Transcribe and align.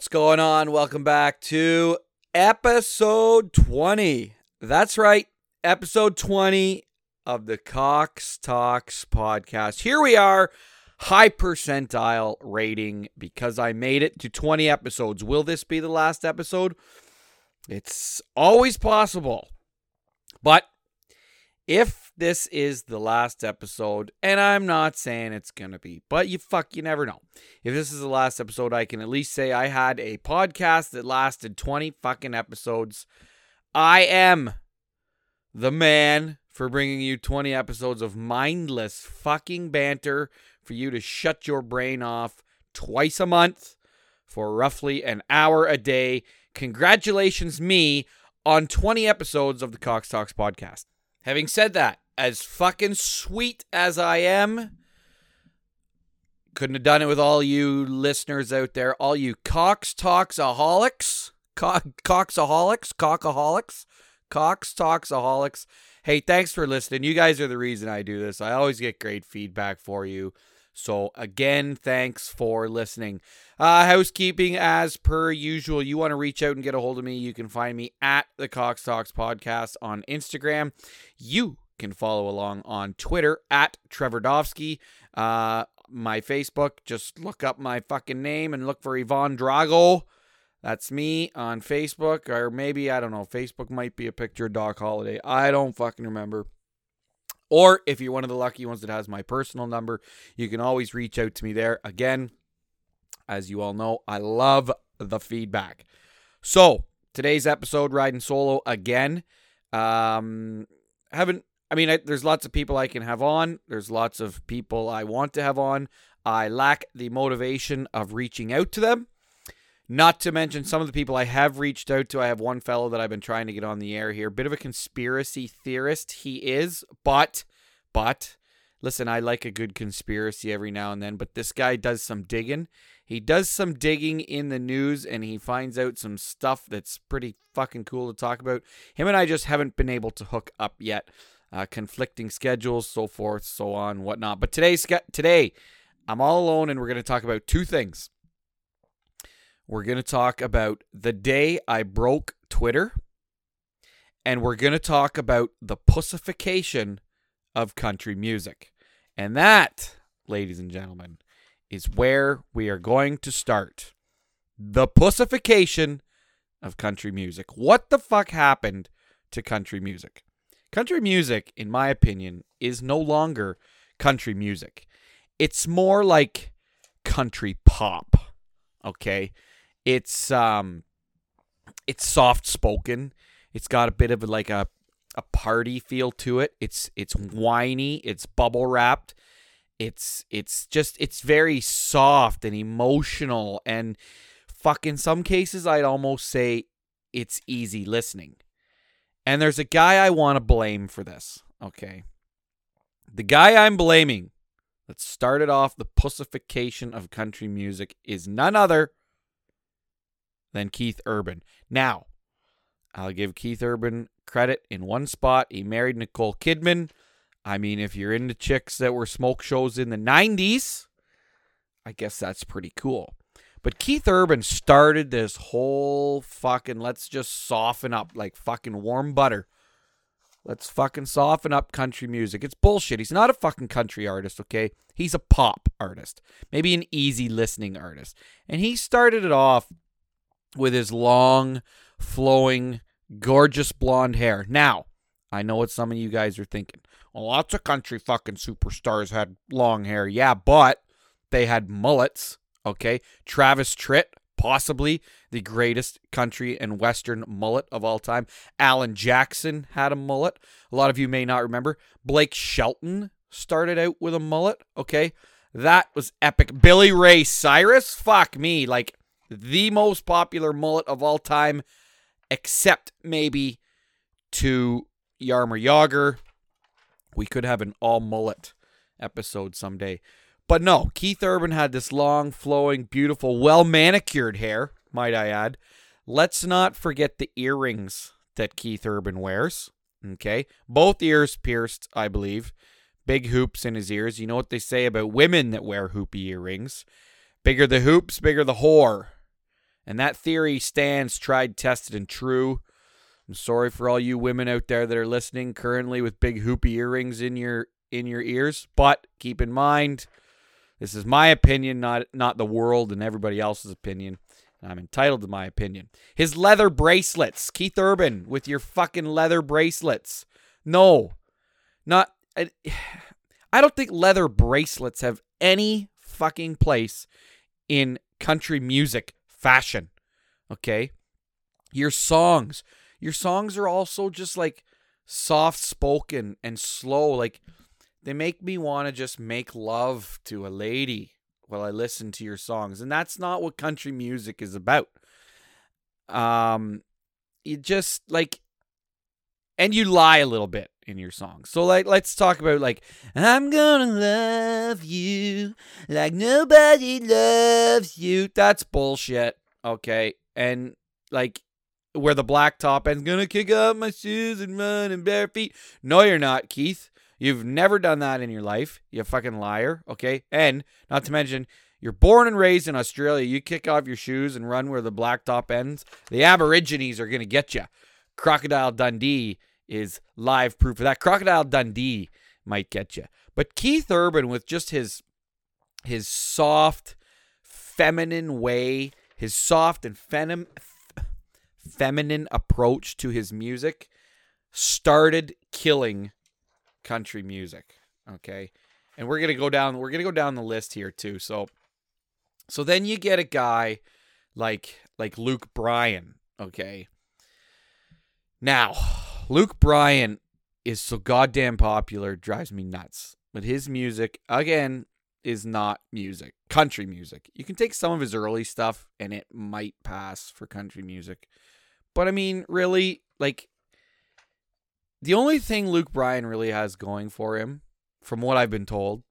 What 0.00 0.04
is 0.04 0.08
going 0.08 0.40
on? 0.40 0.72
Welcome 0.72 1.04
back 1.04 1.42
to 1.42 1.98
episode 2.32 3.52
20. 3.52 4.32
That's 4.58 4.96
right, 4.96 5.26
episode 5.62 6.16
20 6.16 6.84
of 7.26 7.44
the 7.44 7.58
Cox 7.58 8.38
Talks 8.38 9.04
podcast. 9.04 9.82
Here 9.82 10.00
we 10.00 10.16
are, 10.16 10.50
high 11.00 11.28
percentile 11.28 12.36
rating 12.40 13.08
because 13.18 13.58
I 13.58 13.74
made 13.74 14.02
it 14.02 14.18
to 14.20 14.30
20 14.30 14.70
episodes. 14.70 15.22
Will 15.22 15.42
this 15.42 15.64
be 15.64 15.80
the 15.80 15.90
last 15.90 16.24
episode? 16.24 16.76
It's 17.68 18.22
always 18.34 18.78
possible. 18.78 19.50
But 20.42 20.64
if 21.70 22.10
this 22.16 22.48
is 22.48 22.82
the 22.82 22.98
last 22.98 23.44
episode, 23.44 24.10
and 24.24 24.40
I'm 24.40 24.66
not 24.66 24.96
saying 24.96 25.32
it's 25.32 25.52
going 25.52 25.70
to 25.70 25.78
be, 25.78 26.02
but 26.08 26.26
you 26.26 26.36
fuck, 26.36 26.74
you 26.74 26.82
never 26.82 27.06
know. 27.06 27.20
If 27.62 27.72
this 27.72 27.92
is 27.92 28.00
the 28.00 28.08
last 28.08 28.40
episode, 28.40 28.72
I 28.72 28.84
can 28.84 29.00
at 29.00 29.08
least 29.08 29.32
say 29.32 29.52
I 29.52 29.68
had 29.68 30.00
a 30.00 30.18
podcast 30.18 30.90
that 30.90 31.04
lasted 31.04 31.56
20 31.56 31.92
fucking 32.02 32.34
episodes. 32.34 33.06
I 33.72 34.00
am 34.00 34.54
the 35.54 35.70
man 35.70 36.38
for 36.50 36.68
bringing 36.68 37.00
you 37.00 37.16
20 37.16 37.54
episodes 37.54 38.02
of 38.02 38.16
mindless 38.16 39.02
fucking 39.02 39.70
banter 39.70 40.28
for 40.64 40.72
you 40.72 40.90
to 40.90 40.98
shut 40.98 41.46
your 41.46 41.62
brain 41.62 42.02
off 42.02 42.42
twice 42.74 43.20
a 43.20 43.26
month 43.26 43.76
for 44.26 44.56
roughly 44.56 45.04
an 45.04 45.22
hour 45.30 45.66
a 45.66 45.78
day. 45.78 46.24
Congratulations, 46.52 47.60
me, 47.60 48.06
on 48.44 48.66
20 48.66 49.06
episodes 49.06 49.62
of 49.62 49.70
the 49.70 49.78
Cox 49.78 50.08
Talks 50.08 50.32
podcast. 50.32 50.86
Having 51.22 51.48
said 51.48 51.72
that, 51.74 51.98
as 52.16 52.42
fucking 52.42 52.94
sweet 52.94 53.64
as 53.72 53.98
I 53.98 54.18
am, 54.18 54.78
couldn't 56.54 56.74
have 56.74 56.82
done 56.82 57.02
it 57.02 57.06
with 57.06 57.20
all 57.20 57.42
you 57.42 57.84
listeners 57.86 58.52
out 58.52 58.74
there, 58.74 58.94
all 58.96 59.16
you 59.16 59.34
Cox 59.44 59.94
Talksaholics, 59.94 61.30
co- 61.54 61.80
Coxaholics, 62.04 62.92
Cockaholics, 62.94 63.86
Cox 64.30 64.74
Talksaholics. 64.74 65.66
Hey, 66.02 66.20
thanks 66.20 66.52
for 66.52 66.66
listening. 66.66 67.04
You 67.04 67.14
guys 67.14 67.40
are 67.40 67.48
the 67.48 67.58
reason 67.58 67.88
I 67.88 68.02
do 68.02 68.18
this. 68.18 68.40
I 68.40 68.52
always 68.52 68.80
get 68.80 68.98
great 68.98 69.24
feedback 69.24 69.80
for 69.80 70.06
you. 70.06 70.32
So, 70.72 71.10
again, 71.14 71.74
thanks 71.74 72.28
for 72.28 72.68
listening. 72.68 73.20
Uh, 73.58 73.86
housekeeping, 73.86 74.56
as 74.56 74.96
per 74.96 75.30
usual, 75.30 75.82
you 75.82 75.98
want 75.98 76.12
to 76.12 76.16
reach 76.16 76.42
out 76.42 76.56
and 76.56 76.64
get 76.64 76.74
a 76.74 76.80
hold 76.80 76.98
of 76.98 77.04
me, 77.04 77.16
you 77.16 77.34
can 77.34 77.48
find 77.48 77.76
me 77.76 77.92
at 78.00 78.26
the 78.36 78.48
Cox 78.48 78.82
Talks 78.82 79.12
Podcast 79.12 79.76
on 79.82 80.04
Instagram. 80.08 80.72
You 81.18 81.58
can 81.78 81.92
follow 81.92 82.28
along 82.28 82.62
on 82.64 82.94
Twitter 82.94 83.40
at 83.50 83.76
Trevor 83.88 84.20
Dovsky. 84.20 84.78
Uh, 85.14 85.64
my 85.88 86.20
Facebook, 86.20 86.78
just 86.84 87.18
look 87.18 87.42
up 87.42 87.58
my 87.58 87.80
fucking 87.80 88.22
name 88.22 88.54
and 88.54 88.66
look 88.66 88.82
for 88.82 88.96
Ivan 88.96 89.36
Drago. 89.36 90.02
That's 90.62 90.92
me 90.92 91.30
on 91.34 91.62
Facebook, 91.62 92.28
or 92.28 92.50
maybe, 92.50 92.90
I 92.90 93.00
don't 93.00 93.10
know, 93.10 93.24
Facebook 93.24 93.70
might 93.70 93.96
be 93.96 94.06
a 94.06 94.12
picture 94.12 94.46
of 94.46 94.52
Doc 94.52 94.78
Holliday. 94.78 95.18
I 95.24 95.50
don't 95.50 95.74
fucking 95.74 96.04
remember. 96.04 96.46
Or 97.50 97.80
if 97.86 98.00
you're 98.00 98.12
one 98.12 98.24
of 98.24 98.30
the 98.30 98.36
lucky 98.36 98.64
ones 98.64 98.80
that 98.80 98.90
has 98.90 99.08
my 99.08 99.22
personal 99.22 99.66
number, 99.66 100.00
you 100.36 100.48
can 100.48 100.60
always 100.60 100.94
reach 100.94 101.18
out 101.18 101.34
to 101.34 101.44
me 101.44 101.52
there. 101.52 101.80
Again, 101.84 102.30
as 103.28 103.50
you 103.50 103.60
all 103.60 103.74
know, 103.74 103.98
I 104.08 104.18
love 104.18 104.72
the 104.98 105.20
feedback. 105.20 105.84
So, 106.42 106.84
today's 107.12 107.46
episode, 107.46 107.92
riding 107.92 108.20
solo 108.20 108.60
again. 108.66 109.24
Um, 109.72 110.66
haven't, 111.12 111.44
I 111.70 111.74
mean, 111.74 111.90
I, 111.90 111.98
there's 112.04 112.24
lots 112.24 112.46
of 112.46 112.52
people 112.52 112.76
I 112.76 112.88
can 112.88 113.02
have 113.02 113.20
on, 113.20 113.58
there's 113.68 113.90
lots 113.90 114.20
of 114.20 114.46
people 114.46 114.88
I 114.88 115.04
want 115.04 115.32
to 115.34 115.42
have 115.42 115.58
on. 115.58 115.88
I 116.24 116.48
lack 116.48 116.84
the 116.94 117.08
motivation 117.08 117.88
of 117.94 118.12
reaching 118.12 118.52
out 118.52 118.72
to 118.72 118.80
them. 118.80 119.06
Not 119.92 120.20
to 120.20 120.30
mention 120.30 120.62
some 120.62 120.80
of 120.80 120.86
the 120.86 120.92
people 120.92 121.16
I 121.16 121.24
have 121.24 121.58
reached 121.58 121.90
out 121.90 122.08
to. 122.10 122.20
I 122.20 122.28
have 122.28 122.38
one 122.38 122.60
fellow 122.60 122.88
that 122.90 123.00
I've 123.00 123.10
been 123.10 123.20
trying 123.20 123.48
to 123.48 123.52
get 123.52 123.64
on 123.64 123.80
the 123.80 123.96
air 123.96 124.12
here. 124.12 124.30
Bit 124.30 124.46
of 124.46 124.52
a 124.52 124.56
conspiracy 124.56 125.48
theorist 125.48 126.12
he 126.12 126.36
is, 126.36 126.84
but 127.02 127.42
but 127.92 128.36
listen, 128.80 129.08
I 129.08 129.18
like 129.18 129.44
a 129.44 129.50
good 129.50 129.74
conspiracy 129.74 130.52
every 130.52 130.70
now 130.70 130.92
and 130.92 131.02
then, 131.02 131.16
but 131.16 131.34
this 131.34 131.50
guy 131.50 131.74
does 131.74 132.04
some 132.04 132.22
digging. 132.22 132.68
He 133.04 133.18
does 133.18 133.48
some 133.48 133.74
digging 133.74 134.20
in 134.20 134.48
the 134.48 134.60
news 134.60 135.04
and 135.04 135.24
he 135.24 135.38
finds 135.38 135.76
out 135.76 135.98
some 135.98 136.18
stuff 136.18 136.66
that's 136.68 136.98
pretty 136.98 137.34
fucking 137.52 137.84
cool 137.84 138.12
to 138.12 138.16
talk 138.16 138.40
about. 138.40 138.62
Him 138.94 139.08
and 139.08 139.16
I 139.16 139.26
just 139.26 139.46
haven't 139.46 139.74
been 139.74 139.88
able 139.88 140.12
to 140.12 140.24
hook 140.24 140.52
up 140.60 140.76
yet. 140.78 141.10
Uh, 141.52 141.66
conflicting 141.68 142.30
schedules, 142.30 142.88
so 142.88 143.08
forth, 143.08 143.42
so 143.42 143.74
on, 143.74 144.04
whatnot. 144.04 144.38
But 144.38 144.52
today's 144.52 144.86
today, 145.10 145.52
I'm 146.06 146.20
all 146.20 146.44
alone 146.44 146.70
and 146.70 146.78
we're 146.78 146.86
going 146.86 146.96
to 146.96 147.02
talk 147.02 147.24
about 147.24 147.48
two 147.48 147.64
things. 147.64 148.08
We're 149.70 149.84
going 149.84 149.98
to 149.98 150.02
talk 150.02 150.40
about 150.40 150.82
the 150.92 151.12
day 151.12 151.60
I 151.68 151.84
broke 151.84 152.34
Twitter. 152.48 152.92
And 154.24 154.42
we're 154.42 154.56
going 154.56 154.72
to 154.72 154.80
talk 154.80 155.16
about 155.16 155.50
the 155.62 155.76
pussification 155.76 156.98
of 157.54 157.76
country 157.76 158.16
music. 158.16 158.72
And 159.16 159.36
that, 159.36 159.94
ladies 160.26 160.58
and 160.58 160.72
gentlemen, 160.72 161.18
is 161.70 161.88
where 161.88 162.40
we 162.52 162.68
are 162.68 162.80
going 162.80 163.18
to 163.18 163.30
start. 163.30 163.94
The 164.58 164.88
pussification 164.88 166.02
of 166.60 166.76
country 166.76 167.12
music. 167.12 167.56
What 167.56 167.90
the 167.90 167.98
fuck 168.00 168.30
happened 168.30 168.88
to 169.30 169.40
country 169.40 169.78
music? 169.78 170.24
Country 170.72 171.00
music, 171.00 171.52
in 171.56 171.70
my 171.70 171.90
opinion, 171.90 172.42
is 172.58 172.82
no 172.82 172.98
longer 172.98 173.56
country 174.00 174.34
music. 174.34 174.88
It's 175.38 175.68
more 175.68 176.02
like 176.02 176.50
country 177.04 177.56
pop. 177.64 178.16
Okay? 178.84 179.30
It's 179.84 180.30
um 180.30 180.84
it's 181.86 182.06
soft 182.06 182.46
spoken. 182.46 183.12
It's 183.52 183.68
got 183.68 183.88
a 183.88 183.92
bit 183.92 184.10
of 184.10 184.22
like 184.22 184.50
a 184.50 184.66
a 185.16 185.22
party 185.32 185.78
feel 185.78 186.12
to 186.12 186.40
it. 186.40 186.54
It's 186.60 186.90
it's 186.96 187.14
whiny, 187.14 187.96
it's 187.96 188.26
bubble 188.26 188.66
wrapped. 188.66 189.14
It's 189.78 190.24
it's 190.30 190.66
just 190.66 190.96
it's 191.00 191.20
very 191.20 191.60
soft 191.60 192.44
and 192.44 192.54
emotional 192.54 193.62
and 193.64 193.96
fuck 194.46 194.86
in 194.86 194.96
some 194.96 195.22
cases 195.22 195.66
I'd 195.66 195.84
almost 195.84 196.28
say 196.28 196.64
it's 197.12 197.40
easy 197.46 197.84
listening. 197.84 198.36
And 199.26 199.40
there's 199.40 199.58
a 199.58 199.64
guy 199.64 199.94
I 200.04 200.10
want 200.10 200.36
to 200.36 200.40
blame 200.40 200.88
for 200.88 201.04
this, 201.04 201.42
okay? 201.62 202.04
The 203.12 203.22
guy 203.22 203.64
I'm 203.64 203.76
blaming 203.76 204.30
that 204.86 205.00
started 205.00 205.48
off 205.48 205.76
the 205.76 205.84
pussification 205.84 206.94
of 206.94 207.10
country 207.10 207.48
music 207.48 207.96
is 208.04 208.26
none 208.28 208.56
other 208.56 208.92
than 210.52 210.68
Keith 210.68 211.00
Urban. 211.06 211.42
Now, 211.68 212.06
I'll 212.94 213.12
give 213.12 213.34
Keith 213.34 213.62
Urban 213.62 214.08
credit 214.26 214.62
in 214.70 214.86
one 214.86 215.06
spot. 215.06 215.46
He 215.50 215.62
married 215.62 215.96
Nicole 215.96 216.34
Kidman. 216.34 216.90
I 217.44 217.58
mean, 217.58 217.78
if 217.78 217.96
you're 217.96 218.12
into 218.12 218.34
chicks 218.34 218.78
that 218.78 218.94
were 218.94 219.06
smoke 219.06 219.42
shows 219.42 219.78
in 219.78 219.90
the 219.90 219.96
90s, 219.96 220.86
I 221.86 221.92
guess 221.92 222.18
that's 222.18 222.44
pretty 222.44 222.72
cool. 222.76 223.14
But 223.62 223.78
Keith 223.78 224.08
Urban 224.08 224.42
started 224.42 225.10
this 225.10 225.36
whole 225.36 226.20
fucking 226.22 226.80
let's 226.80 227.08
just 227.08 227.46
soften 227.46 227.92
up 227.92 228.12
like 228.14 228.36
fucking 228.36 228.82
warm 228.82 229.12
butter. 229.12 229.46
Let's 230.44 230.70
fucking 230.70 231.06
soften 231.06 231.52
up 231.52 231.70
country 231.70 232.08
music. 232.08 232.42
It's 232.42 232.54
bullshit. 232.54 232.98
He's 232.98 233.12
not 233.12 233.28
a 233.28 233.34
fucking 233.34 233.68
country 233.68 234.08
artist, 234.08 234.40
okay? 234.40 234.70
He's 234.94 235.12
a 235.12 235.18
pop 235.18 235.68
artist. 235.78 236.22
Maybe 236.50 236.72
an 236.72 236.84
easy 236.90 237.28
listening 237.28 237.76
artist. 237.76 238.16
And 238.48 238.60
he 238.60 238.74
started 238.74 239.24
it 239.24 239.32
off 239.32 239.66
with 240.56 240.72
his 240.72 240.92
long, 240.92 241.62
flowing, 241.98 242.80
gorgeous 243.18 243.72
blonde 243.72 244.16
hair. 244.16 244.46
Now, 244.48 244.86
I 245.32 245.42
know 245.42 245.56
what 245.56 245.70
some 245.70 245.92
of 245.92 245.98
you 245.98 246.08
guys 246.08 246.38
are 246.38 246.44
thinking. 246.44 246.80
Well, 247.12 247.26
lots 247.26 247.54
of 247.54 247.64
country 247.64 247.98
fucking 247.98 248.36
superstars 248.36 249.10
had 249.10 249.36
long 249.50 249.84
hair. 249.84 250.06
Yeah, 250.06 250.34
but 250.34 250.82
they 251.30 251.46
had 251.46 251.68
mullets. 251.68 252.38
Okay. 252.64 253.00
Travis 253.24 253.74
Tritt, 253.74 254.04
possibly 254.36 255.02
the 255.30 255.40
greatest 255.40 255.98
country 256.12 256.60
and 256.60 256.80
western 256.80 257.24
mullet 257.26 257.66
of 257.72 257.84
all 257.84 257.98
time. 257.98 258.26
Alan 258.58 258.94
Jackson 258.94 259.66
had 259.72 259.92
a 259.92 259.96
mullet. 259.96 260.38
A 260.70 260.76
lot 260.76 260.90
of 260.90 260.98
you 260.98 261.08
may 261.08 261.24
not 261.24 261.42
remember. 261.42 261.78
Blake 262.04 262.34
Shelton 262.34 263.10
started 263.30 263.78
out 263.78 263.96
with 264.00 264.14
a 264.14 264.20
mullet. 264.20 264.62
Okay. 264.76 265.12
That 265.52 265.88
was 265.94 266.12
epic. 266.22 266.60
Billy 266.60 266.92
Ray 266.92 267.24
Cyrus, 267.24 267.94
fuck 267.94 268.38
me. 268.38 268.66
Like, 268.66 268.94
the 269.30 269.70
most 269.70 270.04
popular 270.04 270.52
mullet 270.52 270.86
of 270.86 271.02
all 271.02 271.18
time, 271.18 271.62
except 272.30 272.92
maybe 273.02 273.58
to 274.32 274.86
Jaromir 275.20 275.62
Jagr. 275.62 276.16
We 277.16 277.26
could 277.26 277.44
have 277.44 277.60
an 277.60 277.74
all 277.80 278.00
mullet 278.00 278.52
episode 279.00 279.54
someday. 279.54 280.00
But 280.48 280.62
no, 280.62 280.90
Keith 280.94 281.22
Urban 281.22 281.52
had 281.52 281.72
this 281.72 281.92
long, 281.92 282.32
flowing, 282.32 282.84
beautiful, 282.84 283.38
well 283.38 283.64
manicured 283.64 284.38
hair, 284.38 284.72
might 284.92 285.14
I 285.14 285.28
add. 285.28 285.56
Let's 286.06 286.44
not 286.44 286.74
forget 286.74 287.18
the 287.18 287.30
earrings 287.36 288.12
that 288.36 288.56
Keith 288.56 288.84
Urban 288.84 289.20
wears. 289.20 289.70
Okay. 290.04 290.46
Both 290.68 291.02
ears 291.02 291.36
pierced, 291.36 291.88
I 291.94 292.08
believe. 292.08 292.52
Big 293.06 293.26
hoops 293.26 293.64
in 293.64 293.74
his 293.74 293.92
ears. 293.92 294.18
You 294.18 294.26
know 294.26 294.36
what 294.36 294.50
they 294.50 294.58
say 294.58 294.86
about 294.86 295.12
women 295.12 295.50
that 295.50 295.64
wear 295.64 295.88
hoopy 295.88 296.26
earrings. 296.26 296.84
Bigger 297.44 297.66
the 297.66 297.80
hoops, 297.80 298.18
bigger 298.18 298.44
the 298.44 298.54
whore. 298.54 299.06
And 299.90 299.98
that 299.98 300.16
theory 300.16 300.60
stands 300.60 301.18
tried, 301.18 301.56
tested, 301.56 301.96
and 301.96 302.08
true. 302.08 302.60
I'm 303.26 303.34
sorry 303.34 303.70
for 303.70 303.88
all 303.88 303.98
you 303.98 304.18
women 304.18 304.46
out 304.46 304.68
there 304.68 304.86
that 304.86 304.96
are 304.96 305.04
listening 305.04 305.52
currently 305.52 306.00
with 306.00 306.20
big 306.20 306.44
hoopy 306.44 306.74
earrings 306.74 307.20
in 307.20 307.34
your 307.36 307.66
in 307.90 308.06
your 308.06 308.22
ears, 308.22 308.68
but 308.76 309.08
keep 309.18 309.40
in 309.40 309.50
mind 309.50 310.06
this 310.78 310.94
is 310.94 311.04
my 311.04 311.26
opinion, 311.26 311.80
not 311.80 312.04
not 312.14 312.38
the 312.38 312.46
world 312.46 312.92
and 312.92 313.02
everybody 313.02 313.40
else's 313.40 313.72
opinion. 313.72 314.18
I'm 314.62 314.78
entitled 314.78 315.22
to 315.22 315.26
my 315.26 315.44
opinion. 315.44 315.88
His 316.14 316.36
leather 316.36 316.70
bracelets, 316.70 317.50
Keith 317.50 317.76
Urban, 317.76 318.26
with 318.28 318.46
your 318.46 318.60
fucking 318.60 319.06
leather 319.06 319.42
bracelets. 319.42 320.24
No, 320.64 321.14
not. 321.84 322.12
I, 322.36 322.50
I 323.52 323.60
don't 323.60 323.74
think 323.74 323.90
leather 323.90 324.28
bracelets 324.28 325.00
have 325.00 325.20
any 325.40 325.88
fucking 325.98 326.56
place 326.56 327.08
in 327.68 327.98
country 328.20 328.60
music 328.60 329.14
fashion. 329.40 329.88
Okay? 330.50 330.90
Your 331.72 331.90
songs. 331.90 332.62
Your 333.00 333.12
songs 333.12 333.56
are 333.56 333.68
also 333.68 334.10
just 334.10 334.36
like 334.36 334.64
soft 335.06 335.58
spoken 335.58 336.36
and 336.44 336.58
slow. 336.58 337.10
Like 337.10 337.40
they 338.02 338.12
make 338.12 338.42
me 338.42 338.58
want 338.58 338.86
to 338.86 338.92
just 338.92 339.18
make 339.18 339.54
love 339.54 340.18
to 340.26 340.46
a 340.46 340.48
lady 340.48 341.12
while 341.48 341.62
I 341.62 341.70
listen 341.70 342.12
to 342.12 342.24
your 342.24 342.36
songs. 342.36 342.80
And 342.80 342.92
that's 342.92 343.18
not 343.18 343.42
what 343.42 343.56
country 343.56 343.92
music 343.92 344.42
is 344.42 344.54
about. 344.54 344.88
Um 346.08 346.82
you 347.44 347.56
just 347.56 348.02
like 348.08 348.40
and 349.60 349.74
you 349.74 349.84
lie 349.84 350.18
a 350.18 350.26
little 350.26 350.46
bit 350.46 350.70
in 350.86 350.96
your 350.96 351.10
songs. 351.10 351.50
So 351.50 351.64
like 351.64 351.84
let's 351.86 352.14
talk 352.14 352.40
about 352.40 352.60
like 352.60 352.82
I'm 353.14 353.50
gonna 353.50 353.92
love 353.92 354.82
you 354.82 355.54
like 355.86 356.14
nobody 356.14 356.98
loves 356.98 357.98
you. 357.98 358.28
That's 358.34 358.62
bullshit. 358.62 359.36
Okay. 359.62 360.14
And 360.34 360.76
like 361.12 361.42
where 361.92 362.14
the 362.14 362.24
black 362.24 362.58
top 362.58 362.88
end's 362.88 363.02
gonna 363.02 363.26
kick 363.26 363.52
off 363.52 363.76
my 363.76 363.90
shoes 363.90 364.40
and 364.40 364.56
run 364.56 364.90
in 364.90 365.02
bare 365.02 365.28
feet. 365.28 365.54
No, 365.82 366.00
you're 366.00 366.18
not, 366.18 366.48
Keith. 366.48 366.90
You've 367.18 367.44
never 367.44 367.78
done 367.78 367.98
that 367.98 368.22
in 368.22 368.30
your 368.30 368.42
life. 368.42 368.80
You 368.90 369.04
fucking 369.04 369.38
liar. 369.38 369.82
Okay. 369.86 370.22
And 370.32 370.64
not 370.88 371.04
to 371.04 371.12
mention, 371.12 371.46
you're 371.80 371.92
born 371.92 372.26
and 372.26 372.38
raised 372.38 372.66
in 372.66 372.76
Australia. 372.76 373.26
You 373.26 373.42
kick 373.42 373.68
off 373.68 373.86
your 373.86 373.96
shoes 373.96 374.36
and 374.36 374.48
run 374.48 374.70
where 374.70 374.80
the 374.80 374.90
black 374.90 375.26
top 375.26 375.50
ends. 375.50 375.84
The 376.10 376.24
Aborigines 376.24 376.98
are 376.98 377.06
gonna 377.06 377.26
get 377.26 377.54
you. 377.54 377.64
Crocodile 378.16 378.72
Dundee 378.72 379.38
is 379.70 380.00
live 380.16 380.58
proof 380.58 380.80
of 380.80 380.84
that. 380.84 381.00
Crocodile 381.00 381.44
Dundee 381.44 382.10
might 382.44 382.68
get 382.68 382.96
you. 382.96 383.06
But 383.34 383.54
Keith 383.54 383.90
Urban 383.90 384.28
with 384.28 384.46
just 384.46 384.70
his 384.70 385.02
his 385.84 386.06
soft 386.06 386.96
feminine 387.42 388.40
way, 388.40 388.90
his 389.16 389.34
soft 389.34 389.86
and 389.86 389.96
fem- 389.96 390.48
feminine 391.56 392.28
approach 392.30 392.98
to 392.98 393.08
his 393.08 393.32
music 393.32 393.88
started 394.52 395.34
killing 395.52 396.10
country 396.84 397.22
music, 397.22 397.76
okay? 398.12 398.50
And 398.98 399.08
we're 399.08 399.18
going 399.18 399.28
to 399.28 399.34
go 399.34 399.48
down 399.48 399.78
we're 399.78 399.90
going 399.90 400.00
to 400.00 400.04
go 400.04 400.10
down 400.10 400.34
the 400.34 400.42
list 400.42 400.74
here 400.74 400.90
too. 400.90 401.18
So 401.18 401.46
so 402.48 402.64
then 402.64 402.84
you 402.84 402.98
get 402.98 403.20
a 403.20 403.24
guy 403.24 403.78
like 404.34 404.80
like 404.98 405.16
Luke 405.16 405.54
Bryan, 405.54 406.16
okay? 406.40 406.88
Now, 408.40 408.74
Luke 409.30 409.60
Bryan 409.60 410.18
is 410.64 410.80
so 410.80 410.98
goddamn 410.98 411.56
popular, 411.56 412.16
drives 412.16 412.50
me 412.50 412.64
nuts. 412.64 413.14
But 413.32 413.44
his 413.44 413.68
music, 413.68 414.18
again, 414.28 414.86
is 415.22 415.46
not 415.46 415.80
music, 415.92 416.34
country 416.48 416.84
music. 416.84 417.30
You 417.32 417.44
can 417.44 417.54
take 417.54 417.72
some 417.72 417.92
of 417.92 418.00
his 418.00 418.12
early 418.12 418.42
stuff 418.42 418.88
and 418.98 419.14
it 419.14 419.28
might 419.32 419.76
pass 419.84 420.32
for 420.34 420.48
country 420.48 420.82
music. 420.82 421.28
But 421.94 422.08
I 422.08 422.10
mean, 422.10 422.44
really, 422.48 423.02
like, 423.20 423.46
the 425.00 425.14
only 425.14 425.38
thing 425.38 425.68
Luke 425.68 425.92
Bryan 425.92 426.26
really 426.26 426.50
has 426.50 426.74
going 426.74 427.08
for 427.08 427.38
him, 427.38 427.60
from 428.02 428.20
what 428.20 428.36
I've 428.36 428.50
been 428.50 428.66
told, 428.66 429.04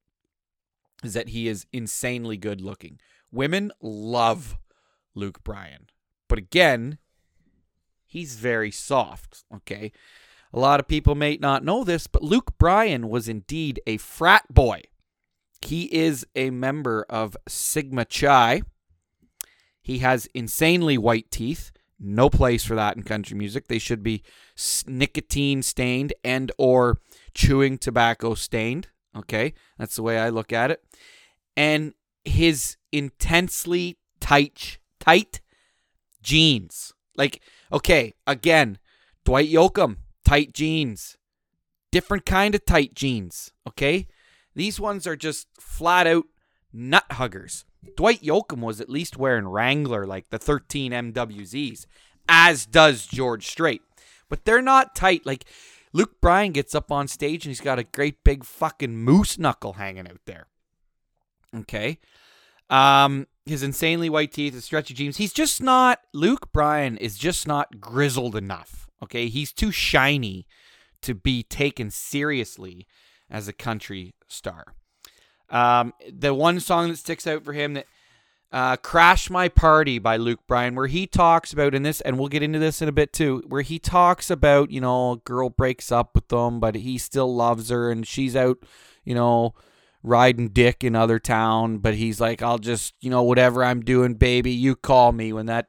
is 1.02 1.14
that 1.14 1.30
he 1.30 1.48
is 1.48 1.66
insanely 1.72 2.36
good 2.36 2.60
looking. 2.60 3.00
Women 3.32 3.72
love 3.82 4.58
Luke 5.16 5.46
Bryan. 5.46 5.88
But 6.28 6.40
again, 6.40 6.98
he's 8.10 8.36
very 8.36 8.72
soft. 8.72 9.44
Okay. 9.54 9.92
A 10.52 10.60
lot 10.60 10.80
of 10.80 10.88
people 10.88 11.14
may 11.14 11.38
not 11.38 11.64
know 11.64 11.84
this, 11.84 12.08
but 12.08 12.24
Luke 12.24 12.58
Bryan 12.58 13.08
was 13.08 13.30
indeed 13.30 13.80
a 13.86 13.98
frat 13.98 14.52
boy. 14.52 14.82
He 15.62 15.84
is 15.94 16.26
a 16.36 16.50
member 16.50 17.06
of 17.10 17.38
Sigma 17.48 18.06
Chi. 18.06 18.64
He 19.82 20.00
has 20.00 20.28
insanely 20.34 20.98
white 20.98 21.30
teeth. 21.30 21.72
No 22.00 22.30
place 22.30 22.64
for 22.64 22.76
that 22.76 22.96
in 22.96 23.04
country 23.04 23.38
music. 23.38 23.68
They 23.68 23.78
should 23.78 24.02
be 24.02 24.24
nicotine 24.88 25.62
stained 25.62 26.14
and 26.24 26.52
or 26.58 27.00
chewing 27.34 27.78
tobacco 27.78 28.34
stained. 28.34 28.88
Okay? 29.16 29.54
That's 29.78 29.96
the 29.96 30.04
way 30.04 30.18
I 30.18 30.30
look 30.30 30.52
at 30.52 30.72
it. 30.72 30.84
And 31.56 31.94
his 32.24 32.78
intensely 32.92 33.98
tight 34.20 34.80
tight 35.00 35.42
jeans. 36.22 36.94
Like 37.16 37.42
Okay, 37.72 38.14
again, 38.26 38.80
Dwight 39.26 39.50
Yoakam, 39.50 39.98
tight 40.26 40.54
jeans. 40.54 41.18
Different 41.92 42.26
kind 42.26 42.56
of 42.56 42.66
tight 42.66 42.94
jeans, 42.94 43.52
okay? 43.68 44.08
These 44.56 44.80
ones 44.80 45.08
are 45.08 45.16
just 45.16 45.48
flat 45.60 46.08
out 46.08 46.26
nut 46.74 47.06
huggers. 47.12 47.66
Dwight 47.96 48.22
Yoakam 48.22 48.60
was 48.60 48.82
at 48.82 48.90
least 48.90 49.18
wearing 49.18 49.48
Wrangler 49.48 50.06
like 50.06 50.30
the 50.30 50.40
13 50.40 50.92
MWZs, 50.92 51.86
as 52.28 52.66
does 52.66 53.06
George 53.06 53.48
Strait. 53.48 53.82
But 54.30 54.46
they're 54.46 54.62
not 54.62 54.96
tight. 54.96 55.26
Like 55.26 55.46
Luke 55.94 56.22
Bryan 56.22 56.52
gets 56.52 56.76
up 56.76 56.92
on 56.92 57.08
stage 57.08 57.46
and 57.46 57.52
he's 57.52 57.62
got 57.62 57.80
a 57.80 57.84
great 57.84 58.24
big 58.24 58.44
fucking 58.44 58.96
moose 58.96 59.40
knuckle 59.40 59.74
hanging 59.74 60.08
out 60.08 60.22
there. 60.26 60.48
Okay. 61.56 62.00
Um, 62.70 63.28
his 63.50 63.64
insanely 63.64 64.10
white 64.10 64.32
teeth, 64.32 64.54
his 64.54 64.66
stretchy 64.66 64.94
jeans. 64.94 65.18
He's 65.18 65.34
just 65.34 65.62
not. 65.62 66.00
Luke 66.14 66.52
Bryan 66.52 66.98
is 66.98 67.18
just 67.18 67.48
not 67.48 67.80
grizzled 67.80 68.36
enough. 68.36 68.90
Okay, 69.04 69.28
he's 69.28 69.54
too 69.54 69.72
shiny 69.72 70.46
to 71.02 71.14
be 71.14 71.44
taken 71.44 71.90
seriously 71.90 72.88
as 73.30 73.48
a 73.48 73.54
country 73.54 74.14
star. 74.28 74.74
Um, 75.50 75.94
the 76.12 76.34
one 76.34 76.60
song 76.60 76.90
that 76.90 76.98
sticks 76.98 77.26
out 77.26 77.44
for 77.44 77.54
him 77.54 77.74
that 77.74 77.86
uh, 78.52 78.78
"Crash 78.78 79.30
My 79.30 79.48
Party" 79.48 80.00
by 80.00 80.18
Luke 80.18 80.42
Bryan, 80.48 80.76
where 80.76 80.88
he 80.88 81.08
talks 81.08 81.54
about 81.54 81.74
in 81.74 81.84
this, 81.84 82.02
and 82.02 82.20
we'll 82.20 82.28
get 82.28 82.44
into 82.44 82.60
this 82.60 82.82
in 82.82 82.90
a 82.90 82.94
bit 82.94 83.14
too, 83.14 83.44
where 83.48 83.62
he 83.62 83.80
talks 83.80 84.30
about 84.30 84.72
you 84.72 84.82
know 84.82 85.14
a 85.14 85.18
girl 85.18 85.50
breaks 85.50 85.92
up 85.92 86.16
with 86.16 86.28
them, 86.28 86.60
but 86.60 86.76
he 86.76 86.98
still 86.98 87.34
loves 87.34 87.70
her, 87.70 87.90
and 87.90 88.06
she's 88.06 88.36
out, 88.36 88.60
you 89.04 89.16
know 89.16 89.54
riding 90.04 90.50
dick 90.50 90.84
in 90.84 90.96
other 90.96 91.20
town, 91.20 91.78
but 91.80 91.96
he's 91.96 92.20
like, 92.20 92.42
I'll 92.42 92.58
just, 92.58 92.94
you 93.02 93.10
know, 93.10 93.24
whatever 93.24 93.64
I'm 93.64 93.82
doing, 93.82 94.14
baby, 94.14 94.52
you 94.52 94.76
call 94.76 95.12
me 95.12 95.34
when 95.34 95.48
that 95.48 95.68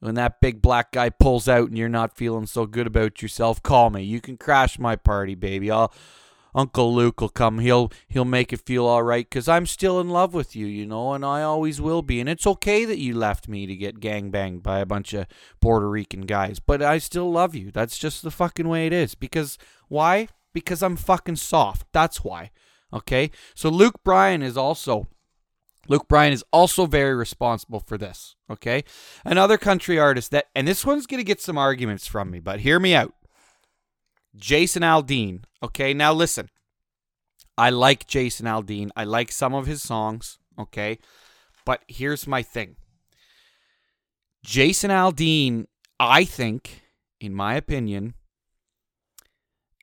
when 0.00 0.14
that 0.14 0.40
big 0.40 0.60
black 0.60 0.92
guy 0.92 1.08
pulls 1.08 1.48
out 1.48 1.68
and 1.68 1.78
you're 1.78 1.88
not 1.88 2.16
feeling 2.16 2.46
so 2.46 2.66
good 2.66 2.86
about 2.86 3.22
yourself, 3.22 3.62
call 3.62 3.90
me. 3.90 4.02
You 4.02 4.20
can 4.20 4.36
crash 4.36 4.78
my 4.78 4.94
party, 4.94 5.34
baby. 5.34 5.70
I'll 5.70 5.92
Uncle 6.54 6.94
Luke 6.94 7.20
will 7.20 7.28
come. 7.28 7.58
He'll 7.58 7.92
he'll 8.08 8.24
make 8.24 8.50
it 8.50 8.64
feel 8.64 8.86
all 8.86 9.02
right 9.02 9.30
cuz 9.30 9.46
I'm 9.46 9.66
still 9.66 10.00
in 10.00 10.08
love 10.08 10.32
with 10.32 10.56
you, 10.56 10.66
you 10.66 10.86
know, 10.86 11.12
and 11.12 11.24
I 11.24 11.42
always 11.42 11.80
will 11.82 12.00
be. 12.00 12.18
And 12.18 12.28
it's 12.30 12.46
okay 12.46 12.86
that 12.86 12.98
you 12.98 13.14
left 13.14 13.46
me 13.46 13.66
to 13.66 13.76
get 13.76 14.00
gang 14.00 14.30
banged 14.30 14.62
by 14.62 14.78
a 14.78 14.86
bunch 14.86 15.12
of 15.12 15.26
Puerto 15.60 15.88
Rican 15.88 16.22
guys, 16.22 16.58
but 16.58 16.82
I 16.82 16.96
still 16.96 17.30
love 17.30 17.54
you. 17.54 17.70
That's 17.70 17.98
just 17.98 18.22
the 18.22 18.30
fucking 18.30 18.68
way 18.68 18.86
it 18.86 18.94
is. 18.94 19.14
Because 19.14 19.58
why? 19.88 20.28
Because 20.54 20.82
I'm 20.82 20.96
fucking 20.96 21.36
soft. 21.36 21.86
That's 21.92 22.24
why. 22.24 22.50
Okay? 22.92 23.30
So 23.54 23.68
Luke 23.68 24.02
Bryan 24.04 24.42
is 24.42 24.56
also 24.56 25.08
Luke 25.88 26.08
Bryan 26.08 26.32
is 26.32 26.44
also 26.52 26.86
very 26.86 27.14
responsible 27.14 27.80
for 27.80 27.96
this. 27.96 28.34
Okay? 28.50 28.84
Another 29.24 29.56
country 29.58 29.98
artist 29.98 30.30
that 30.32 30.46
and 30.54 30.66
this 30.66 30.84
one's 30.84 31.06
gonna 31.06 31.22
get 31.22 31.40
some 31.40 31.58
arguments 31.58 32.06
from 32.06 32.30
me, 32.30 32.40
but 32.40 32.60
hear 32.60 32.80
me 32.80 32.94
out. 32.94 33.14
Jason 34.34 34.82
Aldean. 34.82 35.44
Okay, 35.62 35.94
now 35.94 36.12
listen. 36.12 36.50
I 37.56 37.70
like 37.70 38.06
Jason 38.06 38.46
Aldean. 38.46 38.90
I 38.94 39.04
like 39.04 39.32
some 39.32 39.54
of 39.54 39.66
his 39.66 39.82
songs. 39.82 40.38
Okay. 40.58 40.98
But 41.64 41.82
here's 41.88 42.26
my 42.26 42.42
thing. 42.42 42.76
Jason 44.44 44.90
Aldean, 44.90 45.66
I 45.98 46.24
think, 46.24 46.82
in 47.20 47.34
my 47.34 47.54
opinion, 47.54 48.14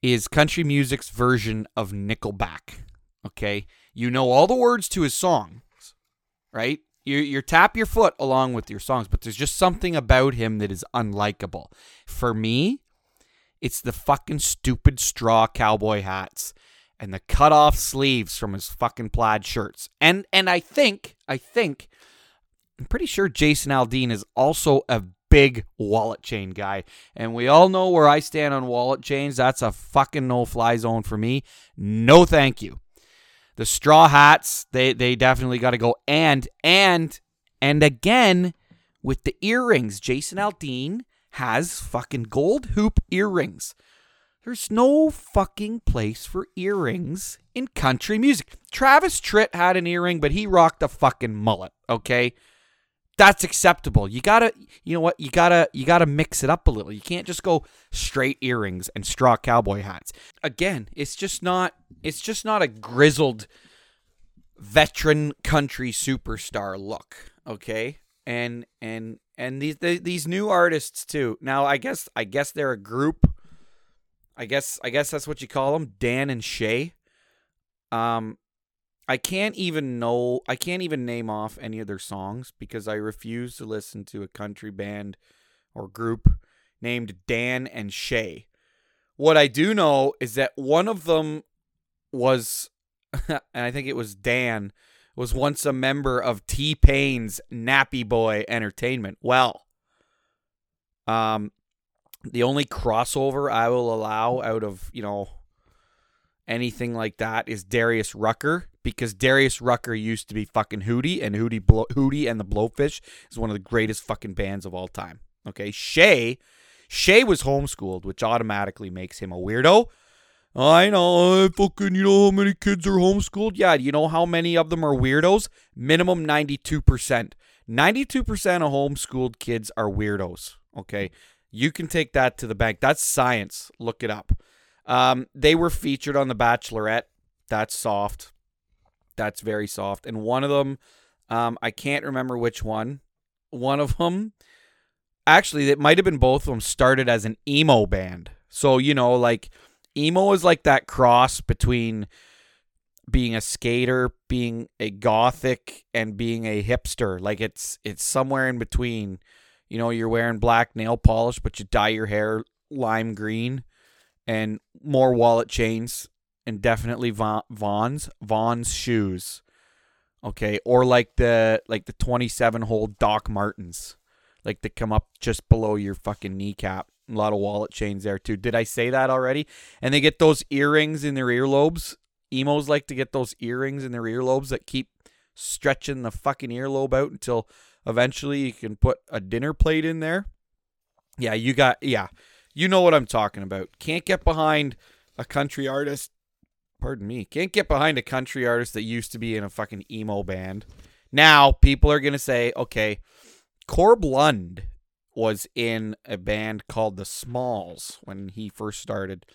is 0.01 0.27
country 0.27 0.63
music's 0.63 1.09
version 1.09 1.67
of 1.75 1.91
Nickelback. 1.91 2.83
Okay. 3.25 3.65
You 3.93 4.09
know 4.09 4.31
all 4.31 4.47
the 4.47 4.55
words 4.55 4.89
to 4.89 5.01
his 5.01 5.13
songs, 5.13 5.61
right? 6.51 6.79
You 7.05 7.17
you 7.17 7.41
tap 7.41 7.75
your 7.75 7.85
foot 7.85 8.13
along 8.19 8.53
with 8.53 8.69
your 8.69 8.79
songs, 8.79 9.07
but 9.07 9.21
there's 9.21 9.35
just 9.35 9.55
something 9.55 9.95
about 9.95 10.35
him 10.35 10.59
that 10.59 10.71
is 10.71 10.85
unlikable. 10.93 11.67
For 12.05 12.33
me, 12.33 12.79
it's 13.61 13.81
the 13.81 13.91
fucking 13.91 14.39
stupid 14.39 14.99
straw 14.99 15.47
cowboy 15.47 16.01
hats 16.01 16.53
and 16.99 17.13
the 17.13 17.19
cut 17.19 17.51
off 17.51 17.75
sleeves 17.77 18.37
from 18.37 18.53
his 18.53 18.69
fucking 18.69 19.09
plaid 19.09 19.45
shirts. 19.45 19.89
And 19.99 20.25
and 20.31 20.49
I 20.49 20.59
think 20.59 21.15
I 21.27 21.37
think 21.37 21.89
I'm 22.79 22.85
pretty 22.85 23.05
sure 23.05 23.29
Jason 23.29 23.71
Aldean 23.71 24.11
is 24.11 24.25
also 24.35 24.83
a 24.87 25.03
big 25.29 25.65
wallet 25.77 26.21
chain 26.21 26.51
guy. 26.51 26.83
And 27.15 27.33
we 27.33 27.47
all 27.47 27.67
know 27.67 27.89
where 27.89 28.07
I 28.07 28.19
stand 28.19 28.53
on 28.53 28.67
wallet 28.67 29.01
chains. 29.01 29.35
That's 29.35 29.61
a 29.61 29.71
fucking 29.71 30.27
no 30.27 30.45
fly 30.45 30.77
zone 30.77 31.03
for 31.03 31.17
me. 31.17 31.43
No 31.75 32.25
thank 32.25 32.61
you. 32.61 32.79
The 33.55 33.65
straw 33.65 34.07
hats, 34.07 34.65
they 34.71 34.93
they 34.93 35.15
definitely 35.15 35.59
got 35.59 35.71
to 35.71 35.77
go. 35.77 35.95
And 36.07 36.47
and 36.63 37.19
and 37.61 37.83
again 37.83 38.53
with 39.01 39.23
the 39.23 39.35
earrings, 39.41 39.99
Jason 39.99 40.37
Aldean 40.37 41.01
has 41.31 41.79
fucking 41.79 42.23
gold 42.23 42.67
hoop 42.67 42.99
earrings. 43.11 43.75
There's 44.43 44.69
no 44.69 45.09
fucking 45.09 45.81
place 45.81 46.25
for 46.25 46.47
earrings 46.55 47.37
in 47.55 47.67
country 47.69 48.19
music. 48.19 48.57
Travis 48.71 49.21
Tritt 49.21 49.55
had 49.55 49.77
an 49.77 49.87
earring, 49.87 50.19
but 50.19 50.31
he 50.31 50.45
rocked 50.45 50.83
a 50.83 50.89
fucking 50.89 51.33
mullet, 51.33 51.71
okay? 51.89 52.33
That's 53.17 53.43
acceptable. 53.43 54.07
You 54.07 54.21
gotta, 54.21 54.53
you 54.83 54.93
know 54.93 54.99
what? 54.99 55.19
You 55.19 55.29
gotta, 55.29 55.69
you 55.73 55.85
gotta 55.85 56.05
mix 56.05 56.43
it 56.43 56.49
up 56.49 56.67
a 56.67 56.71
little. 56.71 56.91
You 56.91 57.01
can't 57.01 57.27
just 57.27 57.43
go 57.43 57.63
straight 57.91 58.37
earrings 58.41 58.89
and 58.95 59.05
straw 59.05 59.37
cowboy 59.37 59.81
hats. 59.81 60.11
Again, 60.41 60.89
it's 60.93 61.15
just 61.15 61.43
not, 61.43 61.73
it's 62.01 62.21
just 62.21 62.43
not 62.43 62.61
a 62.61 62.67
grizzled 62.67 63.47
veteran 64.57 65.33
country 65.43 65.91
superstar 65.91 66.79
look, 66.79 67.31
okay? 67.45 67.99
And 68.25 68.65
and 68.81 69.19
and 69.37 69.61
these 69.61 69.77
these 69.77 70.27
new 70.27 70.49
artists 70.49 71.05
too. 71.05 71.37
Now, 71.41 71.65
I 71.65 71.77
guess 71.77 72.07
I 72.15 72.23
guess 72.23 72.51
they're 72.51 72.71
a 72.71 72.77
group 72.77 73.27
I 74.35 74.45
guess 74.45 74.79
I 74.83 74.89
guess 74.89 75.11
that's 75.11 75.27
what 75.27 75.41
you 75.41 75.47
call 75.47 75.73
them, 75.73 75.93
Dan 75.99 76.29
and 76.29 76.43
Shay. 76.43 76.93
Um, 77.91 78.37
I 79.07 79.17
can't 79.17 79.55
even 79.55 79.99
know. 79.99 80.41
I 80.47 80.55
can't 80.55 80.81
even 80.81 81.05
name 81.05 81.29
off 81.29 81.57
any 81.61 81.79
of 81.79 81.87
their 81.87 81.99
songs 81.99 82.53
because 82.57 82.87
I 82.87 82.93
refuse 82.93 83.57
to 83.57 83.65
listen 83.65 84.05
to 84.05 84.23
a 84.23 84.27
country 84.27 84.71
band 84.71 85.17
or 85.73 85.87
group 85.87 86.29
named 86.81 87.15
Dan 87.27 87.67
and 87.67 87.91
Shay. 87.91 88.47
What 89.15 89.37
I 89.37 89.47
do 89.47 89.73
know 89.73 90.13
is 90.19 90.35
that 90.35 90.53
one 90.55 90.87
of 90.87 91.03
them 91.03 91.43
was, 92.11 92.69
and 93.27 93.41
I 93.53 93.71
think 93.71 93.87
it 93.87 93.95
was 93.95 94.15
Dan, 94.15 94.71
was 95.15 95.33
once 95.33 95.65
a 95.65 95.73
member 95.73 96.19
of 96.19 96.45
T 96.47 96.73
Pain's 96.73 97.39
Nappy 97.51 98.07
Boy 98.07 98.43
Entertainment. 98.47 99.17
Well, 99.21 99.65
um, 101.07 101.51
the 102.23 102.43
only 102.43 102.65
crossover 102.65 103.51
I 103.51 103.69
will 103.69 103.93
allow 103.93 104.41
out 104.41 104.63
of, 104.63 104.89
you 104.93 105.01
know, 105.01 105.29
anything 106.47 106.93
like 106.93 107.17
that 107.17 107.47
is 107.47 107.63
Darius 107.63 108.15
Rucker 108.15 108.65
because 108.83 109.13
Darius 109.13 109.61
Rucker 109.61 109.93
used 109.93 110.27
to 110.29 110.33
be 110.33 110.45
fucking 110.45 110.81
Hootie 110.81 111.21
and 111.23 111.35
Hootie 111.35 111.65
Blow, 111.65 111.85
Hootie 111.91 112.29
and 112.29 112.39
the 112.39 112.45
Blowfish 112.45 113.01
is 113.31 113.39
one 113.39 113.49
of 113.49 113.55
the 113.55 113.59
greatest 113.59 114.03
fucking 114.03 114.33
bands 114.33 114.65
of 114.65 114.73
all 114.73 114.87
time. 114.87 115.19
Okay, 115.47 115.71
Shay 115.71 116.37
Shay 116.93 117.23
was 117.23 117.41
homeschooled, 117.41 118.05
which 118.05 118.21
automatically 118.21 118.91
makes 118.91 119.17
him 119.17 119.31
a 119.31 119.37
weirdo. 119.37 119.87
I 120.55 120.91
know, 120.91 121.49
fucking, 121.49 121.95
you 121.95 122.03
know 122.03 122.25
how 122.25 122.31
many 122.31 122.53
kids 122.53 122.85
are 122.85 122.91
homeschooled? 122.91 123.53
Yeah, 123.55 123.73
you 123.73 123.91
know 123.91 124.07
how 124.07 124.27
many 124.27 124.55
of 124.55 124.69
them 124.69 124.85
are 124.85 124.95
weirdos? 124.95 125.49
Minimum 125.75 126.23
92%. 126.23 127.31
92% 127.67 128.21
of 128.21 128.71
homeschooled 128.71 129.39
kids 129.39 129.71
are 129.75 129.89
weirdos. 129.89 130.57
Okay, 130.77 131.09
you 131.49 131.71
can 131.71 131.87
take 131.87 132.13
that 132.13 132.37
to 132.37 132.45
the 132.45 132.53
bank. 132.53 132.79
That's 132.79 133.03
science. 133.03 133.71
Look 133.79 134.03
it 134.03 134.11
up. 134.11 134.33
Um, 134.85 135.27
they 135.33 135.55
were 135.55 135.69
featured 135.69 136.15
on 136.15 136.27
The 136.27 136.35
Bachelorette. 136.35 137.03
That's 137.49 137.77
soft. 137.77 138.31
That's 139.15 139.41
very 139.41 139.67
soft. 139.67 140.05
And 140.05 140.21
one 140.21 140.43
of 140.43 140.49
them, 140.49 140.77
um, 141.29 141.57
I 141.61 141.71
can't 141.71 142.05
remember 142.05 142.37
which 142.37 142.63
one. 142.63 143.01
One 143.49 143.79
of 143.79 143.97
them, 143.97 144.33
actually, 145.27 145.69
it 145.69 145.79
might 145.79 145.97
have 145.97 146.05
been 146.05 146.17
both 146.17 146.43
of 146.43 146.47
them, 146.47 146.61
started 146.61 147.07
as 147.07 147.25
an 147.25 147.37
emo 147.47 147.85
band. 147.85 148.31
So, 148.49 148.77
you 148.77 148.93
know, 148.93 149.13
like 149.13 149.49
emo 149.95 150.31
is 150.33 150.43
like 150.43 150.63
that 150.63 150.87
cross 150.87 151.41
between 151.41 152.07
being 153.09 153.35
a 153.35 153.41
skater, 153.41 154.11
being 154.27 154.67
a 154.79 154.89
gothic, 154.89 155.83
and 155.93 156.17
being 156.17 156.45
a 156.45 156.63
hipster. 156.63 157.19
Like 157.19 157.39
it's 157.41 157.77
it's 157.83 158.03
somewhere 158.03 158.49
in 158.49 158.57
between. 158.57 159.19
You 159.69 159.77
know, 159.77 159.89
you're 159.89 160.09
wearing 160.09 160.39
black 160.39 160.75
nail 160.75 160.97
polish, 160.97 161.39
but 161.39 161.59
you 161.59 161.65
dye 161.65 161.89
your 161.89 162.05
hair 162.05 162.43
lime 162.69 163.13
green 163.13 163.63
and 164.27 164.59
more 164.81 165.13
wallet 165.13 165.49
chains 165.49 166.09
and 166.45 166.61
definitely 166.61 167.11
Vans 167.11 168.09
Vans 168.21 168.73
shoes. 168.73 169.41
Okay, 170.23 170.59
or 170.65 170.85
like 170.85 171.15
the 171.17 171.61
like 171.67 171.85
the 171.85 171.93
27 171.93 172.63
hole 172.63 172.87
Doc 172.87 173.29
Martens. 173.29 173.97
Like 174.45 174.61
they 174.61 174.69
come 174.69 174.93
up 174.93 175.07
just 175.19 175.47
below 175.49 175.75
your 175.75 175.95
fucking 175.95 176.35
kneecap. 176.35 176.87
A 177.09 177.13
lot 177.13 177.33
of 177.33 177.39
wallet 177.39 177.71
chains 177.71 178.03
there 178.03 178.19
too. 178.19 178.37
Did 178.37 178.55
I 178.55 178.63
say 178.63 178.89
that 178.89 179.09
already? 179.09 179.47
And 179.81 179.93
they 179.93 180.01
get 180.01 180.19
those 180.19 180.43
earrings 180.49 181.03
in 181.03 181.15
their 181.15 181.27
earlobes. 181.27 181.95
Emos 182.31 182.69
like 182.69 182.87
to 182.87 182.95
get 182.95 183.11
those 183.11 183.35
earrings 183.39 183.83
in 183.83 183.91
their 183.91 184.03
earlobes 184.03 184.49
that 184.49 184.65
keep 184.65 184.89
stretching 185.35 186.03
the 186.03 186.11
fucking 186.11 186.49
earlobe 186.49 186.93
out 186.93 187.11
until 187.11 187.47
Eventually, 187.85 188.39
you 188.39 188.53
can 188.53 188.75
put 188.75 188.99
a 189.09 189.19
dinner 189.19 189.53
plate 189.53 189.85
in 189.85 189.99
there. 189.99 190.25
Yeah, 191.17 191.33
you 191.33 191.53
got, 191.53 191.77
yeah, 191.81 192.07
you 192.53 192.67
know 192.67 192.81
what 192.81 192.93
I'm 192.93 193.05
talking 193.05 193.43
about. 193.43 193.69
Can't 193.79 194.05
get 194.05 194.23
behind 194.23 194.75
a 195.17 195.25
country 195.25 195.67
artist. 195.67 196.11
Pardon 196.79 197.07
me. 197.07 197.25
Can't 197.25 197.51
get 197.51 197.67
behind 197.67 197.97
a 197.97 198.03
country 198.03 198.45
artist 198.45 198.73
that 198.73 198.83
used 198.83 199.11
to 199.13 199.19
be 199.19 199.35
in 199.35 199.43
a 199.43 199.49
fucking 199.49 199.85
emo 199.89 200.23
band. 200.23 200.65
Now, 201.11 201.51
people 201.51 201.91
are 201.91 201.99
to 201.99 202.19
say, 202.19 202.51
okay, 202.55 202.99
Corb 203.67 204.03
Lund 204.03 204.63
was 205.15 205.47
in 205.55 205.95
a 206.05 206.17
band 206.17 206.67
called 206.67 206.97
the 206.97 207.05
Smalls 207.05 207.99
when 208.03 208.29
he 208.29 208.49
first 208.49 208.81
started. 208.81 209.25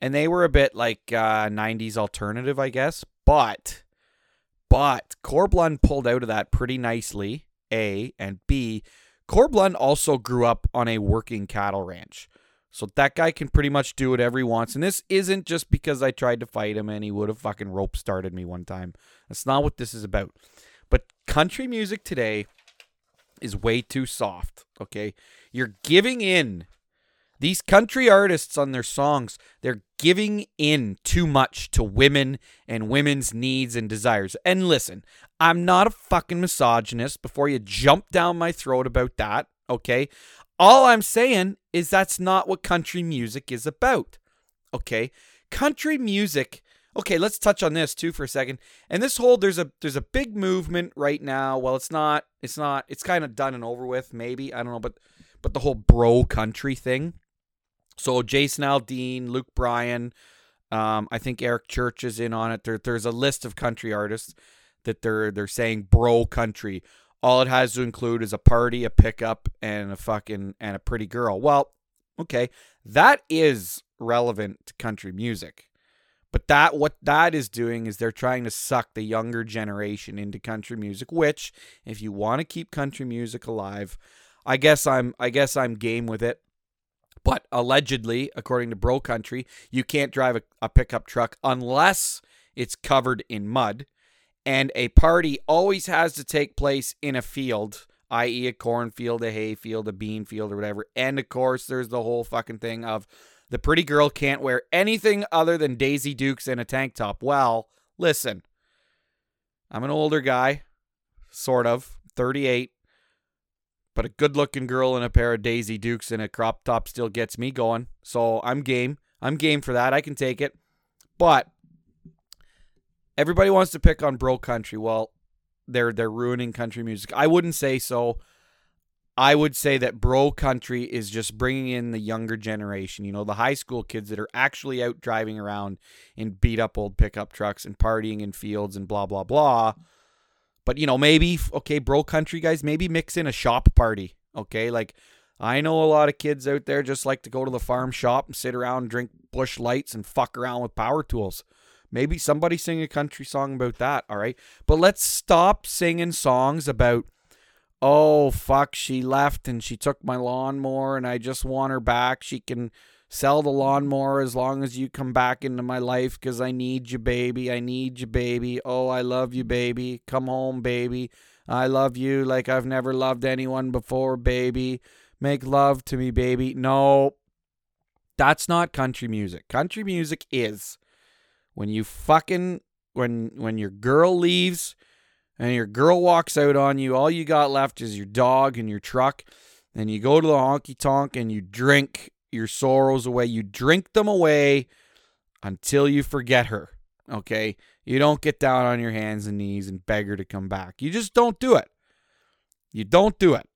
And 0.00 0.14
they 0.14 0.28
were 0.28 0.44
a 0.44 0.50
bit 0.50 0.74
like 0.74 1.00
uh, 1.12 1.48
90s 1.48 1.96
alternative, 1.96 2.58
I 2.58 2.68
guess. 2.68 3.04
But, 3.24 3.82
but 4.68 5.14
Corb 5.22 5.54
Lund 5.54 5.80
pulled 5.82 6.06
out 6.06 6.22
of 6.22 6.28
that 6.28 6.52
pretty 6.52 6.76
nicely. 6.76 7.46
A, 7.72 8.12
and 8.18 8.38
B, 8.46 8.82
Corb 9.26 9.54
Lund 9.54 9.74
also 9.74 10.18
grew 10.18 10.44
up 10.44 10.68
on 10.74 10.86
a 10.86 10.98
working 10.98 11.46
cattle 11.46 11.82
ranch. 11.82 12.28
So 12.74 12.88
that 12.96 13.14
guy 13.14 13.30
can 13.30 13.50
pretty 13.50 13.68
much 13.68 13.94
do 13.94 14.10
whatever 14.10 14.36
he 14.36 14.42
wants. 14.42 14.74
And 14.74 14.82
this 14.82 15.04
isn't 15.08 15.46
just 15.46 15.70
because 15.70 16.02
I 16.02 16.10
tried 16.10 16.40
to 16.40 16.46
fight 16.46 16.76
him 16.76 16.88
and 16.88 17.04
he 17.04 17.12
would 17.12 17.28
have 17.28 17.38
fucking 17.38 17.68
rope 17.68 17.96
started 17.96 18.34
me 18.34 18.44
one 18.44 18.64
time. 18.64 18.94
That's 19.28 19.46
not 19.46 19.62
what 19.62 19.76
this 19.76 19.94
is 19.94 20.02
about. 20.02 20.32
But 20.90 21.04
country 21.28 21.68
music 21.68 22.02
today 22.02 22.46
is 23.40 23.54
way 23.54 23.80
too 23.80 24.06
soft, 24.06 24.64
okay? 24.80 25.14
You're 25.52 25.76
giving 25.84 26.20
in 26.20 26.66
these 27.38 27.62
country 27.62 28.10
artists 28.10 28.58
on 28.58 28.72
their 28.72 28.82
songs, 28.82 29.38
they're 29.62 29.82
giving 29.96 30.46
in 30.58 30.96
too 31.04 31.28
much 31.28 31.70
to 31.72 31.82
women 31.84 32.40
and 32.66 32.88
women's 32.88 33.32
needs 33.32 33.76
and 33.76 33.88
desires. 33.88 34.34
And 34.44 34.66
listen, 34.66 35.04
I'm 35.38 35.64
not 35.64 35.86
a 35.86 35.90
fucking 35.90 36.40
misogynist 36.40 37.22
before 37.22 37.48
you 37.48 37.60
jump 37.60 38.10
down 38.10 38.36
my 38.36 38.50
throat 38.50 38.88
about 38.88 39.16
that, 39.18 39.46
okay? 39.70 40.08
All 40.58 40.86
I'm 40.86 41.02
saying 41.02 41.56
is 41.72 41.90
that's 41.90 42.20
not 42.20 42.48
what 42.48 42.62
country 42.62 43.02
music 43.02 43.50
is 43.50 43.66
about. 43.66 44.18
Okay? 44.72 45.10
Country 45.50 45.98
music 45.98 46.62
Okay, 46.96 47.18
let's 47.18 47.38
touch 47.38 47.62
on 47.62 47.72
this 47.72 47.94
too 47.94 48.12
for 48.12 48.24
a 48.24 48.28
second. 48.28 48.58
And 48.88 49.02
this 49.02 49.16
whole 49.16 49.36
there's 49.36 49.58
a 49.58 49.70
there's 49.80 49.96
a 49.96 50.00
big 50.00 50.36
movement 50.36 50.92
right 50.94 51.20
now. 51.20 51.58
Well, 51.58 51.76
it's 51.76 51.90
not 51.90 52.24
it's 52.40 52.56
not 52.56 52.84
it's 52.88 53.02
kind 53.02 53.24
of 53.24 53.34
done 53.34 53.54
and 53.54 53.64
over 53.64 53.86
with 53.86 54.14
maybe. 54.14 54.54
I 54.54 54.58
don't 54.58 54.72
know, 54.72 54.80
but 54.80 54.94
but 55.42 55.54
the 55.54 55.60
whole 55.60 55.74
bro 55.74 56.24
country 56.24 56.74
thing. 56.74 57.14
So 57.98 58.22
Jason 58.22 58.64
Aldean, 58.64 59.28
Luke 59.28 59.54
Bryan, 59.54 60.12
um, 60.70 61.08
I 61.10 61.18
think 61.18 61.42
Eric 61.42 61.68
Church 61.68 62.04
is 62.04 62.20
in 62.20 62.32
on 62.32 62.52
it. 62.52 62.64
There, 62.64 62.78
there's 62.78 63.06
a 63.06 63.10
list 63.10 63.44
of 63.44 63.56
country 63.56 63.92
artists 63.92 64.34
that 64.84 65.02
they're 65.02 65.32
they're 65.32 65.46
saying 65.48 65.88
bro 65.90 66.26
country. 66.26 66.82
All 67.24 67.40
it 67.40 67.48
has 67.48 67.72
to 67.72 67.80
include 67.80 68.22
is 68.22 68.34
a 68.34 68.38
party, 68.38 68.84
a 68.84 68.90
pickup, 68.90 69.48
and 69.62 69.90
a 69.90 69.96
fucking 69.96 70.56
and 70.60 70.76
a 70.76 70.78
pretty 70.78 71.06
girl. 71.06 71.40
Well, 71.40 71.72
okay, 72.20 72.50
that 72.84 73.22
is 73.30 73.82
relevant 73.98 74.66
to 74.66 74.74
country 74.74 75.10
music. 75.10 75.70
But 76.32 76.48
that 76.48 76.76
what 76.76 76.98
that 77.00 77.34
is 77.34 77.48
doing 77.48 77.86
is 77.86 77.96
they're 77.96 78.12
trying 78.12 78.44
to 78.44 78.50
suck 78.50 78.90
the 78.92 79.00
younger 79.00 79.42
generation 79.42 80.18
into 80.18 80.38
country 80.38 80.76
music, 80.76 81.10
which 81.10 81.50
if 81.86 82.02
you 82.02 82.12
want 82.12 82.40
to 82.40 82.44
keep 82.44 82.70
country 82.70 83.06
music 83.06 83.46
alive, 83.46 83.96
I 84.44 84.58
guess 84.58 84.86
I'm 84.86 85.14
I 85.18 85.30
guess 85.30 85.56
I'm 85.56 85.76
game 85.76 86.04
with 86.04 86.22
it. 86.22 86.42
But 87.24 87.46
allegedly, 87.50 88.30
according 88.36 88.68
to 88.68 88.76
Bro 88.76 89.00
Country, 89.00 89.46
you 89.70 89.82
can't 89.82 90.12
drive 90.12 90.36
a, 90.36 90.42
a 90.60 90.68
pickup 90.68 91.06
truck 91.06 91.38
unless 91.42 92.20
it's 92.54 92.76
covered 92.76 93.24
in 93.30 93.48
mud. 93.48 93.86
And 94.46 94.70
a 94.74 94.88
party 94.88 95.38
always 95.46 95.86
has 95.86 96.12
to 96.14 96.24
take 96.24 96.56
place 96.56 96.94
in 97.00 97.16
a 97.16 97.22
field, 97.22 97.86
i.e., 98.10 98.46
a 98.46 98.52
cornfield, 98.52 99.22
a 99.24 99.30
hayfield, 99.30 99.88
a 99.88 99.92
bean 99.92 100.24
field, 100.26 100.52
or 100.52 100.56
whatever. 100.56 100.86
And 100.94 101.18
of 101.18 101.28
course, 101.28 101.66
there's 101.66 101.88
the 101.88 102.02
whole 102.02 102.24
fucking 102.24 102.58
thing 102.58 102.84
of 102.84 103.06
the 103.50 103.58
pretty 103.58 103.84
girl 103.84 104.10
can't 104.10 104.42
wear 104.42 104.62
anything 104.72 105.24
other 105.32 105.56
than 105.56 105.76
Daisy 105.76 106.12
Dukes 106.12 106.46
and 106.46 106.60
a 106.60 106.64
tank 106.64 106.94
top. 106.94 107.22
Well, 107.22 107.68
listen, 107.98 108.42
I'm 109.70 109.84
an 109.84 109.90
older 109.90 110.20
guy, 110.20 110.62
sort 111.30 111.66
of, 111.66 111.96
38. 112.16 112.72
but 113.94 114.04
a 114.04 114.10
good 114.10 114.36
looking 114.36 114.66
girl 114.66 114.96
in 114.96 115.02
a 115.02 115.10
pair 115.10 115.34
of 115.34 115.42
Daisy 115.42 115.78
Dukes 115.78 116.10
and 116.10 116.20
a 116.20 116.28
crop 116.28 116.64
top 116.64 116.88
still 116.88 117.08
gets 117.08 117.38
me 117.38 117.50
going. 117.50 117.86
So 118.02 118.40
I'm 118.42 118.62
game. 118.62 118.98
I'm 119.22 119.36
game 119.36 119.60
for 119.60 119.72
that. 119.72 119.92
I 119.92 120.00
can 120.00 120.14
take 120.14 120.40
it. 120.40 120.56
But 121.16 121.48
everybody 123.16 123.50
wants 123.50 123.72
to 123.72 123.80
pick 123.80 124.02
on 124.02 124.16
bro 124.16 124.38
country. 124.38 124.78
Well, 124.78 125.10
they're 125.66 125.92
they're 125.92 126.10
ruining 126.10 126.52
country 126.52 126.82
music. 126.82 127.12
I 127.14 127.26
wouldn't 127.26 127.54
say 127.54 127.78
so. 127.78 128.18
I 129.16 129.36
would 129.36 129.54
say 129.54 129.78
that 129.78 130.00
bro 130.00 130.32
country 130.32 130.82
is 130.82 131.08
just 131.08 131.38
bringing 131.38 131.68
in 131.68 131.92
the 131.92 132.00
younger 132.00 132.36
generation, 132.36 133.04
you 133.04 133.12
know, 133.12 133.22
the 133.22 133.34
high 133.34 133.54
school 133.54 133.84
kids 133.84 134.10
that 134.10 134.18
are 134.18 134.28
actually 134.34 134.82
out 134.82 135.00
driving 135.00 135.38
around 135.38 135.78
in 136.16 136.30
beat 136.30 136.58
up 136.58 136.76
old 136.76 136.96
pickup 136.96 137.32
trucks 137.32 137.64
and 137.64 137.78
partying 137.78 138.20
in 138.20 138.32
fields 138.32 138.76
and 138.76 138.88
blah, 138.88 139.06
blah, 139.06 139.22
blah. 139.22 139.74
But, 140.64 140.78
you 140.78 140.86
know, 140.86 140.98
maybe, 140.98 141.38
okay, 141.52 141.78
bro 141.78 142.02
country 142.02 142.40
guys, 142.40 142.64
maybe 142.64 142.88
mix 142.88 143.16
in 143.16 143.28
a 143.28 143.32
shop 143.32 143.72
party, 143.76 144.16
okay? 144.34 144.72
Like, 144.72 144.94
I 145.38 145.60
know 145.60 145.82
a 145.82 145.86
lot 145.86 146.08
of 146.08 146.18
kids 146.18 146.48
out 146.48 146.66
there 146.66 146.82
just 146.82 147.06
like 147.06 147.22
to 147.22 147.30
go 147.30 147.44
to 147.44 147.50
the 147.52 147.60
farm 147.60 147.92
shop 147.92 148.26
and 148.26 148.34
sit 148.34 148.54
around, 148.54 148.90
drink 148.90 149.10
Busch 149.30 149.60
Lights, 149.60 149.94
and 149.94 150.04
fuck 150.04 150.36
around 150.36 150.62
with 150.62 150.74
power 150.74 151.04
tools. 151.04 151.44
Maybe 151.94 152.18
somebody 152.18 152.56
sing 152.56 152.82
a 152.82 152.88
country 152.88 153.24
song 153.24 153.54
about 153.54 153.78
that, 153.78 154.04
all 154.10 154.16
right? 154.16 154.36
But 154.66 154.80
let's 154.80 155.04
stop 155.04 155.64
singing 155.64 156.10
songs 156.10 156.66
about 156.66 157.04
oh 157.80 158.32
fuck 158.32 158.74
she 158.74 159.00
left 159.00 159.46
and 159.46 159.62
she 159.62 159.76
took 159.76 160.02
my 160.02 160.16
lawnmower 160.16 160.96
and 160.96 161.06
i 161.06 161.18
just 161.18 161.44
want 161.44 161.70
her 161.70 161.78
back. 161.78 162.24
She 162.24 162.40
can 162.40 162.72
sell 163.08 163.42
the 163.42 163.50
lawnmower 163.50 164.20
as 164.20 164.34
long 164.34 164.64
as 164.64 164.76
you 164.76 164.90
come 164.90 165.12
back 165.12 165.44
into 165.44 165.62
my 165.62 165.78
life 165.78 166.18
because 166.18 166.40
i 166.40 166.50
need 166.50 166.90
you 166.90 166.98
baby. 166.98 167.52
I 167.52 167.60
need 167.60 168.00
you 168.00 168.08
baby. 168.08 168.60
Oh 168.64 168.88
i 168.88 169.00
love 169.00 169.32
you 169.32 169.44
baby. 169.44 170.02
Come 170.08 170.26
home 170.26 170.62
baby. 170.62 171.12
I 171.46 171.68
love 171.68 171.96
you 171.96 172.24
like 172.24 172.48
i've 172.48 172.66
never 172.66 172.92
loved 172.92 173.24
anyone 173.24 173.70
before 173.70 174.16
baby. 174.16 174.80
Make 175.20 175.46
love 175.46 175.84
to 175.84 175.96
me 175.96 176.10
baby. 176.10 176.54
No 176.54 177.14
that's 178.18 178.48
not 178.48 178.72
country 178.72 179.06
music. 179.06 179.46
Country 179.46 179.84
music 179.84 180.26
is 180.32 180.76
when 181.54 181.68
you 181.68 181.84
fucking 181.84 182.60
when 182.92 183.30
when 183.36 183.58
your 183.58 183.70
girl 183.70 184.16
leaves 184.16 184.76
and 185.38 185.52
your 185.54 185.66
girl 185.66 186.00
walks 186.00 186.36
out 186.36 186.56
on 186.56 186.78
you, 186.78 186.94
all 186.94 187.10
you 187.10 187.24
got 187.24 187.50
left 187.50 187.80
is 187.80 187.96
your 187.96 188.06
dog 188.06 188.56
and 188.56 188.68
your 188.68 188.80
truck, 188.80 189.24
and 189.74 189.90
you 189.90 189.98
go 189.98 190.20
to 190.20 190.26
the 190.26 190.34
honky 190.34 190.76
tonk 190.76 191.16
and 191.16 191.32
you 191.32 191.40
drink 191.40 192.10
your 192.30 192.46
sorrows 192.46 193.06
away. 193.06 193.26
You 193.26 193.42
drink 193.42 193.92
them 193.92 194.08
away 194.08 194.66
until 195.42 195.88
you 195.88 196.02
forget 196.02 196.46
her. 196.46 196.70
Okay? 197.10 197.56
You 197.84 197.98
don't 197.98 198.20
get 198.20 198.40
down 198.40 198.66
on 198.66 198.80
your 198.80 198.90
hands 198.90 199.26
and 199.26 199.38
knees 199.38 199.68
and 199.68 199.84
beg 199.84 200.06
her 200.06 200.16
to 200.16 200.24
come 200.24 200.48
back. 200.48 200.80
You 200.80 200.90
just 200.90 201.14
don't 201.14 201.38
do 201.38 201.54
it. 201.54 201.68
You 202.72 202.84
don't 202.84 203.18
do 203.18 203.34
it. 203.34 203.48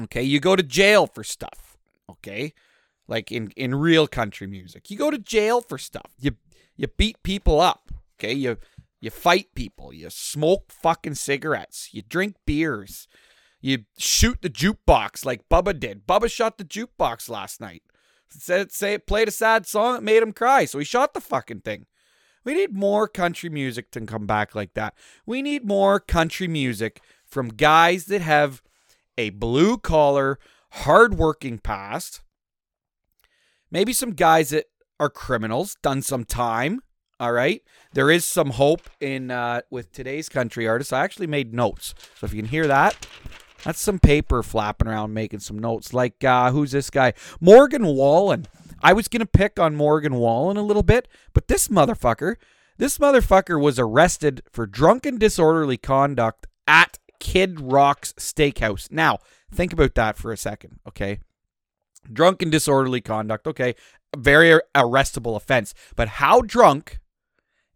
Okay? 0.00 0.22
You 0.22 0.40
go 0.40 0.56
to 0.56 0.62
jail 0.62 1.06
for 1.06 1.24
stuff. 1.24 1.76
Okay? 2.08 2.52
Like 3.08 3.30
in, 3.32 3.50
in 3.56 3.74
real 3.74 4.06
country 4.06 4.46
music. 4.46 4.90
You 4.90 4.96
go 4.96 5.10
to 5.10 5.18
jail 5.18 5.60
for 5.60 5.78
stuff. 5.78 6.12
You 6.18 6.32
you 6.76 6.88
beat 6.88 7.22
people 7.22 7.60
up. 7.60 7.90
Okay? 8.18 8.32
You 8.32 8.58
you 9.00 9.10
fight 9.10 9.48
people. 9.54 9.92
You 9.92 10.10
smoke 10.10 10.72
fucking 10.72 11.14
cigarettes. 11.14 11.90
You 11.92 12.02
drink 12.02 12.36
beers. 12.46 13.08
You 13.60 13.84
shoot 13.98 14.42
the 14.42 14.50
jukebox 14.50 15.24
like 15.24 15.48
Bubba 15.48 15.78
did. 15.78 16.06
Bubba 16.06 16.30
shot 16.30 16.58
the 16.58 16.64
jukebox 16.64 17.28
last 17.28 17.60
night. 17.60 17.82
Said 18.28 18.72
say 18.72 18.94
it 18.94 19.06
played 19.06 19.28
a 19.28 19.32
sad 19.32 19.66
song, 19.66 19.96
it 19.96 20.02
made 20.02 20.22
him 20.22 20.32
cry, 20.32 20.64
so 20.64 20.78
he 20.78 20.84
shot 20.84 21.14
the 21.14 21.20
fucking 21.20 21.60
thing. 21.60 21.86
We 22.44 22.54
need 22.54 22.74
more 22.74 23.08
country 23.08 23.48
music 23.48 23.90
to 23.92 24.00
come 24.02 24.26
back 24.26 24.54
like 24.54 24.74
that. 24.74 24.94
We 25.24 25.42
need 25.42 25.66
more 25.66 25.98
country 25.98 26.46
music 26.46 27.00
from 27.24 27.48
guys 27.48 28.06
that 28.06 28.20
have 28.22 28.62
a 29.18 29.30
blue 29.30 29.78
collar, 29.78 30.38
hardworking 30.70 31.58
past. 31.58 32.22
Maybe 33.70 33.92
some 33.92 34.12
guys 34.12 34.50
that 34.50 34.66
are 34.98 35.10
criminals, 35.10 35.76
done 35.82 36.02
some 36.02 36.24
time, 36.24 36.80
all 37.18 37.32
right. 37.32 37.62
There 37.94 38.10
is 38.10 38.24
some 38.26 38.50
hope 38.50 38.90
in 39.00 39.30
uh, 39.30 39.62
with 39.70 39.90
today's 39.92 40.28
country 40.28 40.68
artists. 40.68 40.92
I 40.92 41.02
actually 41.02 41.26
made 41.26 41.54
notes. 41.54 41.94
So 42.18 42.26
if 42.26 42.34
you 42.34 42.42
can 42.42 42.50
hear 42.50 42.66
that, 42.66 43.06
that's 43.64 43.80
some 43.80 43.98
paper 43.98 44.42
flapping 44.42 44.86
around 44.86 45.14
making 45.14 45.40
some 45.40 45.58
notes. 45.58 45.94
Like 45.94 46.22
uh, 46.22 46.50
who's 46.50 46.72
this 46.72 46.90
guy? 46.90 47.14
Morgan 47.40 47.86
Wallen. 47.86 48.46
I 48.82 48.92
was 48.92 49.08
gonna 49.08 49.24
pick 49.24 49.58
on 49.58 49.74
Morgan 49.74 50.16
Wallen 50.16 50.58
a 50.58 50.62
little 50.62 50.82
bit, 50.82 51.08
but 51.32 51.48
this 51.48 51.68
motherfucker, 51.68 52.36
this 52.76 52.98
motherfucker 52.98 53.58
was 53.60 53.78
arrested 53.78 54.42
for 54.52 54.66
drunken 54.66 55.16
disorderly 55.16 55.78
conduct 55.78 56.46
at 56.66 56.98
Kid 57.18 57.60
Rock's 57.60 58.12
Steakhouse. 58.14 58.92
Now, 58.92 59.18
think 59.50 59.72
about 59.72 59.94
that 59.94 60.18
for 60.18 60.30
a 60.30 60.36
second, 60.36 60.80
okay? 60.86 61.20
Drunken 62.12 62.50
disorderly 62.50 63.00
conduct, 63.00 63.46
okay? 63.46 63.74
Very 64.14 64.60
arrestable 64.74 65.36
offense. 65.36 65.74
But 65.94 66.08
how 66.08 66.42
drunk 66.42 66.98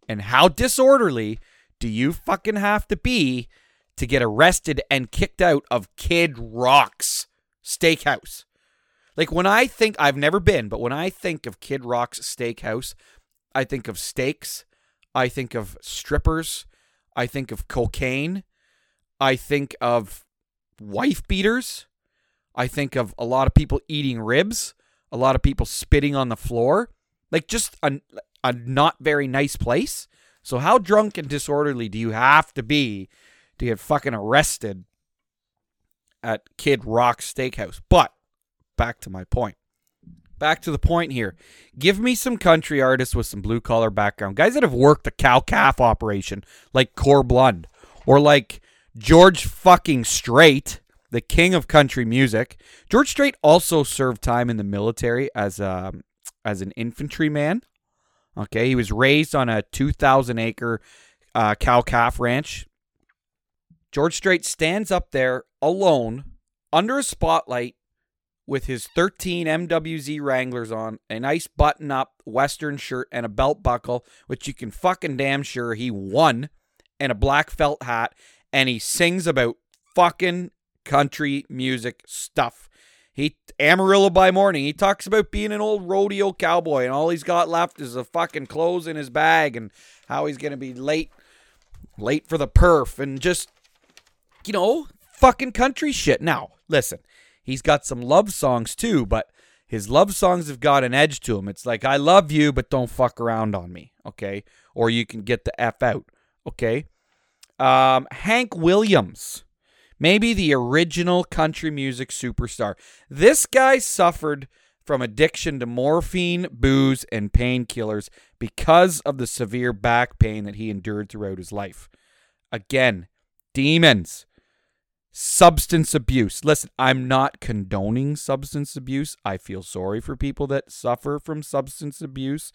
and 0.07 0.23
how 0.23 0.47
disorderly 0.47 1.39
do 1.79 1.87
you 1.87 2.13
fucking 2.13 2.57
have 2.57 2.87
to 2.89 2.97
be 2.97 3.47
to 3.97 4.05
get 4.05 4.21
arrested 4.21 4.81
and 4.89 5.11
kicked 5.11 5.41
out 5.41 5.63
of 5.71 5.93
Kid 5.95 6.35
Rock's 6.37 7.27
steakhouse? 7.63 8.45
Like 9.17 9.31
when 9.31 9.45
I 9.45 9.67
think 9.67 9.95
I've 9.99 10.17
never 10.17 10.39
been, 10.39 10.69
but 10.69 10.79
when 10.79 10.93
I 10.93 11.09
think 11.09 11.45
of 11.45 11.59
Kid 11.59 11.85
Rock's 11.85 12.19
steakhouse, 12.19 12.93
I 13.53 13.63
think 13.63 13.87
of 13.87 13.99
steaks, 13.99 14.65
I 15.13 15.27
think 15.27 15.53
of 15.53 15.77
strippers, 15.81 16.65
I 17.15 17.27
think 17.27 17.51
of 17.51 17.67
cocaine, 17.67 18.43
I 19.19 19.35
think 19.35 19.75
of 19.81 20.25
wife 20.79 21.27
beaters, 21.27 21.87
I 22.55 22.67
think 22.67 22.95
of 22.95 23.13
a 23.17 23.25
lot 23.25 23.47
of 23.47 23.53
people 23.53 23.81
eating 23.87 24.19
ribs, 24.19 24.73
a 25.11 25.17
lot 25.17 25.35
of 25.35 25.41
people 25.41 25.65
spitting 25.65 26.15
on 26.15 26.29
the 26.29 26.37
floor, 26.37 26.89
like 27.31 27.47
just 27.47 27.75
a 27.83 27.99
a 28.43 28.53
not 28.53 28.95
very 28.99 29.27
nice 29.27 29.55
place. 29.55 30.07
So 30.43 30.57
how 30.57 30.77
drunk 30.77 31.17
and 31.17 31.27
disorderly 31.27 31.89
do 31.89 31.99
you 31.99 32.11
have 32.11 32.53
to 32.55 32.63
be 32.63 33.09
to 33.59 33.65
get 33.65 33.79
fucking 33.79 34.13
arrested 34.13 34.85
at 36.23 36.41
Kid 36.57 36.85
Rock 36.85 37.21
Steakhouse? 37.21 37.79
But 37.89 38.13
back 38.77 38.99
to 39.01 39.09
my 39.09 39.23
point. 39.25 39.55
Back 40.39 40.63
to 40.63 40.71
the 40.71 40.79
point 40.79 41.11
here. 41.11 41.35
Give 41.77 41.99
me 41.99 42.15
some 42.15 42.37
country 42.37 42.81
artists 42.81 43.15
with 43.15 43.27
some 43.27 43.43
blue 43.43 43.61
collar 43.61 43.91
background. 43.91 44.35
Guys 44.35 44.55
that 44.55 44.63
have 44.63 44.73
worked 44.73 45.05
a 45.05 45.11
cow 45.11 45.39
calf 45.39 45.79
operation 45.79 46.43
like 46.73 46.95
Corb 46.95 47.31
Lund 47.31 47.67
or 48.07 48.19
like 48.19 48.59
George 48.97 49.45
fucking 49.45 50.03
Strait, 50.05 50.80
the 51.11 51.21
king 51.21 51.53
of 51.53 51.67
country 51.67 52.05
music. 52.05 52.59
George 52.89 53.09
Strait 53.09 53.35
also 53.43 53.83
served 53.83 54.21
time 54.21 54.49
in 54.49 54.57
the 54.57 54.63
military 54.63 55.29
as 55.35 55.59
a 55.59 55.93
as 56.43 56.61
an 56.61 56.71
infantryman. 56.71 57.61
Okay, 58.35 58.69
he 58.69 58.75
was 58.75 58.91
raised 58.91 59.35
on 59.35 59.49
a 59.49 59.61
2,000 59.61 60.39
acre 60.39 60.81
uh, 61.35 61.53
cow 61.55 61.81
calf 61.81 62.19
ranch. 62.19 62.65
George 63.91 64.15
Strait 64.15 64.45
stands 64.45 64.89
up 64.89 65.11
there 65.11 65.43
alone 65.61 66.23
under 66.71 66.97
a 66.97 67.03
spotlight 67.03 67.75
with 68.47 68.65
his 68.65 68.87
13 68.87 69.47
MWZ 69.47 70.21
Wranglers 70.21 70.71
on, 70.71 70.99
a 71.09 71.19
nice 71.19 71.47
button 71.47 71.91
up 71.91 72.21
Western 72.25 72.77
shirt, 72.77 73.07
and 73.11 73.25
a 73.25 73.29
belt 73.29 73.61
buckle, 73.61 74.05
which 74.27 74.47
you 74.47 74.53
can 74.53 74.71
fucking 74.71 75.17
damn 75.17 75.43
sure 75.43 75.73
he 75.73 75.91
won, 75.91 76.49
and 76.99 77.11
a 77.11 77.15
black 77.15 77.49
felt 77.49 77.83
hat. 77.83 78.15
And 78.51 78.67
he 78.67 78.79
sings 78.79 79.27
about 79.27 79.57
fucking 79.95 80.51
country 80.85 81.45
music 81.49 82.03
stuff. 82.05 82.69
He 83.13 83.35
Amarillo 83.59 84.09
by 84.09 84.31
morning. 84.31 84.63
He 84.63 84.73
talks 84.73 85.05
about 85.05 85.31
being 85.31 85.51
an 85.51 85.61
old 85.61 85.87
rodeo 85.87 86.33
cowboy 86.33 86.85
and 86.85 86.93
all 86.93 87.09
he's 87.09 87.23
got 87.23 87.49
left 87.49 87.79
is 87.79 87.93
the 87.93 88.03
fucking 88.03 88.47
clothes 88.47 88.87
in 88.87 88.95
his 88.95 89.09
bag 89.09 89.55
and 89.55 89.71
how 90.07 90.25
he's 90.25 90.37
gonna 90.37 90.57
be 90.57 90.73
late, 90.73 91.11
late 91.97 92.27
for 92.27 92.37
the 92.37 92.47
perf 92.47 92.99
and 92.99 93.19
just, 93.19 93.49
you 94.45 94.53
know, 94.53 94.87
fucking 95.13 95.51
country 95.51 95.91
shit. 95.91 96.21
Now, 96.21 96.49
listen, 96.67 96.99
he's 97.43 97.61
got 97.61 97.85
some 97.85 98.01
love 98.01 98.33
songs 98.33 98.75
too, 98.75 99.05
but 99.05 99.29
his 99.67 99.89
love 99.89 100.15
songs 100.15 100.47
have 100.47 100.59
got 100.59 100.83
an 100.83 100.93
edge 100.93 101.19
to 101.21 101.35
them. 101.35 101.47
It's 101.47 101.65
like 101.65 101.85
I 101.85 101.97
love 101.97 102.31
you, 102.31 102.51
but 102.51 102.69
don't 102.69 102.89
fuck 102.89 103.21
around 103.21 103.55
on 103.55 103.71
me, 103.71 103.93
okay? 104.05 104.43
Or 104.73 104.89
you 104.89 105.05
can 105.05 105.21
get 105.21 105.45
the 105.45 105.61
f 105.61 105.83
out, 105.83 106.05
okay? 106.47 106.87
Um, 107.59 108.07
Hank 108.11 108.55
Williams 108.55 109.43
maybe 110.01 110.33
the 110.33 110.53
original 110.53 111.23
country 111.23 111.69
music 111.69 112.09
superstar. 112.09 112.73
This 113.07 113.45
guy 113.45 113.77
suffered 113.77 114.47
from 114.83 114.99
addiction 115.01 115.59
to 115.59 115.67
morphine, 115.67 116.47
booze, 116.51 117.05
and 117.11 117.31
painkillers 117.31 118.09
because 118.39 118.99
of 119.01 119.19
the 119.19 119.27
severe 119.27 119.71
back 119.71 120.17
pain 120.17 120.43
that 120.43 120.55
he 120.55 120.71
endured 120.71 121.07
throughout 121.07 121.37
his 121.37 121.51
life. 121.51 121.87
Again, 122.51 123.07
demons, 123.53 124.25
substance 125.11 125.93
abuse. 125.93 126.43
Listen, 126.43 126.71
I'm 126.79 127.07
not 127.07 127.39
condoning 127.39 128.15
substance 128.15 128.75
abuse. 128.75 129.15
I 129.23 129.37
feel 129.37 129.61
sorry 129.61 130.01
for 130.01 130.17
people 130.17 130.47
that 130.47 130.71
suffer 130.71 131.19
from 131.19 131.43
substance 131.43 132.01
abuse. 132.01 132.51